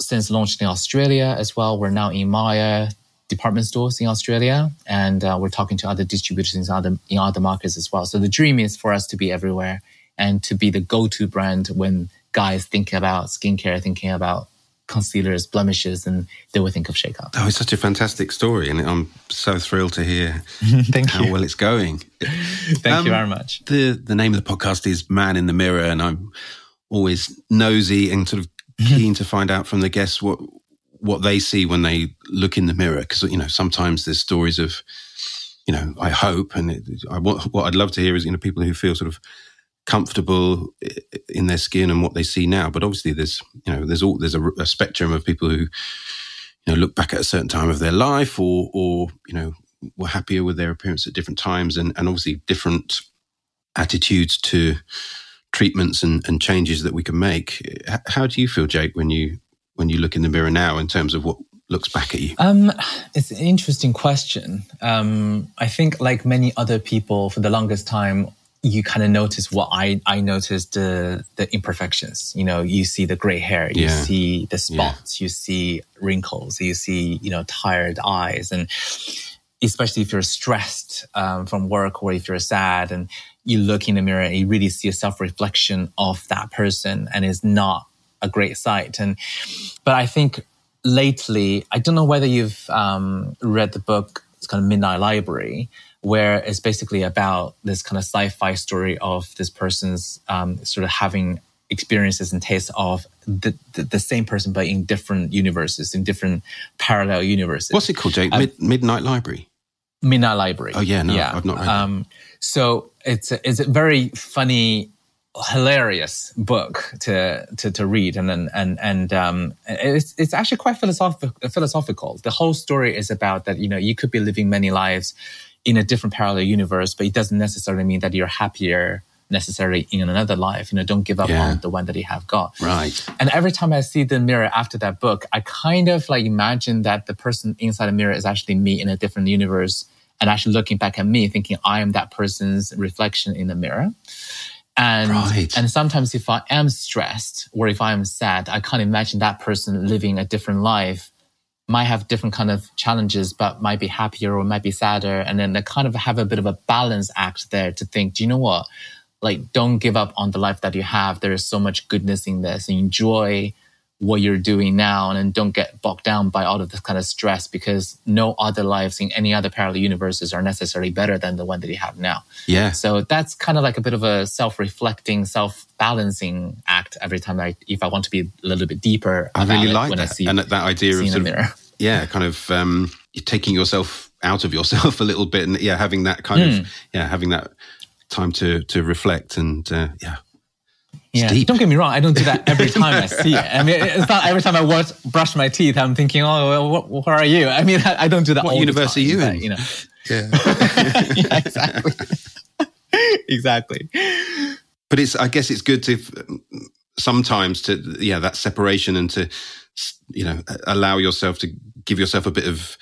since 0.00 0.30
launching 0.30 0.66
in 0.66 0.70
Australia 0.70 1.34
as 1.38 1.56
well, 1.56 1.78
we're 1.78 1.90
now 1.90 2.10
in 2.10 2.28
Myer 2.28 2.90
department 3.28 3.66
stores 3.66 4.00
in 4.00 4.06
Australia, 4.06 4.70
and 4.86 5.22
uh, 5.22 5.38
we're 5.40 5.48
talking 5.48 5.76
to 5.78 5.88
other 5.88 6.04
distributors 6.04 6.54
in 6.54 6.74
other 6.74 6.98
in 7.08 7.18
other 7.18 7.40
markets 7.40 7.76
as 7.76 7.92
well. 7.92 8.06
So 8.06 8.18
the 8.18 8.28
dream 8.28 8.58
is 8.58 8.76
for 8.76 8.92
us 8.92 9.06
to 9.08 9.16
be 9.16 9.30
everywhere 9.30 9.82
and 10.16 10.42
to 10.44 10.54
be 10.54 10.70
the 10.70 10.80
go 10.80 11.06
to 11.08 11.26
brand 11.26 11.68
when 11.68 12.08
guys 12.32 12.66
thinking 12.66 12.96
about 12.96 13.26
skincare, 13.26 13.80
thinking 13.80 14.10
about 14.10 14.48
concealers, 14.88 15.46
blemishes, 15.46 16.06
and 16.06 16.26
they 16.52 16.60
will 16.60 16.70
think 16.70 16.88
of 16.88 16.94
Shakeup. 16.96 17.30
Oh, 17.36 17.46
it's 17.46 17.58
such 17.58 17.72
a 17.72 17.76
fantastic 17.76 18.32
story, 18.32 18.68
and 18.70 18.80
I'm 18.80 19.10
so 19.28 19.58
thrilled 19.58 19.92
to 19.94 20.04
hear 20.04 20.42
Thank 20.90 21.10
how 21.10 21.24
you. 21.24 21.32
well 21.32 21.44
it's 21.44 21.54
going. 21.54 21.98
Thank 22.20 22.86
um, 22.86 23.04
you 23.04 23.12
very 23.12 23.28
much. 23.28 23.64
The 23.66 23.92
the 23.92 24.14
name 24.14 24.34
of 24.34 24.42
the 24.42 24.50
podcast 24.50 24.86
is 24.86 25.08
Man 25.08 25.36
in 25.36 25.46
the 25.46 25.52
Mirror, 25.52 25.84
and 25.84 26.02
I'm 26.02 26.32
always 26.90 27.40
nosy 27.50 28.10
and 28.10 28.28
sort 28.28 28.40
of 28.40 28.48
keen 28.88 29.14
to 29.14 29.24
find 29.24 29.50
out 29.50 29.66
from 29.66 29.80
the 29.80 29.88
guests 29.88 30.22
what 30.22 30.40
what 31.00 31.22
they 31.22 31.38
see 31.38 31.66
when 31.66 31.82
they 31.82 32.14
look 32.28 32.56
in 32.56 32.66
the 32.66 32.74
mirror, 32.74 33.00
because 33.00 33.22
you 33.24 33.36
know 33.36 33.48
sometimes 33.48 34.04
there's 34.04 34.20
stories 34.20 34.58
of 34.58 34.82
you 35.66 35.72
know 35.72 35.94
I 36.00 36.10
hope, 36.10 36.54
and 36.54 36.70
it, 36.70 36.84
I, 37.10 37.18
what, 37.18 37.44
what 37.52 37.64
I'd 37.64 37.74
love 37.74 37.92
to 37.92 38.00
hear 38.00 38.16
is 38.16 38.24
you 38.24 38.32
know 38.32 38.38
people 38.38 38.62
who 38.62 38.74
feel 38.74 38.94
sort 38.94 39.08
of 39.08 39.20
comfortable 39.86 40.68
in 41.30 41.46
their 41.46 41.56
skin 41.56 41.90
and 41.90 42.02
what 42.02 42.12
they 42.12 42.22
see 42.22 42.46
now. 42.46 42.68
But 42.68 42.84
obviously, 42.84 43.12
there's 43.12 43.42
you 43.66 43.72
know 43.72 43.86
there's 43.86 44.02
all 44.02 44.18
there's 44.18 44.34
a, 44.34 44.50
a, 44.58 44.66
spectrum 44.66 45.12
of 45.12 45.24
people 45.24 45.48
who 45.48 45.56
you 45.56 45.68
know 46.68 46.74
look 46.74 46.94
back 46.94 47.14
at 47.14 47.20
a 47.20 47.24
certain 47.24 47.48
time 47.48 47.70
of 47.70 47.78
their 47.78 47.92
life, 47.92 48.38
or 48.38 48.70
or 48.72 49.08
you 49.26 49.34
know 49.34 49.54
were 49.96 50.08
happier 50.08 50.44
with 50.44 50.56
their 50.56 50.70
appearance 50.70 51.06
at 51.06 51.14
different 51.14 51.38
times, 51.38 51.76
and 51.76 51.92
and 51.96 52.08
obviously 52.08 52.42
different 52.46 53.00
attitudes 53.76 54.36
to 54.38 54.74
treatments 55.52 56.02
and, 56.02 56.26
and 56.28 56.42
changes 56.42 56.82
that 56.82 56.92
we 56.92 57.02
can 57.02 57.18
make. 57.18 57.62
How 58.08 58.26
do 58.26 58.40
you 58.40 58.48
feel, 58.48 58.66
Jake, 58.66 58.94
when 58.94 59.10
you 59.10 59.38
when 59.78 59.88
you 59.88 59.98
look 59.98 60.16
in 60.16 60.22
the 60.22 60.28
mirror 60.28 60.50
now 60.50 60.76
in 60.76 60.88
terms 60.88 61.14
of 61.14 61.24
what 61.24 61.36
looks 61.68 61.88
back 61.88 62.14
at 62.14 62.20
you? 62.20 62.34
Um, 62.38 62.72
it's 63.14 63.30
an 63.30 63.38
interesting 63.38 63.92
question. 63.92 64.64
Um, 64.82 65.48
I 65.58 65.68
think, 65.68 66.00
like 66.00 66.26
many 66.26 66.52
other 66.56 66.78
people, 66.80 67.30
for 67.30 67.40
the 67.40 67.50
longest 67.50 67.86
time, 67.86 68.28
you 68.62 68.82
kind 68.82 69.04
of 69.04 69.10
notice 69.10 69.52
what 69.52 69.68
I 69.70 70.00
I 70.04 70.20
noticed 70.20 70.74
the 70.74 71.24
the 71.36 71.52
imperfections. 71.54 72.32
You 72.34 72.44
know, 72.44 72.62
you 72.62 72.84
see 72.84 73.04
the 73.04 73.16
gray 73.16 73.38
hair, 73.38 73.70
you 73.72 73.84
yeah. 73.84 74.02
see 74.02 74.46
the 74.46 74.58
spots, 74.58 75.20
yeah. 75.20 75.24
you 75.24 75.28
see 75.28 75.82
wrinkles, 76.00 76.60
you 76.60 76.74
see 76.74 77.20
you 77.22 77.30
know 77.30 77.44
tired 77.44 77.98
eyes, 78.04 78.50
and 78.50 78.68
especially 79.62 80.02
if 80.02 80.12
you're 80.12 80.22
stressed 80.22 81.06
um, 81.14 81.46
from 81.46 81.68
work 81.68 82.02
or 82.02 82.12
if 82.12 82.26
you're 82.26 82.40
sad, 82.40 82.90
and 82.90 83.08
you 83.44 83.58
look 83.58 83.88
in 83.88 83.94
the 83.94 84.02
mirror 84.02 84.22
and 84.22 84.34
you 84.34 84.48
really 84.48 84.68
see 84.68 84.88
a 84.88 84.92
self 84.92 85.20
reflection 85.20 85.92
of 85.98 86.26
that 86.28 86.50
person, 86.50 87.08
and 87.14 87.24
it's 87.24 87.44
not 87.44 87.87
a 88.22 88.28
great 88.28 88.56
sight. 88.56 88.98
And 89.00 89.16
but 89.84 89.94
I 89.94 90.06
think 90.06 90.44
lately, 90.84 91.64
I 91.72 91.78
don't 91.78 91.94
know 91.94 92.04
whether 92.04 92.26
you've 92.26 92.68
um, 92.70 93.36
read 93.42 93.72
the 93.72 93.80
book. 93.80 94.24
It's 94.36 94.46
kind 94.46 94.62
of 94.62 94.68
Midnight 94.68 95.00
Library 95.00 95.68
where 96.00 96.36
it's 96.38 96.60
basically 96.60 97.02
about 97.02 97.56
this 97.64 97.82
kind 97.82 97.98
of 97.98 98.04
sci-fi 98.04 98.54
story 98.54 98.98
of 98.98 99.34
this 99.36 99.50
person's 99.50 100.20
um, 100.28 100.64
sort 100.64 100.84
of 100.84 100.90
having 100.90 101.40
experiences 101.70 102.32
and 102.32 102.40
tastes 102.40 102.70
of 102.76 103.06
the, 103.26 103.54
the, 103.74 103.82
the, 103.82 103.98
same 103.98 104.24
person 104.24 104.52
but 104.54 104.66
in 104.66 104.84
different 104.84 105.34
universes 105.34 105.94
in 105.94 106.02
different 106.02 106.42
parallel 106.78 107.22
universes 107.22 107.74
what's 107.74 107.90
it 107.90 107.94
called 107.94 108.14
jake 108.14 108.32
uh, 108.32 108.38
Mid- 108.38 108.62
midnight 108.62 109.02
library 109.02 109.46
midnight 110.00 110.38
library 110.38 110.72
oh 110.74 110.80
yeah 110.80 111.02
no 111.02 111.14
yeah. 111.14 111.32
i've 111.34 111.44
not 111.44 111.58
read 111.58 111.68
um, 111.68 112.06
so 112.40 112.90
it's 113.04 113.32
a, 113.32 113.48
it's 113.48 113.60
a 113.60 113.68
very 113.68 114.08
funny 114.10 114.90
hilarious 115.42 116.32
book 116.36 116.92
to 117.00 117.46
to, 117.56 117.70
to 117.70 117.86
read 117.86 118.16
and 118.16 118.28
then 118.28 118.48
and 118.54 118.78
and 118.80 119.12
um, 119.12 119.54
it's 119.68 120.14
it's 120.18 120.34
actually 120.34 120.56
quite 120.56 120.76
philosophical 120.76 121.48
philosophical 121.48 122.18
the 122.24 122.30
whole 122.30 122.54
story 122.54 122.96
is 122.96 123.10
about 123.10 123.44
that 123.44 123.58
you 123.58 123.68
know 123.68 123.76
you 123.76 123.94
could 123.94 124.10
be 124.10 124.20
living 124.20 124.48
many 124.48 124.70
lives 124.70 125.14
in 125.64 125.76
a 125.76 125.84
different 125.84 126.14
parallel 126.14 126.42
universe, 126.42 126.94
but 126.94 127.06
it 127.06 127.12
doesn't 127.12 127.36
necessarily 127.36 127.84
mean 127.84 128.00
that 128.00 128.14
you're 128.14 128.26
happier 128.26 129.02
necessarily 129.30 129.86
in 129.90 130.08
another 130.08 130.34
life. 130.34 130.72
You 130.72 130.76
know, 130.76 130.84
don't 130.84 131.02
give 131.02 131.20
up 131.20 131.28
yeah. 131.28 131.42
on 131.42 131.60
the 131.60 131.68
one 131.68 131.84
that 131.84 131.96
you 131.96 132.04
have 132.04 132.26
got. 132.26 132.58
Right. 132.60 133.06
And 133.20 133.28
every 133.30 133.52
time 133.52 133.74
I 133.74 133.80
see 133.80 134.04
the 134.04 134.18
mirror 134.18 134.50
after 134.54 134.78
that 134.78 135.00
book, 135.00 135.26
I 135.32 135.40
kind 135.40 135.88
of 135.88 136.08
like 136.08 136.24
imagine 136.24 136.82
that 136.82 137.04
the 137.04 137.14
person 137.14 137.54
inside 137.58 137.86
the 137.86 137.92
mirror 137.92 138.12
is 138.12 138.24
actually 138.24 138.54
me 138.54 138.80
in 138.80 138.88
a 138.88 138.96
different 138.96 139.28
universe 139.28 139.84
and 140.20 140.30
actually 140.30 140.54
looking 140.54 140.78
back 140.78 140.98
at 140.98 141.06
me 141.06 141.28
thinking 141.28 141.58
I 141.64 141.80
am 141.80 141.92
that 141.92 142.10
person's 142.10 142.72
reflection 142.76 143.36
in 143.36 143.48
the 143.48 143.54
mirror. 143.54 143.90
And, 144.78 145.10
right. 145.10 145.58
and 145.58 145.68
sometimes 145.68 146.14
if 146.14 146.30
I 146.30 146.40
am 146.48 146.68
stressed 146.68 147.48
or 147.52 147.66
if 147.66 147.82
I 147.82 147.92
am 147.92 148.04
sad, 148.04 148.48
I 148.48 148.60
can't 148.60 148.80
imagine 148.80 149.18
that 149.18 149.40
person 149.40 149.88
living 149.88 150.18
a 150.18 150.24
different 150.24 150.60
life 150.60 151.10
might 151.66 151.84
have 151.84 152.08
different 152.08 152.34
kind 152.34 152.50
of 152.50 152.74
challenges, 152.76 153.32
but 153.34 153.60
might 153.60 153.78
be 153.78 153.88
happier 153.88 154.38
or 154.38 154.44
might 154.44 154.62
be 154.62 154.70
sadder. 154.70 155.20
And 155.20 155.38
then 155.38 155.52
they 155.52 155.62
kind 155.62 155.86
of 155.86 155.94
have 155.94 156.18
a 156.18 156.24
bit 156.24 156.38
of 156.38 156.46
a 156.46 156.54
balance 156.54 157.10
act 157.14 157.50
there 157.50 157.72
to 157.72 157.84
think, 157.84 158.14
do 158.14 158.24
you 158.24 158.28
know 158.28 158.38
what? 158.38 158.66
Like, 159.20 159.52
don't 159.52 159.78
give 159.78 159.96
up 159.96 160.14
on 160.16 160.30
the 160.30 160.38
life 160.38 160.62
that 160.62 160.74
you 160.74 160.82
have. 160.82 161.20
There 161.20 161.32
is 161.32 161.44
so 161.44 161.58
much 161.58 161.88
goodness 161.88 162.26
in 162.26 162.40
this. 162.40 162.68
Enjoy 162.68 163.52
what 164.00 164.20
you're 164.20 164.38
doing 164.38 164.76
now 164.76 165.10
and 165.10 165.18
then 165.18 165.30
don't 165.32 165.50
get 165.50 165.82
bogged 165.82 166.04
down 166.04 166.30
by 166.30 166.44
all 166.44 166.60
of 166.60 166.70
this 166.70 166.80
kind 166.80 166.96
of 166.96 167.04
stress 167.04 167.48
because 167.48 167.98
no 168.06 168.34
other 168.38 168.62
lives 168.62 169.00
in 169.00 169.10
any 169.12 169.34
other 169.34 169.50
parallel 169.50 169.78
universes 169.78 170.32
are 170.32 170.40
necessarily 170.40 170.90
better 170.90 171.18
than 171.18 171.36
the 171.36 171.44
one 171.44 171.58
that 171.60 171.68
you 171.68 171.76
have 171.76 171.98
now. 171.98 172.22
Yeah. 172.46 172.70
So 172.70 173.00
that's 173.02 173.34
kind 173.34 173.58
of 173.58 173.64
like 173.64 173.76
a 173.76 173.80
bit 173.80 173.94
of 173.94 174.04
a 174.04 174.26
self-reflecting, 174.26 175.24
self-balancing 175.24 176.62
act 176.68 176.96
every 177.00 177.18
time 177.18 177.40
I 177.40 177.56
if 177.66 177.82
I 177.82 177.88
want 177.88 178.04
to 178.04 178.10
be 178.10 178.20
a 178.20 178.46
little 178.46 178.68
bit 178.68 178.80
deeper. 178.80 179.32
I 179.34 179.44
really 179.44 179.72
like 179.72 179.96
that. 179.96 180.20
and 180.20 180.38
that 180.38 180.52
idea 180.52 180.98
of, 180.98 181.08
sort 181.08 181.26
of 181.26 181.72
yeah, 181.78 182.06
kind 182.06 182.24
of 182.24 182.50
um, 182.52 182.90
taking 183.24 183.54
yourself 183.54 184.12
out 184.22 184.44
of 184.44 184.54
yourself 184.54 185.00
a 185.00 185.04
little 185.04 185.26
bit 185.26 185.42
and 185.42 185.60
yeah, 185.60 185.76
having 185.76 186.04
that 186.04 186.22
kind 186.22 186.40
mm. 186.40 186.48
of 186.48 186.58
hmm. 186.58 186.70
yeah, 186.94 187.08
having 187.08 187.30
that 187.30 187.50
time 188.10 188.30
to 188.32 188.62
to 188.64 188.82
reflect 188.82 189.36
and 189.36 189.70
uh, 189.72 189.88
yeah 190.00 190.16
yeah, 191.12 191.28
deep. 191.28 191.46
don't 191.46 191.58
get 191.58 191.68
me 191.68 191.76
wrong. 191.76 191.90
I 191.90 192.00
don't 192.00 192.16
do 192.16 192.24
that 192.24 192.48
every 192.48 192.68
time 192.70 193.02
I 193.02 193.06
see 193.06 193.34
it. 193.34 193.54
I 193.54 193.62
mean, 193.62 193.76
it's 193.80 194.08
not 194.08 194.26
every 194.26 194.42
time 194.42 194.56
I 194.56 194.60
wash, 194.60 194.92
brush 195.02 195.34
my 195.34 195.48
teeth. 195.48 195.78
I'm 195.78 195.94
thinking, 195.94 196.22
oh, 196.22 196.48
well, 196.48 196.70
what, 196.70 197.06
where 197.06 197.16
are 197.16 197.24
you? 197.24 197.48
I 197.48 197.64
mean, 197.64 197.80
I, 197.84 198.04
I 198.04 198.08
don't 198.08 198.24
do 198.24 198.34
that. 198.34 198.44
What 198.44 198.56
universe 198.56 198.96
are 198.96 199.00
you 199.00 199.20
in? 199.20 199.40
you 199.40 199.50
know, 199.50 199.56
yeah, 200.10 200.28
yeah 201.16 201.38
exactly, 201.38 201.92
exactly. 203.28 203.88
But 204.90 204.98
it's, 204.98 205.16
I 205.16 205.28
guess, 205.28 205.50
it's 205.50 205.62
good 205.62 205.82
to 205.84 205.98
sometimes 206.98 207.62
to 207.62 207.76
yeah 208.00 208.18
that 208.18 208.36
separation 208.36 208.96
and 208.96 209.08
to 209.10 209.28
you 210.08 210.24
know 210.24 210.40
allow 210.66 210.98
yourself 210.98 211.38
to 211.38 211.48
give 211.84 211.98
yourself 211.98 212.26
a 212.26 212.30
bit 212.30 212.46
of 212.46 212.76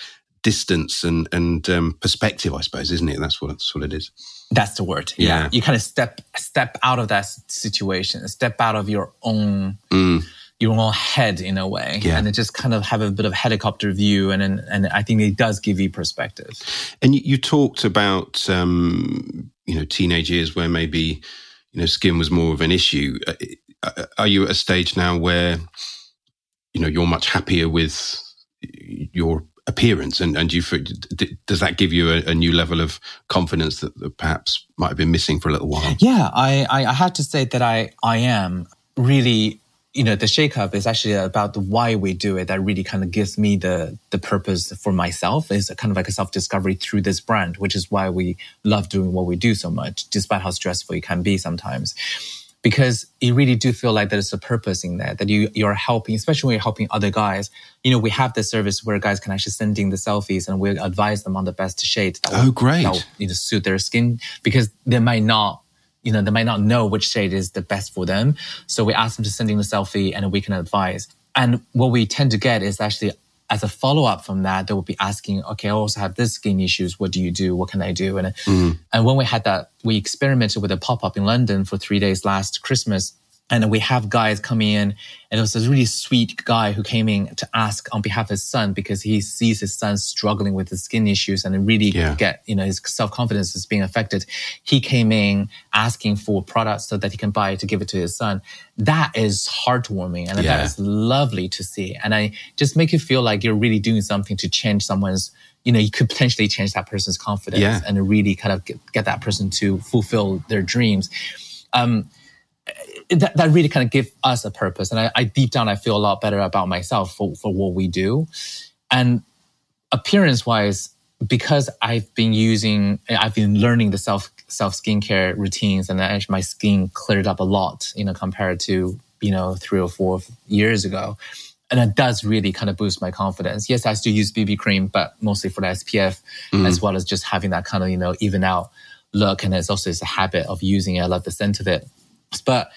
distance 0.47 1.03
and 1.03 1.29
and 1.33 1.69
um, 1.69 1.99
perspective, 2.01 2.55
I 2.55 2.61
suppose, 2.61 2.93
isn't 2.93 3.09
it? 3.09 3.19
That's 3.19 3.43
what 3.43 3.49
that's 3.49 3.75
what 3.75 3.83
it 3.83 3.93
is. 3.93 4.13
That's 4.53 4.77
the 4.77 4.85
word. 4.85 5.13
Yeah. 5.17 5.27
yeah. 5.27 5.49
You 5.51 5.61
kind 5.61 5.75
of 5.75 5.83
step 5.83 6.21
step 6.37 6.79
out 6.85 7.01
of 7.01 7.09
that 7.09 7.27
situation, 7.49 8.29
step 8.29 8.61
out 8.61 8.77
of 8.77 8.89
your 8.89 9.13
own 9.23 9.79
mm. 9.91 10.23
your 10.61 10.79
own 10.79 10.93
head 10.93 11.41
in 11.41 11.59
a 11.59 11.67
way, 11.67 11.99
yeah. 12.01 12.17
and 12.17 12.33
just 12.33 12.55
kind 12.55 12.75
of 12.75 12.85
have 12.85 13.03
a 13.03 13.11
bit 13.11 13.27
of 13.27 13.33
helicopter 13.33 13.91
view, 13.91 14.31
and 14.31 14.41
and, 14.41 14.61
and 14.71 14.87
I 14.87 15.03
think 15.03 15.21
it 15.21 15.37
does 15.37 15.59
give 15.59 15.81
you 15.81 15.91
perspective. 15.91 16.53
And 17.03 17.17
you, 17.17 17.23
you 17.25 17.39
talked 17.39 17.83
about 17.85 18.49
um, 18.49 19.51
you 19.67 19.75
know 19.75 19.85
teenage 19.85 20.31
years 20.31 20.55
where 20.55 20.69
maybe 20.69 21.23
you 21.73 21.81
know, 21.81 21.87
skin 21.87 22.19
was 22.19 22.31
more 22.31 22.55
of 22.55 22.61
an 22.61 22.71
issue. 22.71 23.19
Uh, 23.27 23.35
uh, 23.83 24.07
are 24.17 24.29
you 24.29 24.45
at 24.45 24.51
a 24.51 24.55
stage 24.55 24.97
now 24.97 25.19
where, 25.19 25.59
you 26.73 26.81
know, 26.81 26.89
you're 26.89 27.07
much 27.07 27.29
happier 27.29 27.69
with 27.69 28.23
your 29.13 29.45
appearance 29.67 30.21
and 30.21 30.37
and 30.37 30.53
you 30.53 30.63
does 31.47 31.61
that 31.61 31.77
give 31.77 31.93
you 31.93 32.11
a, 32.11 32.31
a 32.31 32.35
new 32.35 32.53
level 32.53 32.81
of 32.81 33.01
confidence 33.29 33.81
that, 33.81 33.97
that, 33.99 34.17
perhaps 34.17 34.65
might 34.77 34.89
have 34.89 34.97
been 34.97 35.11
missing 35.11 35.41
for 35.41 35.49
a 35.49 35.53
little 35.53 35.69
while? 35.69 35.97
Yeah 35.99 36.31
I, 36.33 36.67
I 36.71 36.93
had 36.93 37.15
to 37.17 37.25
say 37.25 37.45
that 37.47 37.63
i 37.63 37.91
i 38.03 38.19
am 38.19 38.69
really 38.97 39.61
you 39.93 40.05
know 40.05 40.15
the 40.15 40.27
shake-up 40.27 40.75
is 40.75 40.87
actually 40.87 41.15
about 41.15 41.55
the 41.55 41.61
why 41.61 41.95
we 41.95 42.13
do 42.13 42.37
it 42.37 42.49
that 42.49 42.61
really 42.61 42.85
kind 42.85 43.03
of 43.03 43.11
gives 43.11 43.39
me 43.39 43.57
the 43.57 43.99
the 44.11 44.19
purpose 44.19 44.73
for 44.77 44.93
myself 44.93 45.51
is 45.51 45.73
kind 45.79 45.91
of 45.91 45.97
like 45.97 46.07
a 46.07 46.13
self-discovery 46.13 46.75
through 46.75 47.01
this 47.01 47.21
brand 47.21 47.57
which 47.57 47.75
is 47.75 47.91
why 47.91 48.09
we 48.09 48.37
love 48.63 48.89
doing 48.89 49.13
what 49.13 49.27
we 49.27 49.37
do 49.37 49.55
so 49.55 49.71
much 49.71 50.09
despite 50.11 50.43
how 50.43 50.51
stressful 50.51 50.95
it 50.95 51.03
can 51.03 51.23
be 51.23 51.39
sometimes 51.39 51.95
because 52.67 53.07
you 53.21 53.33
really 53.33 53.55
do 53.55 53.73
feel 53.73 53.93
like 53.93 54.09
there's 54.09 54.33
a 54.33 54.39
purpose 54.39 54.83
in 54.83 54.97
that, 54.97 55.19
that 55.19 55.29
you, 55.29 55.49
you're 55.55 55.73
helping, 55.73 56.17
especially 56.17 56.49
when 56.49 56.55
you're 56.55 56.63
helping 56.63 56.89
other 56.91 57.13
guys. 57.13 57.49
You 57.85 57.93
know, 57.93 57.99
we 58.01 58.11
have 58.11 58.33
this 58.35 58.51
service 58.51 58.83
where 58.83 58.99
guys 58.99 59.21
can 59.21 59.31
actually 59.31 59.53
send 59.53 59.79
in 59.79 59.91
the 59.91 59.97
selfies 59.97 60.49
and 60.49 60.59
we 60.59 60.71
advise 60.71 61.23
them 61.23 61.37
on 61.37 61.45
the 61.45 61.53
best 61.53 61.81
shade 61.81 62.19
that 62.25 62.33
oh, 62.35 62.43
will, 62.43 62.49
oh, 62.49 62.51
great. 62.51 62.83
That 62.83 62.95
will, 62.95 63.03
you 63.19 63.29
know, 63.29 63.35
suit 63.35 63.63
their 63.63 63.79
skin 63.79 64.19
because 64.43 64.73
they 64.85 64.99
might 64.99 65.23
not, 65.23 65.63
you 66.03 66.11
know, 66.11 66.23
they 66.23 66.33
might 66.33 66.43
not 66.43 66.61
know 66.61 66.87
which 66.87 67.07
shade 67.07 67.33
is 67.33 67.53
the 67.53 67.63
best 67.63 67.95
for 67.95 68.05
them. 68.05 68.35
So 68.67 68.83
we 68.83 68.93
ask 68.95 69.15
them 69.15 69.23
to 69.23 69.31
send 69.31 69.49
in 69.49 69.59
the 69.59 69.63
selfie 69.63 70.13
and 70.13 70.33
we 70.33 70.41
can 70.41 70.53
advise. 70.53 71.07
And 71.37 71.63
what 71.71 71.93
we 71.93 72.05
tend 72.05 72.33
to 72.33 72.37
get 72.37 72.65
is 72.65 72.81
actually 72.81 73.13
as 73.49 73.63
a 73.63 73.69
follow 73.69 74.05
up 74.05 74.25
from 74.25 74.43
that, 74.43 74.67
they 74.67 74.75
will 74.75 74.83
be 74.83 74.97
asking, 74.99 75.43
okay, 75.45 75.69
I 75.69 75.73
also 75.73 76.01
have 76.01 76.15
this 76.17 76.35
skin 76.35 76.61
issues. 76.61 76.99
What 76.99 77.13
do 77.13 77.23
you 77.23 77.31
do? 77.31 77.55
What 77.55 77.71
can 77.71 77.81
I 77.83 77.93
do? 77.93 78.19
And, 78.19 78.35
mm. 78.45 78.79
and 78.93 79.05
when 79.05 79.17
we 79.17 79.25
had 79.25 79.45
that, 79.45 79.71
we 79.85 79.97
experimented 79.97 80.63
with 80.63 80.73
a 80.73 80.77
pop 80.77 81.05
up 81.05 81.17
in 81.17 81.25
London 81.25 81.65
for 81.65 81.77
three 81.77 81.99
days 81.99 82.25
last 82.25 82.63
Christmas. 82.63 83.13
And 83.49 83.71
we 83.71 83.79
have 83.79 84.09
guys 84.09 84.41
coming 84.41 84.73
in, 84.73 84.95
and 85.31 85.39
it 85.39 85.41
was 85.41 85.55
a 85.55 85.71
really 85.71 85.85
sweet 85.85 86.45
guy 86.45 86.73
who 86.73 86.83
came 86.83 87.09
in 87.09 87.33
to 87.37 87.49
ask 87.55 87.89
on 87.95 88.03
behalf 88.03 88.27
of 88.27 88.31
his 88.31 88.43
son 88.43 88.73
because 88.73 89.03
he 89.03 89.21
sees 89.21 89.61
his 89.61 89.73
son 89.73 89.99
struggling 89.99 90.55
with 90.55 90.69
the 90.69 90.77
skin 90.77 91.07
issues 91.07 91.45
and 91.45 91.65
really 91.65 91.91
yeah. 91.91 92.17
get, 92.17 92.43
you 92.47 92.57
know, 92.57 92.65
his 92.65 92.81
self 92.85 93.13
confidence 93.13 93.55
is 93.55 93.65
being 93.65 93.83
affected. 93.83 94.27
He 94.65 94.81
came 94.81 95.13
in 95.13 95.49
asking 95.73 96.17
for 96.17 96.43
products 96.43 96.89
so 96.89 96.97
that 96.97 97.13
he 97.13 97.19
can 97.19 97.31
buy 97.31 97.55
to 97.55 97.67
give 97.67 97.81
it 97.83 97.89
to 97.89 97.99
his 97.99 98.17
son. 98.17 98.43
That 98.79 99.17
is 99.17 99.49
heartwarming 99.49 100.29
and 100.29 100.39
yeah. 100.43 100.57
that 100.57 100.65
is 100.65 100.79
lovely 100.79 101.49
to 101.51 101.63
see. 101.63 101.97
And 102.03 102.15
I 102.15 102.33
just 102.57 102.77
make 102.77 102.93
you 102.93 102.99
feel 102.99 103.23
like 103.23 103.45
you're 103.45 103.55
really 103.55 103.79
doing 103.79 104.03
something 104.03 104.37
to 104.39 104.49
change 104.49 104.85
someone's 104.85 105.31
you 105.67 105.73
know, 105.73 105.81
you 105.81 105.91
could 105.91 106.09
potentially 106.09 106.47
change 106.47 106.75
that 106.75 106.89
person's 106.89 107.19
confidence 107.19 107.61
yeah. 107.61 107.81
and 107.85 108.09
really 108.09 108.37
kind 108.37 108.53
of 108.53 108.65
get, 108.65 108.79
get, 108.93 109.05
that 109.05 109.21
person 109.21 109.51
to 109.51 109.79
fulfill 109.79 110.45
their 110.49 110.63
dreams. 110.63 111.11
Um, 111.73 112.09
that, 113.11 113.37
that 113.37 113.51
really 113.51 113.69
kind 113.69 113.85
of 113.85 113.91
give 113.91 114.11
us 114.25 114.45
a 114.45 114.51
purpose. 114.51 114.91
And 114.91 115.01
I, 115.01 115.11
I, 115.15 115.25
deep 115.25 115.51
down, 115.51 115.69
I 115.69 115.77
feel 115.77 115.97
a 115.97 115.99
lot 115.99 116.21
better 116.21 116.39
about 116.39 116.69
myself 116.69 117.15
for, 117.15 117.35
for 117.35 117.53
what 117.53 117.75
we 117.75 117.89
do. 117.89 118.27
And 118.91 119.23
appearance 119.93 120.47
wise, 120.47 120.91
because 121.27 121.71
I've 121.81 122.13
been 122.15 122.33
using, 122.33 122.99
I've 123.09 123.35
been 123.35 123.59
learning 123.59 123.91
the 123.91 123.99
self, 123.99 124.31
self 124.49 124.75
skincare 124.75 125.37
routines 125.37 125.89
and 125.89 126.01
actually 126.01 126.33
my 126.33 126.41
skin 126.41 126.91
cleared 126.93 127.27
up 127.27 127.41
a 127.41 127.45
lot, 127.45 127.93
you 127.97 128.05
know, 128.05 128.15
compared 128.15 128.61
to, 128.61 128.99
you 129.21 129.31
know, 129.31 129.55
three 129.55 129.81
or 129.81 129.89
four 129.89 130.21
years 130.47 130.85
ago. 130.85 131.17
And 131.71 131.81
it 131.81 131.97
does 131.97 132.23
really 132.23 132.53
kind 132.53 132.71
of 132.71 132.77
boost 132.77 133.01
my 133.01 133.11
confidence. 133.11 133.69
Yes, 133.69 133.87
I 133.87 133.95
still 133.95 134.13
use 134.13 134.31
BB 134.31 134.59
cream, 134.59 134.87
but 134.87 135.15
mostly 135.21 135.51
for 135.51 135.63
the 135.63 135.69
SPF, 135.69 136.21
mm. 136.53 136.67
as 136.67 136.81
well 136.81 136.95
as 136.95 137.05
just 137.05 137.25
having 137.25 137.51
that 137.51 137.65
kind 137.65 137.83
of, 137.83 137.91
you 137.91 137.97
know, 137.97 138.15
even 138.21 138.45
out 138.45 138.71
look. 139.13 139.43
And 139.43 139.53
it's 139.53 139.69
also 139.69 139.91
it's 139.91 140.03
a 140.03 140.07
habit 140.07 140.47
of 140.47 140.63
using 140.63 140.97
it. 140.97 141.03
I 141.03 141.07
love 141.07 141.25
the 141.25 141.33
scent 141.33 141.59
of 141.59 141.67
it. 141.67 141.89
But 142.45 142.71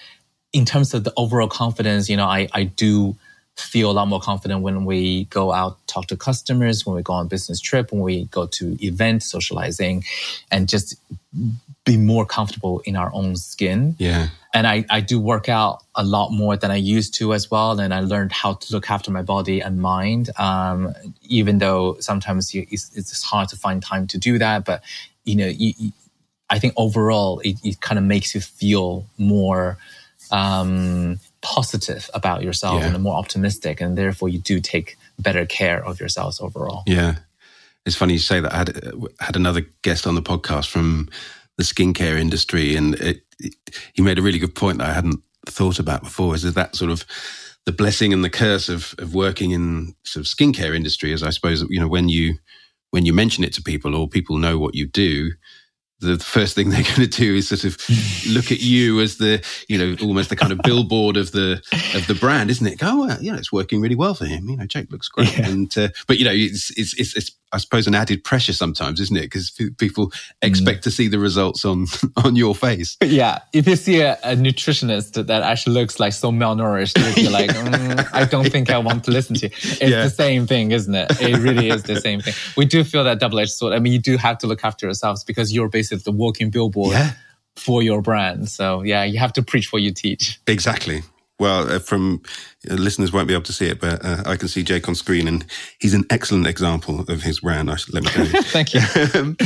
in 0.52 0.64
terms 0.64 0.94
of 0.94 1.04
the 1.04 1.12
overall 1.16 1.48
confidence, 1.48 2.08
you 2.08 2.16
know, 2.16 2.26
I, 2.26 2.48
I 2.52 2.64
do 2.64 3.16
feel 3.56 3.90
a 3.90 3.92
lot 3.92 4.08
more 4.08 4.20
confident 4.20 4.62
when 4.62 4.84
we 4.84 5.24
go 5.24 5.52
out, 5.52 5.84
talk 5.86 6.06
to 6.06 6.16
customers, 6.16 6.86
when 6.86 6.96
we 6.96 7.02
go 7.02 7.12
on 7.12 7.28
business 7.28 7.60
trip, 7.60 7.92
when 7.92 8.00
we 8.00 8.24
go 8.26 8.46
to 8.46 8.76
event 8.84 9.22
socializing 9.22 10.02
and 10.50 10.68
just 10.68 10.96
be 11.84 11.96
more 11.96 12.26
comfortable 12.26 12.80
in 12.84 12.96
our 12.96 13.12
own 13.12 13.36
skin. 13.36 13.96
Yeah. 13.98 14.28
And 14.52 14.66
I, 14.66 14.84
I 14.90 15.00
do 15.00 15.20
work 15.20 15.48
out 15.48 15.84
a 15.94 16.02
lot 16.02 16.30
more 16.30 16.56
than 16.56 16.70
I 16.70 16.76
used 16.76 17.14
to 17.14 17.34
as 17.34 17.50
well. 17.50 17.78
And 17.78 17.94
I 17.94 18.00
learned 18.00 18.32
how 18.32 18.54
to 18.54 18.72
look 18.72 18.90
after 18.90 19.10
my 19.10 19.22
body 19.22 19.60
and 19.60 19.80
mind. 19.80 20.30
Um, 20.38 20.94
even 21.22 21.58
though 21.58 21.96
sometimes 22.00 22.52
you, 22.54 22.66
it's, 22.70 22.90
it's 22.96 23.22
hard 23.22 23.48
to 23.50 23.56
find 23.56 23.82
time 23.82 24.06
to 24.08 24.18
do 24.18 24.38
that, 24.38 24.64
but 24.64 24.82
you 25.24 25.36
know, 25.36 25.46
you, 25.46 25.74
you, 25.76 25.92
I 26.48 26.58
think 26.58 26.74
overall 26.76 27.40
it, 27.40 27.58
it 27.62 27.80
kind 27.80 27.98
of 27.98 28.04
makes 28.04 28.34
you 28.34 28.40
feel 28.40 29.06
more, 29.18 29.78
um, 30.30 31.18
positive 31.42 32.08
about 32.14 32.42
yourself 32.42 32.80
yeah. 32.82 32.94
and 32.94 33.02
more 33.02 33.16
optimistic, 33.16 33.80
and 33.80 33.96
therefore 33.96 34.28
you 34.28 34.38
do 34.38 34.60
take 34.60 34.96
better 35.18 35.46
care 35.46 35.84
of 35.84 36.00
yourselves 36.00 36.40
overall. 36.40 36.82
Yeah, 36.86 37.16
it's 37.86 37.96
funny 37.96 38.14
you 38.14 38.18
say 38.18 38.40
that. 38.40 38.52
I 38.52 38.58
had 38.58 38.92
had 39.20 39.36
another 39.36 39.62
guest 39.82 40.06
on 40.06 40.14
the 40.14 40.22
podcast 40.22 40.68
from 40.68 41.08
the 41.56 41.64
skincare 41.64 42.18
industry, 42.18 42.76
and 42.76 42.94
it, 42.96 43.22
it, 43.38 43.54
he 43.92 44.02
made 44.02 44.18
a 44.18 44.22
really 44.22 44.38
good 44.38 44.54
point 44.54 44.78
that 44.78 44.88
I 44.88 44.92
hadn't 44.92 45.22
thought 45.46 45.78
about 45.78 46.02
before. 46.02 46.34
Is 46.34 46.42
that 46.42 46.76
sort 46.76 46.90
of 46.90 47.04
the 47.66 47.72
blessing 47.72 48.12
and 48.12 48.24
the 48.24 48.30
curse 48.30 48.68
of 48.68 48.94
of 48.98 49.14
working 49.14 49.50
in 49.50 49.94
sort 50.04 50.24
of 50.24 50.30
skincare 50.30 50.74
industry? 50.74 51.12
Is 51.12 51.22
I 51.22 51.30
suppose 51.30 51.62
you 51.68 51.80
know 51.80 51.88
when 51.88 52.08
you 52.08 52.38
when 52.90 53.06
you 53.06 53.12
mention 53.12 53.44
it 53.44 53.52
to 53.54 53.62
people 53.62 53.94
or 53.94 54.08
people 54.08 54.36
know 54.36 54.58
what 54.58 54.74
you 54.74 54.86
do, 54.86 55.32
the 56.00 56.18
first 56.18 56.54
thing 56.54 56.70
they're 56.70 56.82
going 56.82 56.94
to 56.94 57.06
do 57.06 57.34
is 57.34 57.48
sort 57.48 57.64
of 57.64 57.76
look 58.28 58.50
at 58.50 58.60
you 58.60 59.00
as 59.00 59.16
the 59.18 59.44
you 59.68 59.78
know 59.78 59.96
almost 60.02 60.30
the 60.30 60.36
kind 60.36 60.52
of 60.52 60.60
billboard 60.64 61.16
of 61.16 61.32
the 61.32 61.62
of 61.94 62.06
the 62.06 62.14
brand 62.14 62.50
isn't 62.50 62.66
it? 62.66 62.78
Go 62.78 62.88
oh, 62.90 63.06
well, 63.06 63.22
you 63.22 63.32
know 63.32 63.38
it's 63.38 63.52
working 63.52 63.80
really 63.80 63.94
well 63.94 64.14
for 64.14 64.26
him. 64.26 64.48
You 64.48 64.56
know 64.56 64.66
jake 64.66 64.90
looks 64.90 65.08
great. 65.08 65.36
Yeah. 65.36 65.48
and 65.48 65.78
uh, 65.78 65.88
but 66.06 66.18
you 66.18 66.24
know 66.24 66.32
it's, 66.34 66.70
it's 66.76 66.94
it's 66.94 67.16
it's 67.16 67.30
I 67.52 67.58
suppose 67.58 67.86
an 67.86 67.94
added 67.94 68.22
pressure 68.22 68.52
sometimes, 68.52 69.00
isn't 69.00 69.16
it? 69.16 69.22
Because 69.22 69.50
people 69.78 70.12
expect 70.40 70.80
mm. 70.80 70.82
to 70.82 70.90
see 70.90 71.08
the 71.08 71.18
results 71.18 71.64
on 71.64 71.86
on 72.24 72.36
your 72.36 72.54
face. 72.54 72.96
Yeah, 73.10 73.40
if 73.52 73.66
you 73.66 73.74
see 73.74 74.00
a, 74.00 74.12
a 74.22 74.36
nutritionist 74.36 75.26
that 75.26 75.42
actually 75.42 75.74
looks 75.74 75.98
like 75.98 76.12
so 76.12 76.30
malnourished, 76.30 76.96
you're 77.16 77.28
yeah. 77.28 77.30
like, 77.38 77.50
mm, 77.50 78.08
I 78.12 78.24
don't 78.24 78.48
think 78.48 78.70
I 78.70 78.78
want 78.78 79.02
to 79.04 79.10
listen 79.10 79.34
to. 79.36 79.48
You. 79.48 79.52
It's 79.52 79.82
yeah. 79.82 80.04
the 80.04 80.10
same 80.10 80.46
thing, 80.46 80.70
isn't 80.70 80.94
it? 80.94 81.10
It 81.20 81.38
really 81.38 81.68
is 81.70 81.82
the 81.82 82.00
same 82.00 82.20
thing. 82.20 82.34
We 82.56 82.66
do 82.66 82.84
feel 82.84 83.02
that 83.04 83.18
double 83.18 83.40
edged 83.40 83.50
sword. 83.50 83.72
I 83.72 83.80
mean, 83.80 83.92
you 83.92 83.98
do 83.98 84.16
have 84.16 84.38
to 84.38 84.46
look 84.46 84.64
after 84.64 84.86
yourselves 84.86 85.24
because 85.24 85.52
you're 85.52 85.68
basically 85.68 86.02
the 86.04 86.12
walking 86.12 86.50
billboard. 86.50 86.92
Yeah. 86.92 87.12
For 87.56 87.82
your 87.82 88.00
brand. 88.00 88.48
So, 88.48 88.82
yeah, 88.82 89.02
you 89.02 89.18
have 89.18 89.32
to 89.34 89.42
preach 89.42 89.72
what 89.72 89.82
you 89.82 89.92
teach. 89.92 90.40
Exactly 90.46 91.02
well, 91.40 91.72
uh, 91.72 91.78
from 91.78 92.20
uh, 92.70 92.74
listeners 92.74 93.12
won't 93.12 93.26
be 93.26 93.32
able 93.32 93.44
to 93.44 93.52
see 93.52 93.66
it, 93.66 93.80
but 93.80 94.04
uh, 94.04 94.22
I 94.26 94.36
can 94.36 94.46
see 94.46 94.62
Jake 94.62 94.86
on 94.88 94.94
screen, 94.94 95.26
and 95.26 95.44
he's 95.78 95.94
an 95.94 96.04
excellent 96.10 96.46
example 96.46 97.00
of 97.00 97.22
his 97.22 97.40
brand. 97.40 97.70
I 97.70 97.76
should, 97.76 97.94
let 97.94 98.04
me 98.04 98.10
tell 98.10 98.26
you. 98.26 98.42
Thank 98.42 98.74
you. 98.74 98.80
um, 99.14 99.36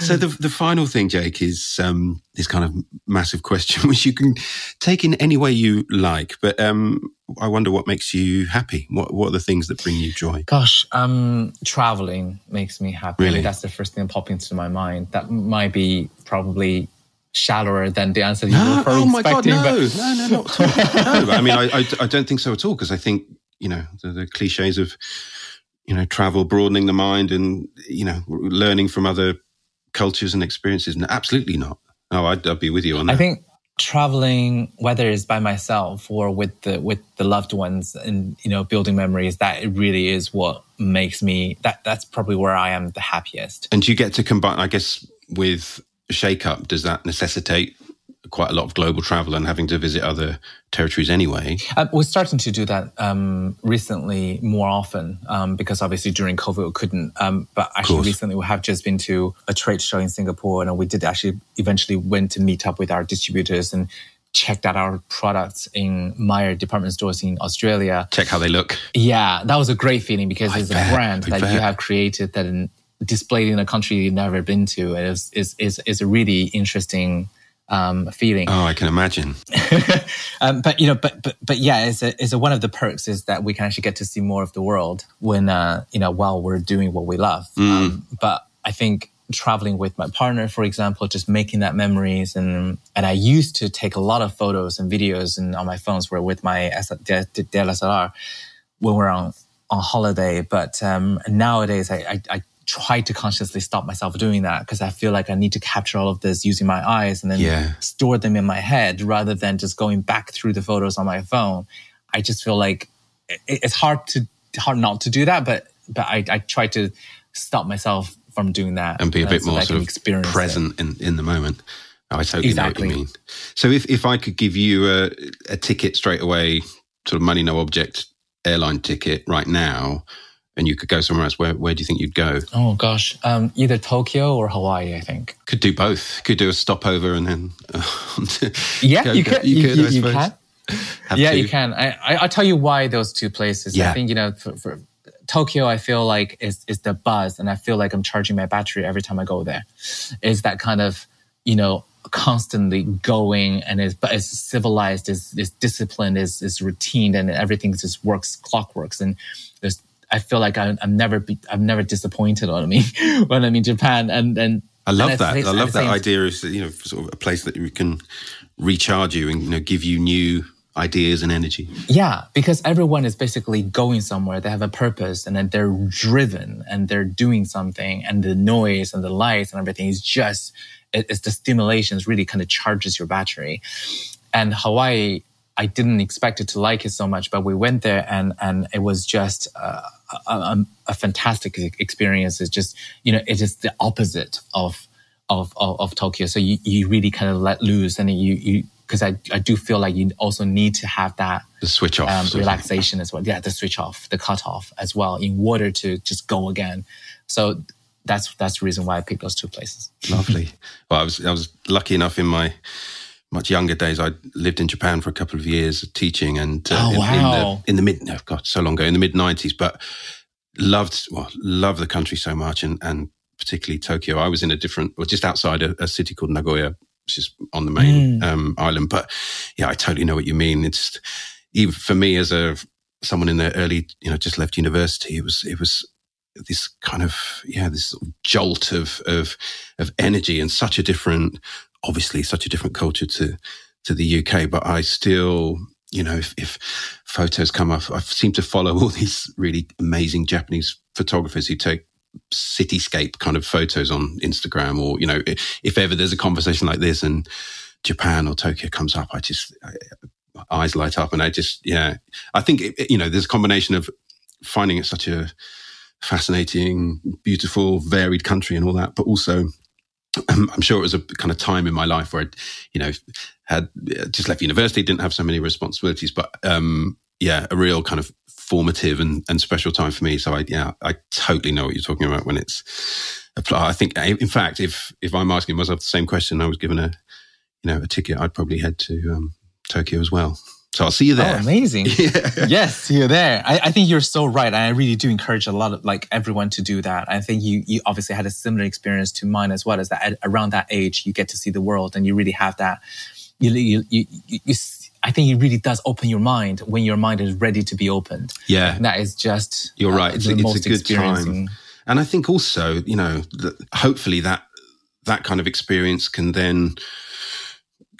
so 0.00 0.16
the 0.16 0.28
the 0.40 0.48
final 0.48 0.86
thing, 0.86 1.10
Jake, 1.10 1.42
is 1.42 1.78
um, 1.80 2.22
this 2.34 2.46
kind 2.46 2.64
of 2.64 2.74
massive 3.06 3.42
question, 3.42 3.86
which 3.88 4.06
you 4.06 4.14
can 4.14 4.34
take 4.80 5.04
in 5.04 5.14
any 5.16 5.36
way 5.36 5.52
you 5.52 5.84
like. 5.90 6.36
But 6.40 6.58
um, 6.58 7.12
I 7.38 7.48
wonder 7.48 7.70
what 7.70 7.86
makes 7.86 8.14
you 8.14 8.46
happy. 8.46 8.86
What 8.90 9.12
what 9.12 9.28
are 9.28 9.32
the 9.32 9.40
things 9.40 9.66
that 9.68 9.82
bring 9.82 9.96
you 9.96 10.10
joy? 10.10 10.44
Gosh, 10.46 10.86
um, 10.92 11.52
traveling 11.66 12.40
makes 12.48 12.80
me 12.80 12.92
happy. 12.92 13.24
Really? 13.24 13.42
that's 13.42 13.60
the 13.60 13.68
first 13.68 13.94
thing 13.94 14.06
that 14.06 14.12
popped 14.12 14.30
into 14.30 14.54
my 14.54 14.68
mind. 14.68 15.08
That 15.10 15.30
might 15.30 15.74
be 15.74 16.08
probably 16.24 16.88
shallower 17.32 17.90
than 17.90 18.12
the 18.12 18.22
answer 18.22 18.46
you 18.46 18.52
no, 18.52 18.82
were 18.86 18.92
oh 18.92 19.06
my 19.06 19.22
God, 19.22 19.46
no, 19.46 19.62
but... 19.62 19.96
no, 19.96 20.14
no, 20.14 20.28
not 20.28 20.58
no. 21.26 21.32
I 21.32 21.40
mean, 21.40 21.54
I, 21.54 21.78
I, 21.78 21.84
I, 22.00 22.06
don't 22.06 22.28
think 22.28 22.40
so 22.40 22.52
at 22.52 22.64
all 22.64 22.74
because 22.74 22.92
I 22.92 22.96
think 22.96 23.24
you 23.58 23.68
know 23.68 23.84
the, 24.02 24.12
the, 24.12 24.26
cliches 24.26 24.78
of 24.78 24.96
you 25.86 25.94
know 25.94 26.04
travel, 26.04 26.44
broadening 26.44 26.86
the 26.86 26.92
mind, 26.92 27.32
and 27.32 27.68
you 27.88 28.04
know 28.04 28.22
learning 28.28 28.88
from 28.88 29.06
other 29.06 29.34
cultures 29.92 30.34
and 30.34 30.42
experiences. 30.42 30.96
No, 30.96 31.06
absolutely 31.08 31.56
not. 31.56 31.78
No, 32.10 32.26
I'd, 32.26 32.46
I'd 32.46 32.60
be 32.60 32.70
with 32.70 32.84
you 32.84 32.98
on 32.98 33.06
that. 33.06 33.14
I 33.14 33.16
think 33.16 33.44
traveling, 33.78 34.72
whether 34.76 35.08
it's 35.08 35.24
by 35.24 35.38
myself 35.38 36.10
or 36.10 36.30
with 36.30 36.60
the 36.62 36.80
with 36.80 37.00
the 37.16 37.24
loved 37.24 37.52
ones, 37.52 37.94
and 37.94 38.36
you 38.42 38.50
know 38.50 38.64
building 38.64 38.96
memories, 38.96 39.38
that 39.38 39.64
really 39.74 40.08
is 40.08 40.34
what 40.34 40.64
makes 40.78 41.22
me 41.22 41.56
that 41.62 41.82
that's 41.84 42.04
probably 42.04 42.36
where 42.36 42.54
I 42.54 42.70
am 42.70 42.90
the 42.90 43.00
happiest. 43.00 43.68
And 43.72 43.86
you 43.86 43.94
get 43.94 44.12
to 44.14 44.22
combine, 44.22 44.58
I 44.58 44.66
guess, 44.66 45.06
with 45.30 45.80
Shakeup, 46.12 46.68
does 46.68 46.82
that 46.82 47.04
necessitate 47.04 47.76
quite 48.30 48.50
a 48.50 48.54
lot 48.54 48.64
of 48.64 48.74
global 48.74 49.02
travel 49.02 49.34
and 49.34 49.46
having 49.46 49.66
to 49.66 49.78
visit 49.78 50.02
other 50.02 50.38
territories 50.70 51.10
anyway? 51.10 51.58
Uh, 51.76 51.86
we're 51.92 52.02
starting 52.02 52.38
to 52.38 52.50
do 52.50 52.64
that 52.64 52.92
um, 52.98 53.56
recently 53.62 54.38
more 54.42 54.68
often 54.68 55.18
um, 55.28 55.56
because 55.56 55.82
obviously 55.82 56.10
during 56.10 56.36
COVID 56.36 56.64
we 56.66 56.72
couldn't. 56.72 57.12
Um, 57.20 57.48
but 57.54 57.70
actually, 57.76 58.00
recently 58.06 58.34
we 58.34 58.44
have 58.44 58.62
just 58.62 58.84
been 58.84 58.98
to 58.98 59.34
a 59.48 59.54
trade 59.54 59.82
show 59.82 59.98
in 59.98 60.08
Singapore 60.08 60.62
and 60.62 60.78
we 60.78 60.86
did 60.86 61.04
actually 61.04 61.40
eventually 61.56 61.96
went 61.96 62.30
to 62.32 62.40
meet 62.40 62.66
up 62.66 62.78
with 62.78 62.90
our 62.90 63.04
distributors 63.04 63.72
and 63.72 63.88
checked 64.32 64.64
out 64.64 64.76
our 64.76 65.02
products 65.10 65.68
in 65.74 66.14
Myer 66.16 66.54
department 66.54 66.94
stores 66.94 67.22
in 67.22 67.36
Australia. 67.40 68.08
Check 68.10 68.28
how 68.28 68.38
they 68.38 68.48
look. 68.48 68.78
Yeah, 68.94 69.42
that 69.44 69.56
was 69.56 69.68
a 69.68 69.74
great 69.74 70.02
feeling 70.02 70.28
because 70.28 70.54
I 70.54 70.60
it's 70.60 70.70
bet, 70.70 70.90
a 70.90 70.94
brand 70.94 71.24
I 71.26 71.30
that 71.30 71.40
bet. 71.42 71.52
you 71.52 71.60
have 71.60 71.76
created 71.76 72.32
that 72.32 72.46
displayed 73.04 73.48
in 73.48 73.58
a 73.58 73.66
country 73.66 73.96
you've 73.96 74.14
never 74.14 74.42
been 74.42 74.66
to. 74.66 74.96
Is 74.96 75.30
is 75.32 75.54
is, 75.58 75.80
is 75.86 76.00
a 76.00 76.06
really 76.06 76.44
interesting 76.44 77.28
um, 77.68 78.10
feeling. 78.10 78.48
Oh, 78.48 78.64
I 78.64 78.74
can 78.74 78.86
imagine. 78.86 79.34
um, 80.40 80.60
but 80.60 80.80
you 80.80 80.86
know, 80.86 80.94
but 80.94 81.22
but 81.22 81.36
but 81.42 81.58
yeah, 81.58 81.86
it's 81.86 82.02
a, 82.02 82.08
it's 82.22 82.32
a, 82.32 82.38
one 82.38 82.52
of 82.52 82.60
the 82.60 82.68
perks 82.68 83.08
is 83.08 83.24
that 83.24 83.44
we 83.44 83.54
can 83.54 83.64
actually 83.64 83.82
get 83.82 83.96
to 83.96 84.04
see 84.04 84.20
more 84.20 84.42
of 84.42 84.52
the 84.52 84.62
world 84.62 85.04
when 85.20 85.48
uh, 85.48 85.84
you 85.92 85.98
know 86.00 86.10
while 86.10 86.40
we're 86.40 86.58
doing 86.58 86.92
what 86.92 87.06
we 87.06 87.16
love. 87.16 87.46
Mm. 87.56 87.70
Um, 87.70 88.06
but 88.20 88.46
I 88.64 88.72
think 88.72 89.10
traveling 89.32 89.78
with 89.78 89.96
my 89.96 90.08
partner, 90.08 90.46
for 90.48 90.62
example, 90.62 91.06
just 91.08 91.28
making 91.28 91.60
that 91.60 91.74
memories 91.74 92.36
and 92.36 92.78
and 92.94 93.06
I 93.06 93.12
used 93.12 93.56
to 93.56 93.70
take 93.70 93.96
a 93.96 94.00
lot 94.00 94.22
of 94.22 94.36
photos 94.36 94.78
and 94.78 94.92
videos 94.92 95.38
and 95.38 95.54
on 95.54 95.66
my 95.66 95.78
phones 95.78 96.10
were 96.10 96.20
with 96.20 96.44
my 96.44 96.70
DSLR 96.74 98.12
when 98.80 98.94
we're 98.94 99.08
on 99.08 99.32
on 99.70 99.80
holiday. 99.80 100.42
But 100.42 100.82
um, 100.82 101.18
nowadays, 101.26 101.90
I, 101.90 101.96
I, 101.96 102.22
I 102.28 102.42
try 102.66 103.00
to 103.00 103.12
consciously 103.12 103.60
stop 103.60 103.86
myself 103.86 104.16
doing 104.18 104.42
that 104.42 104.60
because 104.60 104.80
I 104.80 104.90
feel 104.90 105.12
like 105.12 105.30
I 105.30 105.34
need 105.34 105.52
to 105.52 105.60
capture 105.60 105.98
all 105.98 106.08
of 106.08 106.20
this 106.20 106.44
using 106.44 106.66
my 106.66 106.88
eyes 106.88 107.22
and 107.22 107.32
then 107.32 107.40
yeah. 107.40 107.72
store 107.80 108.18
them 108.18 108.36
in 108.36 108.44
my 108.44 108.60
head 108.60 109.00
rather 109.02 109.34
than 109.34 109.58
just 109.58 109.76
going 109.76 110.00
back 110.02 110.32
through 110.32 110.52
the 110.52 110.62
photos 110.62 110.98
on 110.98 111.06
my 111.06 111.22
phone. 111.22 111.66
I 112.14 112.20
just 112.20 112.44
feel 112.44 112.56
like 112.56 112.88
it's 113.46 113.74
hard 113.74 114.06
to 114.08 114.26
hard 114.58 114.78
not 114.78 115.00
to 115.02 115.10
do 115.10 115.24
that, 115.24 115.44
but 115.44 115.68
but 115.88 116.06
I, 116.06 116.24
I 116.28 116.38
try 116.38 116.66
to 116.68 116.90
stop 117.32 117.66
myself 117.66 118.14
from 118.32 118.52
doing 118.52 118.76
that 118.76 119.00
and 119.00 119.12
be 119.12 119.22
a 119.22 119.26
uh, 119.26 119.30
bit 119.30 119.42
so 119.42 119.50
more 119.50 119.62
sort 119.62 119.80
of 119.80 120.24
present 120.24 120.80
in, 120.80 120.96
in 121.00 121.16
the 121.16 121.22
moment. 121.22 121.62
I 122.10 122.22
totally 122.24 122.48
exactly. 122.48 122.88
know 122.88 122.94
what 122.94 122.98
you 122.98 123.04
mean. 123.04 123.14
So 123.54 123.68
if, 123.68 123.88
if 123.88 124.04
I 124.04 124.16
could 124.16 124.36
give 124.36 124.54
you 124.54 124.86
a, 124.86 125.10
a 125.48 125.56
ticket 125.56 125.96
straight 125.96 126.20
away, 126.20 126.60
sort 127.06 127.16
of 127.16 127.22
money 127.22 127.42
no 127.42 127.58
object 127.58 128.06
airline 128.44 128.80
ticket 128.80 129.24
right 129.26 129.46
now, 129.46 130.04
and 130.56 130.68
you 130.68 130.76
could 130.76 130.88
go 130.88 131.00
somewhere 131.00 131.24
else, 131.24 131.38
where, 131.38 131.54
where 131.54 131.74
do 131.74 131.80
you 131.80 131.86
think 131.86 132.00
you'd 132.00 132.14
go? 132.14 132.40
Oh 132.52 132.74
gosh, 132.74 133.16
um, 133.24 133.52
either 133.54 133.78
Tokyo 133.78 134.36
or 134.36 134.48
Hawaii. 134.48 134.94
I 134.94 135.00
think 135.00 135.36
could 135.46 135.60
do 135.60 135.74
both. 135.74 136.22
Could 136.24 136.38
do 136.38 136.48
a 136.48 136.52
stopover 136.52 137.14
and 137.14 137.26
then. 137.26 137.50
Uh, 137.72 137.82
yeah, 138.82 139.04
go, 139.04 139.12
you, 139.12 139.24
could, 139.24 139.44
you, 139.44 139.68
could. 139.68 139.78
You, 139.78 139.88
you 139.88 140.02
can. 140.02 140.34
yeah, 141.16 141.32
two. 141.32 141.38
you 141.38 141.48
can. 141.48 141.72
I, 141.74 141.96
I 142.04 142.22
will 142.22 142.28
tell 142.28 142.44
you 142.44 142.56
why 142.56 142.86
those 142.86 143.12
two 143.12 143.30
places. 143.30 143.76
Yeah. 143.76 143.90
I 143.90 143.94
think 143.94 144.08
you 144.08 144.14
know 144.14 144.32
for, 144.32 144.56
for 144.56 144.80
Tokyo, 145.26 145.66
I 145.66 145.78
feel 145.78 146.04
like 146.04 146.36
is 146.40 146.64
is 146.68 146.80
the 146.80 146.92
buzz, 146.92 147.38
and 147.38 147.48
I 147.48 147.56
feel 147.56 147.76
like 147.76 147.94
I'm 147.94 148.02
charging 148.02 148.36
my 148.36 148.46
battery 148.46 148.84
every 148.84 149.02
time 149.02 149.18
I 149.18 149.24
go 149.24 149.44
there. 149.44 149.64
Is 150.20 150.42
that 150.42 150.58
kind 150.58 150.80
of 150.80 151.06
you 151.44 151.56
know 151.56 151.84
constantly 152.10 152.82
going 152.82 153.62
and 153.62 153.80
is 153.80 153.94
but 153.94 154.12
it's 154.12 154.26
civilized, 154.26 155.08
is 155.08 155.34
is 155.38 155.50
disciplined, 155.50 156.18
is 156.18 156.42
is 156.42 156.60
routine, 156.60 157.14
and 157.14 157.30
everything 157.30 157.72
just 157.72 158.04
works 158.04 158.36
clockworks. 158.36 159.00
And 159.00 159.16
there's 159.60 159.82
I 160.12 160.18
feel 160.18 160.38
like 160.38 160.58
I, 160.58 160.76
am 160.80 160.96
never 160.96 161.18
be, 161.18 161.38
I'm 161.50 161.66
never 161.66 161.82
disappointed 161.82 162.48
on 162.50 162.68
me 162.68 162.84
when 163.26 163.44
I'm 163.44 163.56
in 163.56 163.64
Japan. 163.64 164.10
And 164.10 164.36
and 164.38 164.62
I 164.86 164.92
love 164.92 165.10
and 165.10 165.18
that. 165.20 165.36
I 165.36 165.50
love 165.52 165.72
that 165.72 165.86
idea 165.86 166.24
of 166.24 166.44
you 166.44 166.60
know 166.60 166.70
sort 166.70 167.06
of 167.06 167.10
a 167.12 167.16
place 167.16 167.44
that 167.44 167.56
you 167.56 167.70
can 167.70 168.00
recharge 168.58 169.16
you 169.16 169.28
and 169.28 169.42
you 169.42 169.50
know 169.50 169.60
give 169.60 169.82
you 169.82 169.98
new 169.98 170.44
ideas 170.76 171.22
and 171.22 171.32
energy. 171.32 171.68
Yeah, 171.88 172.24
because 172.34 172.62
everyone 172.64 173.04
is 173.04 173.16
basically 173.16 173.62
going 173.62 174.00
somewhere. 174.00 174.40
They 174.40 174.50
have 174.50 174.62
a 174.62 174.68
purpose 174.68 175.26
and 175.26 175.36
then 175.36 175.48
they're 175.48 175.72
driven 175.88 176.64
and 176.70 176.88
they're 176.88 177.04
doing 177.04 177.44
something 177.44 178.04
and 178.04 178.22
the 178.22 178.34
noise 178.34 178.94
and 178.94 179.04
the 179.04 179.10
lights 179.10 179.52
and 179.52 179.60
everything 179.60 179.88
is 179.88 180.00
just 180.00 180.52
it's 180.94 181.20
the 181.20 181.30
stimulations 181.30 182.06
really 182.06 182.24
kind 182.24 182.42
of 182.42 182.48
charges 182.48 182.98
your 182.98 183.08
battery. 183.08 183.62
And 184.34 184.54
Hawaii, 184.54 185.22
I 185.56 185.66
didn't 185.66 186.00
expect 186.00 186.40
it 186.40 186.48
to 186.48 186.60
like 186.60 186.84
it 186.84 186.90
so 186.90 187.06
much, 187.06 187.30
but 187.30 187.44
we 187.44 187.54
went 187.54 187.82
there 187.82 188.06
and 188.08 188.32
and 188.40 188.66
it 188.72 188.80
was 188.80 189.04
just 189.04 189.48
uh, 189.54 189.82
a, 190.26 190.58
a, 190.86 190.94
fantastic 190.94 191.58
experience. 191.78 192.40
It's 192.40 192.50
just 192.50 192.76
you 193.02 193.12
know 193.12 193.20
it 193.26 193.40
is 193.40 193.56
the 193.56 193.74
opposite 193.78 194.40
of 194.54 194.86
of 195.28 195.52
of, 195.56 195.80
of 195.80 195.94
Tokyo. 195.94 196.26
So 196.26 196.40
you, 196.40 196.58
you 196.62 196.88
really 196.88 197.10
kind 197.10 197.30
of 197.30 197.40
let 197.40 197.62
loose 197.62 197.98
and 197.98 198.10
you 198.10 198.34
you 198.34 198.64
because 198.86 199.02
I, 199.02 199.16
I 199.32 199.38
do 199.38 199.56
feel 199.56 199.78
like 199.78 199.94
you 199.94 200.10
also 200.18 200.44
need 200.44 200.74
to 200.76 200.86
have 200.86 201.16
that 201.16 201.42
the 201.60 201.66
switch 201.66 202.00
off 202.00 202.08
um, 202.10 202.38
relaxation 202.38 203.00
as 203.00 203.12
well. 203.12 203.22
Yeah, 203.22 203.40
the 203.40 203.50
switch 203.50 203.78
off, 203.78 204.08
the 204.08 204.18
cut 204.18 204.42
off 204.46 204.72
as 204.78 204.94
well 204.94 205.16
in 205.16 205.38
order 205.44 205.70
to 205.70 205.98
just 205.98 206.28
go 206.28 206.48
again. 206.48 206.84
So 207.26 207.62
that's 208.04 208.34
that's 208.34 208.60
the 208.60 208.64
reason 208.66 208.84
why 208.84 208.98
I 208.98 209.00
picked 209.00 209.22
those 209.22 209.34
two 209.34 209.48
places. 209.48 209.90
Lovely. 210.10 210.48
well, 210.90 211.00
I 211.00 211.04
was 211.04 211.24
I 211.24 211.30
was 211.30 211.48
lucky 211.68 211.94
enough 211.94 212.18
in 212.18 212.26
my 212.26 212.52
much 213.32 213.50
younger 213.50 213.74
days. 213.74 213.98
I 213.98 214.10
lived 214.34 214.60
in 214.60 214.68
Japan 214.68 215.00
for 215.00 215.10
a 215.10 215.14
couple 215.14 215.38
of 215.38 215.46
years 215.46 215.88
teaching, 215.94 216.38
and 216.38 216.70
uh, 216.70 216.76
oh, 216.78 216.92
in, 216.92 216.98
wow. 216.98 217.12
in, 217.14 217.22
the 217.22 217.70
in 217.70 217.76
the 217.76 217.82
mid 217.82 218.10
oh 218.10 218.18
God, 218.24 218.46
so 218.46 218.60
long 218.60 218.74
ago 218.74 218.84
in 218.84 218.92
the 218.92 219.00
mid 219.00 219.14
nineties, 219.14 219.52
but 219.52 219.80
loved 220.58 221.06
well 221.10 221.30
loved 221.36 221.80
the 221.80 221.86
country 221.86 222.16
so 222.16 222.34
much, 222.34 222.62
and 222.62 222.78
and 222.82 223.10
particularly 223.38 223.78
Tokyo. 223.78 224.18
I 224.18 224.28
was 224.28 224.42
in 224.42 224.50
a 224.50 224.56
different, 224.56 224.92
or 224.96 225.04
just 225.04 225.24
outside 225.24 225.62
a, 225.62 225.74
a 225.82 225.88
city 225.88 226.14
called 226.14 226.30
Nagoya, 226.30 226.76
which 227.06 227.18
is 227.18 227.34
on 227.52 227.64
the 227.64 227.72
main 227.72 228.20
mm. 228.20 228.24
um, 228.24 228.54
island. 228.58 228.88
But 228.88 229.10
yeah, 229.56 229.68
I 229.68 229.74
totally 229.74 230.04
know 230.04 230.14
what 230.14 230.26
you 230.26 230.34
mean. 230.34 230.64
It's 230.64 231.00
even 231.52 231.72
for 231.72 231.94
me 231.94 232.16
as 232.16 232.32
a 232.32 232.56
someone 233.02 233.28
in 233.28 233.38
the 233.38 233.54
early, 233.56 233.88
you 234.00 234.10
know, 234.10 234.16
just 234.16 234.38
left 234.38 234.56
university. 234.56 235.16
It 235.16 235.24
was 235.24 235.42
it 235.44 235.58
was 235.58 235.88
this 236.48 236.68
kind 236.80 237.02
of 237.02 237.42
yeah, 237.44 237.68
this 237.68 237.86
sort 237.86 238.02
of 238.02 238.08
jolt 238.22 238.72
of 238.72 239.00
of 239.06 239.36
of 239.78 239.90
energy 239.98 240.40
and 240.40 240.50
such 240.50 240.78
a 240.78 240.82
different, 240.82 241.38
obviously, 241.84 242.22
such 242.22 242.46
a 242.46 242.48
different 242.48 242.74
culture 242.74 243.06
to 243.06 243.36
to 243.84 243.94
the 243.94 244.18
UK. 244.24 244.48
But 244.50 244.66
I 244.66 244.80
still 244.80 245.58
you 245.92 246.02
know, 246.02 246.16
if, 246.16 246.34
if, 246.36 246.58
photos 247.04 247.50
come 247.50 247.70
up, 247.70 247.90
I 247.90 248.00
seem 248.00 248.32
to 248.32 248.42
follow 248.42 248.72
all 248.72 248.88
these 249.00 249.32
really 249.36 249.68
amazing 249.78 250.26
Japanese 250.26 250.78
photographers 250.94 251.46
who 251.46 251.54
take 251.54 251.86
cityscape 252.32 253.18
kind 253.18 253.36
of 253.36 253.46
photos 253.46 253.90
on 253.90 254.18
Instagram, 254.20 254.80
or 254.80 254.98
you 254.98 255.06
know, 255.06 255.22
if 255.62 255.78
ever 255.78 255.94
there's 255.94 256.12
a 256.12 256.16
conversation 256.16 256.66
like 256.66 256.80
this 256.80 257.02
and 257.02 257.28
Japan 257.84 258.26
or 258.26 258.34
Tokyo 258.34 258.70
comes 258.70 258.96
up, 258.96 259.08
I 259.12 259.20
just 259.20 259.54
I, 259.62 259.72
eyes 260.50 260.74
light 260.74 260.98
up, 260.98 261.12
and 261.12 261.22
I 261.22 261.30
just 261.30 261.60
yeah, 261.64 261.98
I 262.34 262.40
think 262.40 262.62
it, 262.62 262.90
you 262.90 262.98
know, 262.98 263.08
there's 263.08 263.26
a 263.26 263.28
combination 263.28 263.74
of 263.74 263.90
finding 264.42 264.78
it 264.78 264.86
such 264.86 265.06
a 265.08 265.30
fascinating, 266.00 267.00
beautiful, 267.22 267.78
varied 267.80 268.24
country 268.24 268.56
and 268.56 268.66
all 268.66 268.72
that, 268.72 268.94
but 268.94 269.06
also 269.06 269.46
I'm 270.28 270.60
sure 270.60 270.78
it 270.78 270.82
was 270.82 270.94
a 270.94 271.00
kind 271.00 271.30
of 271.30 271.38
time 271.38 271.66
in 271.66 271.74
my 271.74 271.84
life 271.84 272.12
where 272.12 272.24
I, 272.24 272.26
you 272.72 272.80
know, 272.80 272.90
had 273.44 273.68
just 274.10 274.28
left 274.28 274.42
university, 274.42 274.82
didn't 274.82 275.00
have 275.00 275.14
so 275.14 275.22
many 275.22 275.40
responsibilities, 275.40 276.10
but 276.10 276.34
um, 276.42 276.98
yeah, 277.20 277.46
a 277.50 277.56
real 277.56 277.82
kind 277.82 277.98
of 277.98 278.12
formative 278.28 279.00
and, 279.00 279.24
and 279.28 279.40
special 279.40 279.72
time 279.72 279.90
for 279.90 280.04
me. 280.04 280.18
So 280.18 280.34
I, 280.34 280.44
yeah, 280.48 280.72
I 280.82 280.96
totally 281.10 281.52
know 281.52 281.64
what 281.64 281.74
you're 281.74 281.82
talking 281.82 282.06
about 282.06 282.26
when 282.26 282.36
it's 282.36 282.62
I 283.50 283.72
think, 283.72 283.96
in 283.96 284.28
fact, 284.28 284.60
if, 284.60 284.92
if 285.00 285.14
I'm 285.14 285.30
asking 285.30 285.56
myself 285.56 285.80
the 285.80 285.86
same 285.86 286.06
question, 286.06 286.42
I 286.42 286.46
was 286.46 286.58
given 286.58 286.78
a, 286.78 286.92
you 287.62 287.72
know, 287.72 287.80
a 287.82 287.86
ticket, 287.86 288.18
I'd 288.18 288.34
probably 288.34 288.58
head 288.58 288.78
to 288.80 289.14
um, 289.14 289.32
Tokyo 289.68 290.00
as 290.00 290.12
well. 290.12 290.38
So 290.74 290.84
I'll 290.84 290.90
see 290.90 291.04
you 291.04 291.14
there. 291.14 291.36
Oh, 291.36 291.40
amazing. 291.40 291.86
Yeah. 291.98 292.46
Yes, 292.48 292.90
you're 292.90 293.08
there. 293.08 293.42
I, 293.44 293.60
I, 293.64 293.70
think 293.70 293.88
you're 293.88 294.00
so 294.00 294.24
right. 294.24 294.52
I 294.52 294.70
really 294.70 294.96
do 294.96 295.10
encourage 295.10 295.46
a 295.46 295.52
lot 295.52 295.72
of 295.72 295.84
like 295.84 296.08
everyone 296.10 296.48
to 296.50 296.62
do 296.62 296.80
that. 296.82 297.10
I 297.10 297.20
think 297.20 297.42
you, 297.42 297.62
you 297.66 297.80
obviously 297.84 298.16
had 298.16 298.24
a 298.24 298.30
similar 298.30 298.64
experience 298.64 299.12
to 299.12 299.26
mine 299.26 299.52
as 299.52 299.66
well 299.66 299.78
as 299.78 299.90
that 299.90 300.02
at, 300.02 300.18
around 300.24 300.50
that 300.50 300.66
age, 300.70 301.04
you 301.04 301.12
get 301.12 301.28
to 301.28 301.36
see 301.36 301.50
the 301.50 301.60
world 301.60 301.94
and 301.94 302.06
you 302.06 302.14
really 302.14 302.32
have 302.32 302.56
that. 302.56 302.80
You, 303.38 303.50
you, 303.52 303.84
you, 303.90 304.06
you, 304.26 304.54
I 305.02 305.10
think 305.10 305.30
it 305.30 305.36
really 305.36 305.58
does 305.58 305.80
open 305.84 306.08
your 306.08 306.20
mind 306.20 306.60
when 306.60 306.84
your 306.84 306.96
mind 306.96 307.20
is 307.20 307.34
ready 307.34 307.62
to 307.62 307.74
be 307.74 307.90
opened. 307.90 308.32
Yeah. 308.46 308.74
And 308.74 308.84
that 308.84 308.98
is 308.98 309.14
just, 309.14 309.72
you're 309.76 309.92
right. 309.92 310.12
Uh, 310.12 310.16
it's, 310.16 310.26
it's 310.26 310.66
a 310.66 310.68
good 310.68 310.96
time. 310.96 311.50
And 311.86 312.00
I 312.00 312.04
think 312.04 312.30
also, 312.30 312.74
you 312.86 312.96
know, 312.96 313.22
hopefully 313.74 314.20
that, 314.20 314.46
that 315.04 315.24
kind 315.24 315.40
of 315.40 315.46
experience 315.46 316.08
can 316.08 316.32
then 316.32 316.76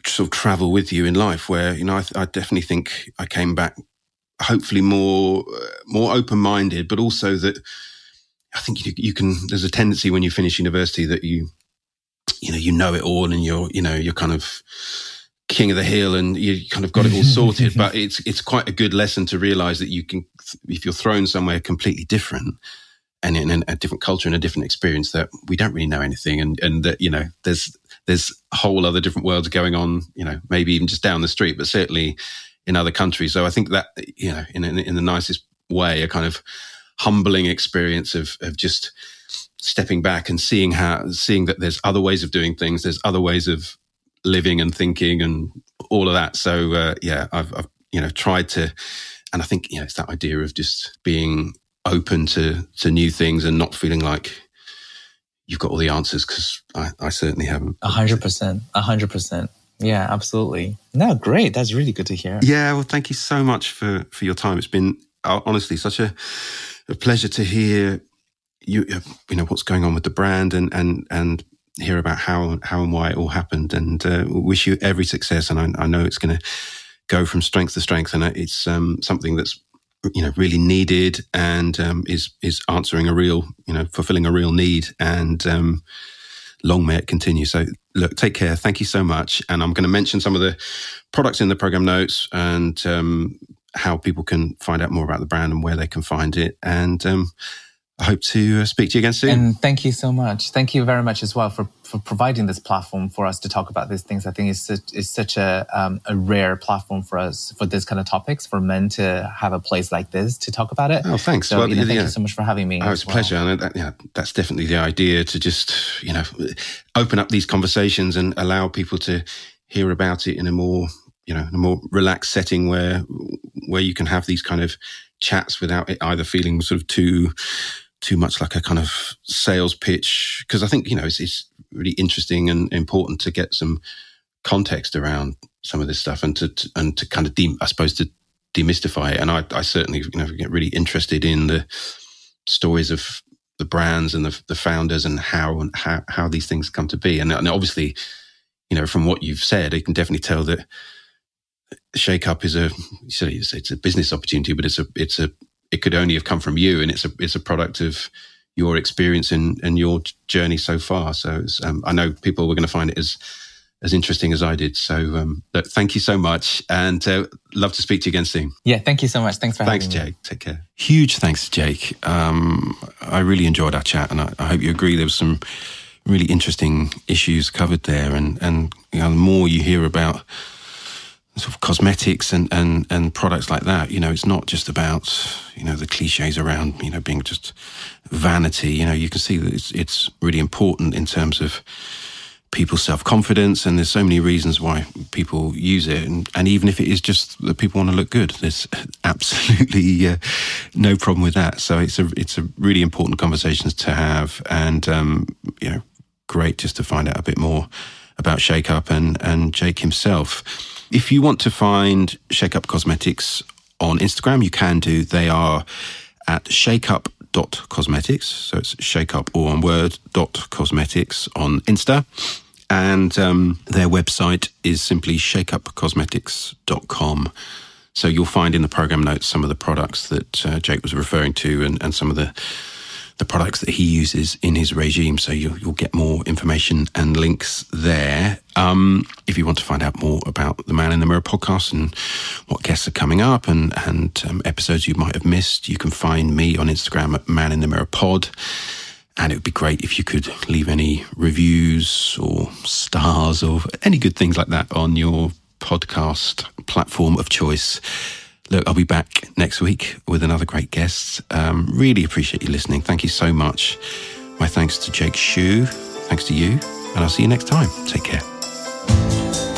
sort 0.07 0.27
of 0.27 0.31
travel 0.31 0.73
with 0.73 0.93
you 0.93 1.05
in 1.05 1.15
life 1.15 1.49
where, 1.49 1.75
you 1.75 1.85
know, 1.85 1.97
I, 1.97 2.05
I 2.15 2.25
definitely 2.25 2.63
think 2.63 3.11
I 3.19 3.27
came 3.27 3.55
back 3.55 3.77
hopefully 4.41 4.81
more, 4.81 5.45
uh, 5.55 5.67
more 5.87 6.13
open 6.15 6.39
minded, 6.39 6.89
but 6.89 6.99
also 6.99 7.37
that 7.37 7.59
I 8.55 8.61
think 8.61 8.85
you, 8.85 8.93
you 8.97 9.15
can, 9.15 9.35
there's 9.49 9.65
a 9.65 9.71
tendency 9.71 10.11
when 10.11 10.23
you 10.23 10.31
finish 10.31 10.59
university 10.59 11.07
that 11.07 11.25
you, 11.25 11.49
you 12.41 12.53
know, 12.53 12.59
you 12.59 12.73
know 12.73 12.95
it 12.95 13.03
all 13.03 13.33
and 13.33 13.45
you're, 13.45 13.69
you 13.73 13.83
know, 13.83 13.95
you're 13.95 14.13
kind 14.13 14.33
of, 14.33 14.63
king 15.49 15.71
of 15.71 15.77
the 15.77 15.85
hill 15.85 16.15
and 16.15 16.37
you 16.37 16.67
kind 16.71 16.85
of 16.85 16.93
got 16.93 17.07
it 17.07 17.13
all 17.13 17.23
sorted. 17.23 17.75
but 17.77 17.95
it's 17.95 18.21
it's 18.27 18.41
quite 18.41 18.69
a 18.69 18.73
good 18.73 18.95
lesson 18.95 19.27
to 19.27 19.39
realize 19.39 19.79
that 19.79 19.89
you 19.89 20.05
can, 20.05 20.25
if 20.69 20.85
you're 20.85 20.95
thrown 20.95 21.27
somewhere 21.27 21.61
completely 21.61 22.05
different 22.05 22.57
and 23.23 23.37
in 23.37 23.65
a 23.69 23.77
different 23.77 24.03
culture 24.03 24.29
and 24.29 24.35
a 24.35 24.39
different 24.39 24.65
experience, 24.65 25.13
that 25.13 25.29
we 25.47 25.57
don't 25.57 25.73
really 25.73 25.87
know 25.87 26.01
anything, 26.01 26.41
and 26.41 26.59
and 26.61 26.85
that 26.85 27.01
you 27.01 27.11
know 27.11 27.25
there's 27.45 27.77
there's 28.07 28.33
a 28.53 28.57
whole 28.57 28.85
other 28.85 29.01
different 29.01 29.27
worlds 29.27 29.49
going 29.49 29.75
on. 29.75 30.03
You 30.15 30.25
know, 30.25 30.41
maybe 30.49 30.73
even 30.75 30.87
just 30.87 31.03
down 31.03 31.21
the 31.21 31.29
street, 31.29 31.57
but 31.59 31.67
certainly 31.67 32.17
in 32.67 32.77
other 32.77 32.93
countries. 32.93 33.33
So 33.33 33.47
I 33.47 33.51
think 33.51 33.71
that 33.71 33.89
you 34.17 34.31
know, 34.31 34.45
in 34.55 34.65
in, 34.65 34.79
in 34.79 34.95
the 34.95 35.03
nicest 35.03 35.45
way, 35.71 36.03
a 36.03 36.09
kind 36.09 36.27
of 36.27 36.43
humbling 36.99 37.47
experience 37.47 38.15
of 38.15 38.37
of 38.41 38.57
just 38.57 38.93
stepping 39.61 40.03
back 40.03 40.29
and 40.29 40.41
seeing 40.41 40.73
how 40.73 41.09
seeing 41.11 41.45
that 41.47 41.61
there's 41.61 41.81
other 41.85 42.01
ways 42.01 42.25
of 42.25 42.33
doing 42.33 42.53
things 42.53 42.83
there's 42.83 43.01
other 43.05 43.21
ways 43.21 43.47
of 43.47 43.77
living 44.25 44.61
and 44.61 44.75
thinking 44.75 45.23
and 45.23 45.51
all 45.91 46.09
of 46.09 46.15
that. 46.15 46.37
So 46.37 46.73
uh, 46.73 46.95
yeah, 47.03 47.29
I've, 47.33 47.53
I've 47.55 47.69
you 47.91 48.01
know 48.01 48.11
tried 48.11 48.49
to, 48.51 48.73
and 49.33 49.43
I 49.43 49.45
think 49.45 49.71
you 49.71 49.79
know 49.79 49.85
it's 49.85 49.95
that 49.95 50.09
idea 50.09 50.39
of 50.39 50.55
just 50.55 50.99
being 51.03 51.55
open 51.85 52.27
to 52.27 52.67
to 52.79 52.91
new 52.91 53.11
things 53.11 53.45
and 53.45 53.59
not 53.59 53.75
feeling 53.75 54.01
like 54.01 54.42
you've 55.53 55.61
got 55.61 55.71
all 55.71 55.77
the 55.77 55.91
answers 55.91 56.25
because 56.25 56.63
I, 56.75 56.89
I 56.99 57.11
certainly 57.11 57.45
haven't. 57.45 57.77
A 57.83 57.89
hundred 57.89 58.23
percent, 58.23 58.63
a 58.75 58.81
hundred 58.81 59.11
percent. 59.11 59.51
Yeah, 59.79 60.07
absolutely. 60.09 60.79
No, 60.95 61.15
great. 61.15 61.53
That's 61.53 61.75
really 61.75 61.93
good 61.93 62.07
to 62.07 62.15
hear. 62.15 62.41
Yeah, 62.43 62.73
well, 62.73 62.83
thank 62.83 63.11
you 63.11 63.15
so 63.15 63.45
much 63.45 63.71
for 63.71 64.07
for 64.11 64.25
your 64.25 64.35
time. 64.35 64.57
It's 64.57 64.67
been 64.67 64.97
uh, 65.25 65.41
honestly 65.45 65.77
such 65.77 66.01
a, 66.01 66.15
a 66.89 66.95
pleasure 66.95 67.29
to 67.29 67.45
hear 67.45 68.01
you 68.63 68.87
uh, 68.91 69.01
you 69.29 69.37
know 69.37 69.45
what's 69.45 69.63
going 69.63 69.85
on 69.85 69.95
with 69.95 70.05
the 70.05 70.11
brand 70.11 70.55
and 70.55 70.73
and 70.73 71.07
and 71.11 71.45
hear 71.79 71.99
about 71.99 72.19
how 72.19 72.59
how 72.63 72.83
and 72.83 72.93
why 72.93 73.11
it 73.11 73.17
all 73.17 73.29
happened. 73.29 73.75
And 73.75 74.05
uh, 74.07 74.25
wish 74.29 74.67
you 74.67 74.79
every 74.81 75.05
success. 75.05 75.51
And 75.51 75.61
I, 75.61 75.85
I 75.85 75.87
know 75.87 76.03
it's 76.03 76.19
going 76.19 76.39
to 76.39 76.45
go 77.09 77.27
from 77.27 77.43
strength 77.43 77.75
to 77.75 77.81
strength, 77.83 78.15
and 78.15 78.25
it's 78.25 78.67
um, 78.67 79.03
something 79.03 79.37
that's 79.37 79.61
you 80.15 80.23
know 80.23 80.33
really 80.37 80.59
needed 80.59 81.21
and 81.33 81.79
um, 81.79 82.05
is 82.07 82.31
is 82.43 82.61
answering 82.69 83.09
a 83.09 83.15
real 83.15 83.45
you 83.67 83.75
know 83.75 83.85
fulfilling 83.93 84.27
a 84.27 84.33
real 84.33 84.53
need 84.53 84.89
and 84.99 85.47
um, 85.47 85.83
long 86.65 86.87
may 86.87 86.97
it 86.97 87.07
continue. 87.07 87.45
So 87.45 87.67
look 87.95 88.17
take 88.17 88.35
care. 88.35 88.57
Thank 88.57 88.81
you 88.81 88.87
so 88.87 89.05
much. 89.05 89.43
And 89.49 89.63
i'm 89.63 89.73
going 89.73 89.85
to 89.85 89.89
mention 89.89 90.21
some 90.21 90.35
of 90.35 90.41
the 90.41 90.57
products 91.13 91.41
in 91.41 91.49
the 91.49 91.57
program 91.57 91.85
notes 91.85 92.29
and 92.33 92.85
um, 92.87 93.39
how 93.75 93.97
people 93.97 94.25
can 94.25 94.55
find 94.61 94.83
out 94.83 94.91
more 94.91 95.05
about 95.05 95.21
the 95.21 95.27
brand 95.27 95.53
and 95.53 95.63
where 95.63 95.77
they 95.77 95.87
can 95.87 96.03
find 96.03 96.37
it. 96.37 96.59
And 96.63 97.05
um, 97.07 97.31
I 98.03 98.05
hope 98.05 98.21
to 98.21 98.63
uh, 98.63 98.65
speak 98.65 98.91
to 98.91 98.99
you 98.99 99.01
again 99.03 99.13
soon. 99.13 99.31
And 99.31 99.61
thank 99.61 99.85
you 99.85 99.93
so 99.93 100.11
much. 100.11 100.51
Thank 100.51 100.75
you 100.75 100.85
very 100.85 101.05
much 101.05 101.23
as 101.23 101.37
well 101.37 101.51
for, 101.51 101.69
for 101.85 102.01
providing 102.01 102.47
this 102.47 102.59
platform 102.59 103.09
for 103.09 103.27
us 103.27 103.39
to 103.39 103.49
talk 103.49 103.71
about 103.71 103.91
these 103.91 104.03
things. 104.03 104.27
I 104.27 104.33
think 104.33 104.51
it's 104.51 104.61
such, 104.61 104.93
it's 104.93 105.09
such 105.09 105.37
a, 105.37 105.65
um, 105.73 106.01
a 106.07 106.17
rare 106.17 106.57
platform 106.57 107.05
for 107.05 107.17
us 107.17 107.55
for 107.57 107.65
this 107.65 107.85
kind 107.85 108.01
of 108.01 108.07
topics 108.07 108.45
for 108.45 108.61
men 108.61 108.89
to 108.89 109.33
have 109.33 109.53
a 109.53 109.61
place 109.61 109.93
like 109.93 110.11
this 110.11 110.37
to 110.39 110.51
talk 110.51 110.73
about 110.73 110.91
it. 110.91 111.03
Oh, 111.05 111.17
thanks. 111.17 111.49
So, 111.49 111.59
well, 111.59 111.69
you 111.69 111.77
know, 111.77 111.83
thank 111.83 111.95
yeah. 111.95 112.03
you 112.03 112.09
so 112.09 112.21
much 112.21 112.33
for 112.33 112.43
having 112.43 112.67
me. 112.67 112.81
Oh, 112.83 112.91
it's 112.91 113.05
a 113.05 113.07
well. 113.07 113.15
pleasure. 113.15 113.37
And 113.37 113.61
that, 113.61 113.77
yeah, 113.77 113.93
that's 114.15 114.33
definitely 114.33 114.67
the 114.67 114.79
idea 114.79 115.23
to 115.23 115.39
just, 115.39 116.03
you 116.03 116.13
know, 116.13 116.25
open 116.97 117.21
up 117.21 117.29
these 117.29 117.47
conversations 117.47 118.17
and 118.17 118.35
allow 118.37 118.67
people 118.67 118.99
to 118.99 119.23
hear 119.69 119.93
about 119.93 120.27
it 120.27 120.39
in 120.39 120.49
a 120.49 120.53
more, 120.53 120.89
you 121.27 121.35
know, 121.35 121.47
a 121.53 121.57
more 121.57 121.81
relaxed 121.93 122.33
setting 122.33 122.67
where, 122.67 123.05
where 123.69 123.81
you 123.81 123.95
can 123.95 124.07
have 124.07 124.27
these 124.27 124.43
kind 124.43 124.61
of 124.61 124.77
chats 125.21 125.61
without 125.61 125.89
it 125.89 125.99
either 126.01 126.25
feeling 126.25 126.61
sort 126.61 126.81
of 126.81 126.87
too 126.89 127.31
too 128.03 128.19
much 128.19 128.41
like 128.41 128.55
a 128.55 128.61
kind 128.61 128.79
of 128.79 129.17
sales 129.23 129.75
pitch 129.75 130.45
because 130.47 130.63
I 130.63 130.67
think 130.67 130.89
you 130.89 130.97
know 130.97 131.05
it's, 131.05 131.21
it's, 131.21 131.49
really 131.73 131.93
interesting 131.93 132.51
and 132.51 132.71
important 132.71 133.19
to 133.19 133.31
get 133.31 133.55
some 133.55 133.81
context 134.45 134.95
around 134.95 135.37
some 135.63 135.81
of 135.81 135.87
this 135.87 135.99
stuff 135.99 136.23
and 136.23 136.37
to, 136.37 136.49
to 136.51 136.69
and 136.77 136.99
to 136.99 137.09
kind 137.09 137.27
of 137.27 137.33
I 137.63 137.65
suppose 137.65 137.95
to 137.95 138.11
demystify 138.53 139.13
it. 139.13 139.21
And 139.21 139.31
I, 139.31 139.47
I 139.53 139.63
certainly 139.63 140.01
you 140.01 140.19
know 140.19 140.27
get 140.27 140.51
really 140.51 140.69
interested 140.69 141.25
in 141.25 141.47
the 141.47 141.65
stories 142.47 142.91
of 142.91 143.23
the 143.59 143.65
brands 143.65 144.15
and 144.15 144.27
the, 144.27 144.43
the 144.49 144.55
founders 144.55 145.07
and 145.07 145.19
how 145.19 145.61
and 145.61 145.75
how, 145.75 146.03
how 146.09 146.29
these 146.29 146.47
things 146.47 146.69
come 146.69 146.89
to 146.89 146.97
be. 146.97 147.21
And, 147.21 147.33
and 147.33 147.49
obviously, 147.49 147.97
you 148.69 148.77
know, 148.77 148.87
from 148.87 149.07
what 149.07 149.23
you've 149.23 149.45
said, 149.45 149.73
you 149.73 149.83
can 149.83 149.95
definitely 149.95 150.21
tell 150.21 150.45
that 150.45 150.67
Shakeup 151.97 152.45
is 152.45 152.57
a 152.57 152.71
it's 153.07 153.71
a 153.71 153.77
business 153.77 154.13
opportunity, 154.13 154.53
but 154.53 154.65
it's 154.65 154.79
a 154.79 154.87
it's 154.97 155.19
a 155.19 155.31
it 155.73 155.83
could 155.83 155.95
only 155.95 156.15
have 156.15 156.25
come 156.25 156.39
from 156.39 156.57
you, 156.57 156.81
and 156.81 156.91
it's 156.91 157.05
a 157.05 157.11
it's 157.19 157.35
a 157.35 157.41
product 157.41 157.81
of 157.81 158.11
your 158.55 158.77
experience 158.77 159.33
and, 159.33 159.59
and 159.65 159.79
your 159.79 160.03
journey 160.29 160.59
so 160.59 160.79
far. 160.79 161.15
So 161.15 161.45
um, 161.65 161.83
I 161.87 161.93
know 161.93 162.13
people 162.13 162.47
were 162.47 162.55
going 162.55 162.67
to 162.67 162.71
find 162.73 162.91
it 162.91 162.99
as 162.99 163.17
as 163.83 163.93
interesting 163.93 164.33
as 164.33 164.45
I 164.45 164.55
did. 164.55 164.77
So 164.77 164.95
um, 164.95 165.43
look, 165.55 165.67
thank 165.67 165.97
you 165.97 166.01
so 166.01 166.17
much, 166.17 166.63
and 166.71 167.07
uh, 167.09 167.27
love 167.55 167.73
to 167.73 167.83
speak 167.83 168.03
to 168.03 168.11
you 168.11 168.13
again 168.13 168.27
soon. 168.27 168.53
Yeah, 168.65 168.79
thank 168.79 169.03
you 169.03 169.09
so 169.09 169.21
much. 169.21 169.37
Thanks 169.37 169.57
for 169.57 169.65
thanks, 169.65 169.87
having 169.87 169.99
me. 169.99 170.13
Thanks, 170.13 170.29
Jake. 170.29 170.39
Take 170.39 170.41
care. 170.41 170.67
Huge 170.77 171.17
thanks, 171.17 171.49
Jake. 171.49 171.97
Um, 172.07 172.77
I 173.01 173.21
really 173.21 173.47
enjoyed 173.47 173.75
our 173.75 173.83
chat, 173.83 174.11
and 174.11 174.21
I, 174.21 174.33
I, 174.39 174.45
hope 174.45 174.61
you 174.61 174.71
agree. 174.71 174.95
There 174.95 175.07
was 175.07 175.15
some 175.15 175.41
really 176.07 176.27
interesting 176.27 176.93
issues 177.09 177.51
covered 177.51 177.85
there, 177.85 178.15
and 178.15 178.41
and 178.43 178.75
you 178.93 179.01
know, 179.01 179.11
the 179.11 179.17
more 179.17 179.49
you 179.49 179.63
hear 179.63 179.85
about 179.85 180.23
sort 181.37 181.55
of 181.55 181.61
cosmetics 181.61 182.33
and, 182.33 182.49
and, 182.53 182.87
and 182.91 183.15
products 183.15 183.49
like 183.51 183.63
that. 183.63 183.91
You 183.91 184.01
know, 184.01 184.11
it's 184.11 184.27
not 184.27 184.47
just 184.47 184.69
about, 184.69 185.09
you 185.55 185.65
know, 185.65 185.75
the 185.75 185.87
cliches 185.87 186.37
around, 186.37 186.83
you 186.83 186.91
know, 186.91 187.01
being 187.01 187.23
just 187.23 187.53
vanity. 188.11 188.73
You 188.73 188.87
know, 188.87 188.93
you 188.93 189.09
can 189.09 189.21
see 189.21 189.39
that 189.39 189.53
it's, 189.53 189.71
it's 189.73 190.11
really 190.21 190.39
important 190.39 190.95
in 190.95 191.07
terms 191.07 191.41
of 191.41 191.63
people's 192.51 192.83
self 192.83 193.03
confidence. 193.03 193.65
And 193.65 193.79
there's 193.79 193.89
so 193.89 194.05
many 194.05 194.21
reasons 194.21 194.61
why 194.61 194.87
people 195.11 195.57
use 195.57 195.89
it. 195.89 196.05
And, 196.05 196.29
and 196.35 196.47
even 196.47 196.69
if 196.69 196.79
it 196.81 196.89
is 196.89 197.01
just 197.01 197.41
that 197.45 197.57
people 197.57 197.79
want 197.79 197.91
to 197.91 197.97
look 197.97 198.11
good, 198.11 198.31
there's 198.41 198.69
absolutely 199.05 200.07
uh, 200.07 200.17
no 200.75 200.97
problem 200.97 201.23
with 201.23 201.35
that. 201.35 201.61
So 201.61 201.79
it's 201.79 201.99
a, 201.99 202.11
it's 202.17 202.37
a 202.37 202.47
really 202.59 202.83
important 202.83 203.19
conversation 203.19 203.71
to 203.71 203.93
have. 203.93 204.43
And, 204.51 204.87
um, 204.87 205.27
you 205.61 205.71
know, 205.71 205.83
great 206.29 206.59
just 206.59 206.77
to 206.77 206.85
find 206.85 207.09
out 207.09 207.19
a 207.19 207.23
bit 207.23 207.39
more 207.39 207.69
about 208.19 208.39
Shakeup 208.39 208.91
and, 208.91 209.21
and 209.23 209.53
Jake 209.53 209.81
himself. 209.81 210.45
If 210.93 211.11
you 211.11 211.23
want 211.23 211.41
to 211.41 211.51
find 211.51 212.19
Shakeup 212.29 212.67
Cosmetics 212.67 213.43
on 213.81 213.99
Instagram, 213.99 214.45
you 214.45 214.51
can 214.51 214.79
do. 214.79 215.05
They 215.05 215.31
are 215.31 215.65
at 216.29 216.45
shakeup.cosmetics. 216.45 218.27
So 218.27 218.59
it's 218.59 218.75
shakeup 218.75 219.31
or 219.35 219.47
one 219.47 219.63
word 219.63 219.99
dot 220.13 220.51
cosmetics 220.51 221.31
on 221.35 221.63
Insta. 221.63 222.05
And 222.69 223.19
um, 223.19 223.61
their 223.67 223.89
website 223.89 224.51
is 224.63 224.83
simply 224.83 225.17
shakeupcosmetics.com. 225.17 227.33
So 227.95 228.09
you'll 228.09 228.25
find 228.27 228.55
in 228.55 228.61
the 228.61 228.69
program 228.69 229.03
notes 229.03 229.27
some 229.27 229.43
of 229.43 229.49
the 229.49 229.55
products 229.55 230.11
that 230.11 230.45
uh, 230.45 230.61
Jake 230.61 230.83
was 230.83 230.93
referring 230.95 231.33
to 231.35 231.63
and, 231.65 231.83
and 231.83 231.95
some 231.95 232.11
of 232.11 232.17
the 232.17 232.35
the 233.23 233.27
products 233.29 233.61
that 233.61 233.69
he 233.69 233.85
uses 233.85 234.37
in 234.43 234.57
his 234.57 234.75
regime. 234.75 235.17
So 235.17 235.31
you'll, 235.31 235.57
you'll 235.57 235.75
get 235.75 235.95
more 235.95 236.25
information 236.25 236.89
and 236.97 237.17
links 237.17 237.65
there. 237.73 238.41
Um, 238.57 239.05
if 239.29 239.39
you 239.39 239.47
want 239.47 239.59
to 239.59 239.65
find 239.65 239.81
out 239.81 240.03
more 240.03 240.19
about 240.27 240.67
the 240.67 240.75
Man 240.75 240.91
in 240.91 240.99
the 240.99 241.07
Mirror 241.07 241.21
podcast 241.21 241.73
and 241.73 241.95
what 242.49 242.65
guests 242.65 242.89
are 242.89 242.91
coming 242.91 243.21
up 243.21 243.47
and, 243.47 243.73
and 243.87 244.21
um, 244.29 244.43
episodes 244.45 244.89
you 244.89 244.97
might 244.97 245.15
have 245.15 245.25
missed, 245.25 245.69
you 245.69 245.79
can 245.79 245.93
find 245.93 246.35
me 246.35 246.57
on 246.57 246.67
Instagram 246.67 247.15
at 247.15 247.29
Man 247.29 247.53
in 247.53 247.61
the 247.61 247.69
Mirror 247.69 247.87
Pod. 247.87 248.29
And 249.17 249.31
it 249.31 249.37
would 249.37 249.45
be 249.45 249.53
great 249.53 249.83
if 249.83 249.99
you 249.99 250.03
could 250.05 250.27
leave 250.49 250.69
any 250.69 251.05
reviews 251.17 252.19
or 252.21 252.51
stars 252.65 253.45
or 253.45 253.61
any 253.85 253.99
good 253.99 254.17
things 254.17 254.37
like 254.37 254.49
that 254.49 254.73
on 254.73 254.97
your 254.97 255.31
podcast 255.61 256.45
platform 256.67 257.17
of 257.19 257.29
choice. 257.29 257.81
Look, 258.53 258.69
I'll 258.69 258.75
be 258.75 258.85
back 258.85 259.31
next 259.39 259.63
week 259.63 259.97
with 260.07 260.23
another 260.23 260.45
great 260.45 260.71
guest. 260.71 261.23
Um, 261.31 261.71
really 261.73 262.05
appreciate 262.05 262.43
you 262.43 262.51
listening. 262.51 262.83
Thank 262.83 263.03
you 263.03 263.09
so 263.09 263.33
much. 263.33 263.79
My 264.39 264.47
thanks 264.47 264.77
to 264.85 264.93
Jake 264.93 265.15
Xu. 265.15 265.67
Thanks 266.09 266.25
to 266.25 266.35
you. 266.35 266.51
And 266.95 266.99
I'll 266.99 267.09
see 267.09 267.23
you 267.23 267.29
next 267.29 267.47
time. 267.47 267.71
Take 267.87 268.05
care. 268.05 269.52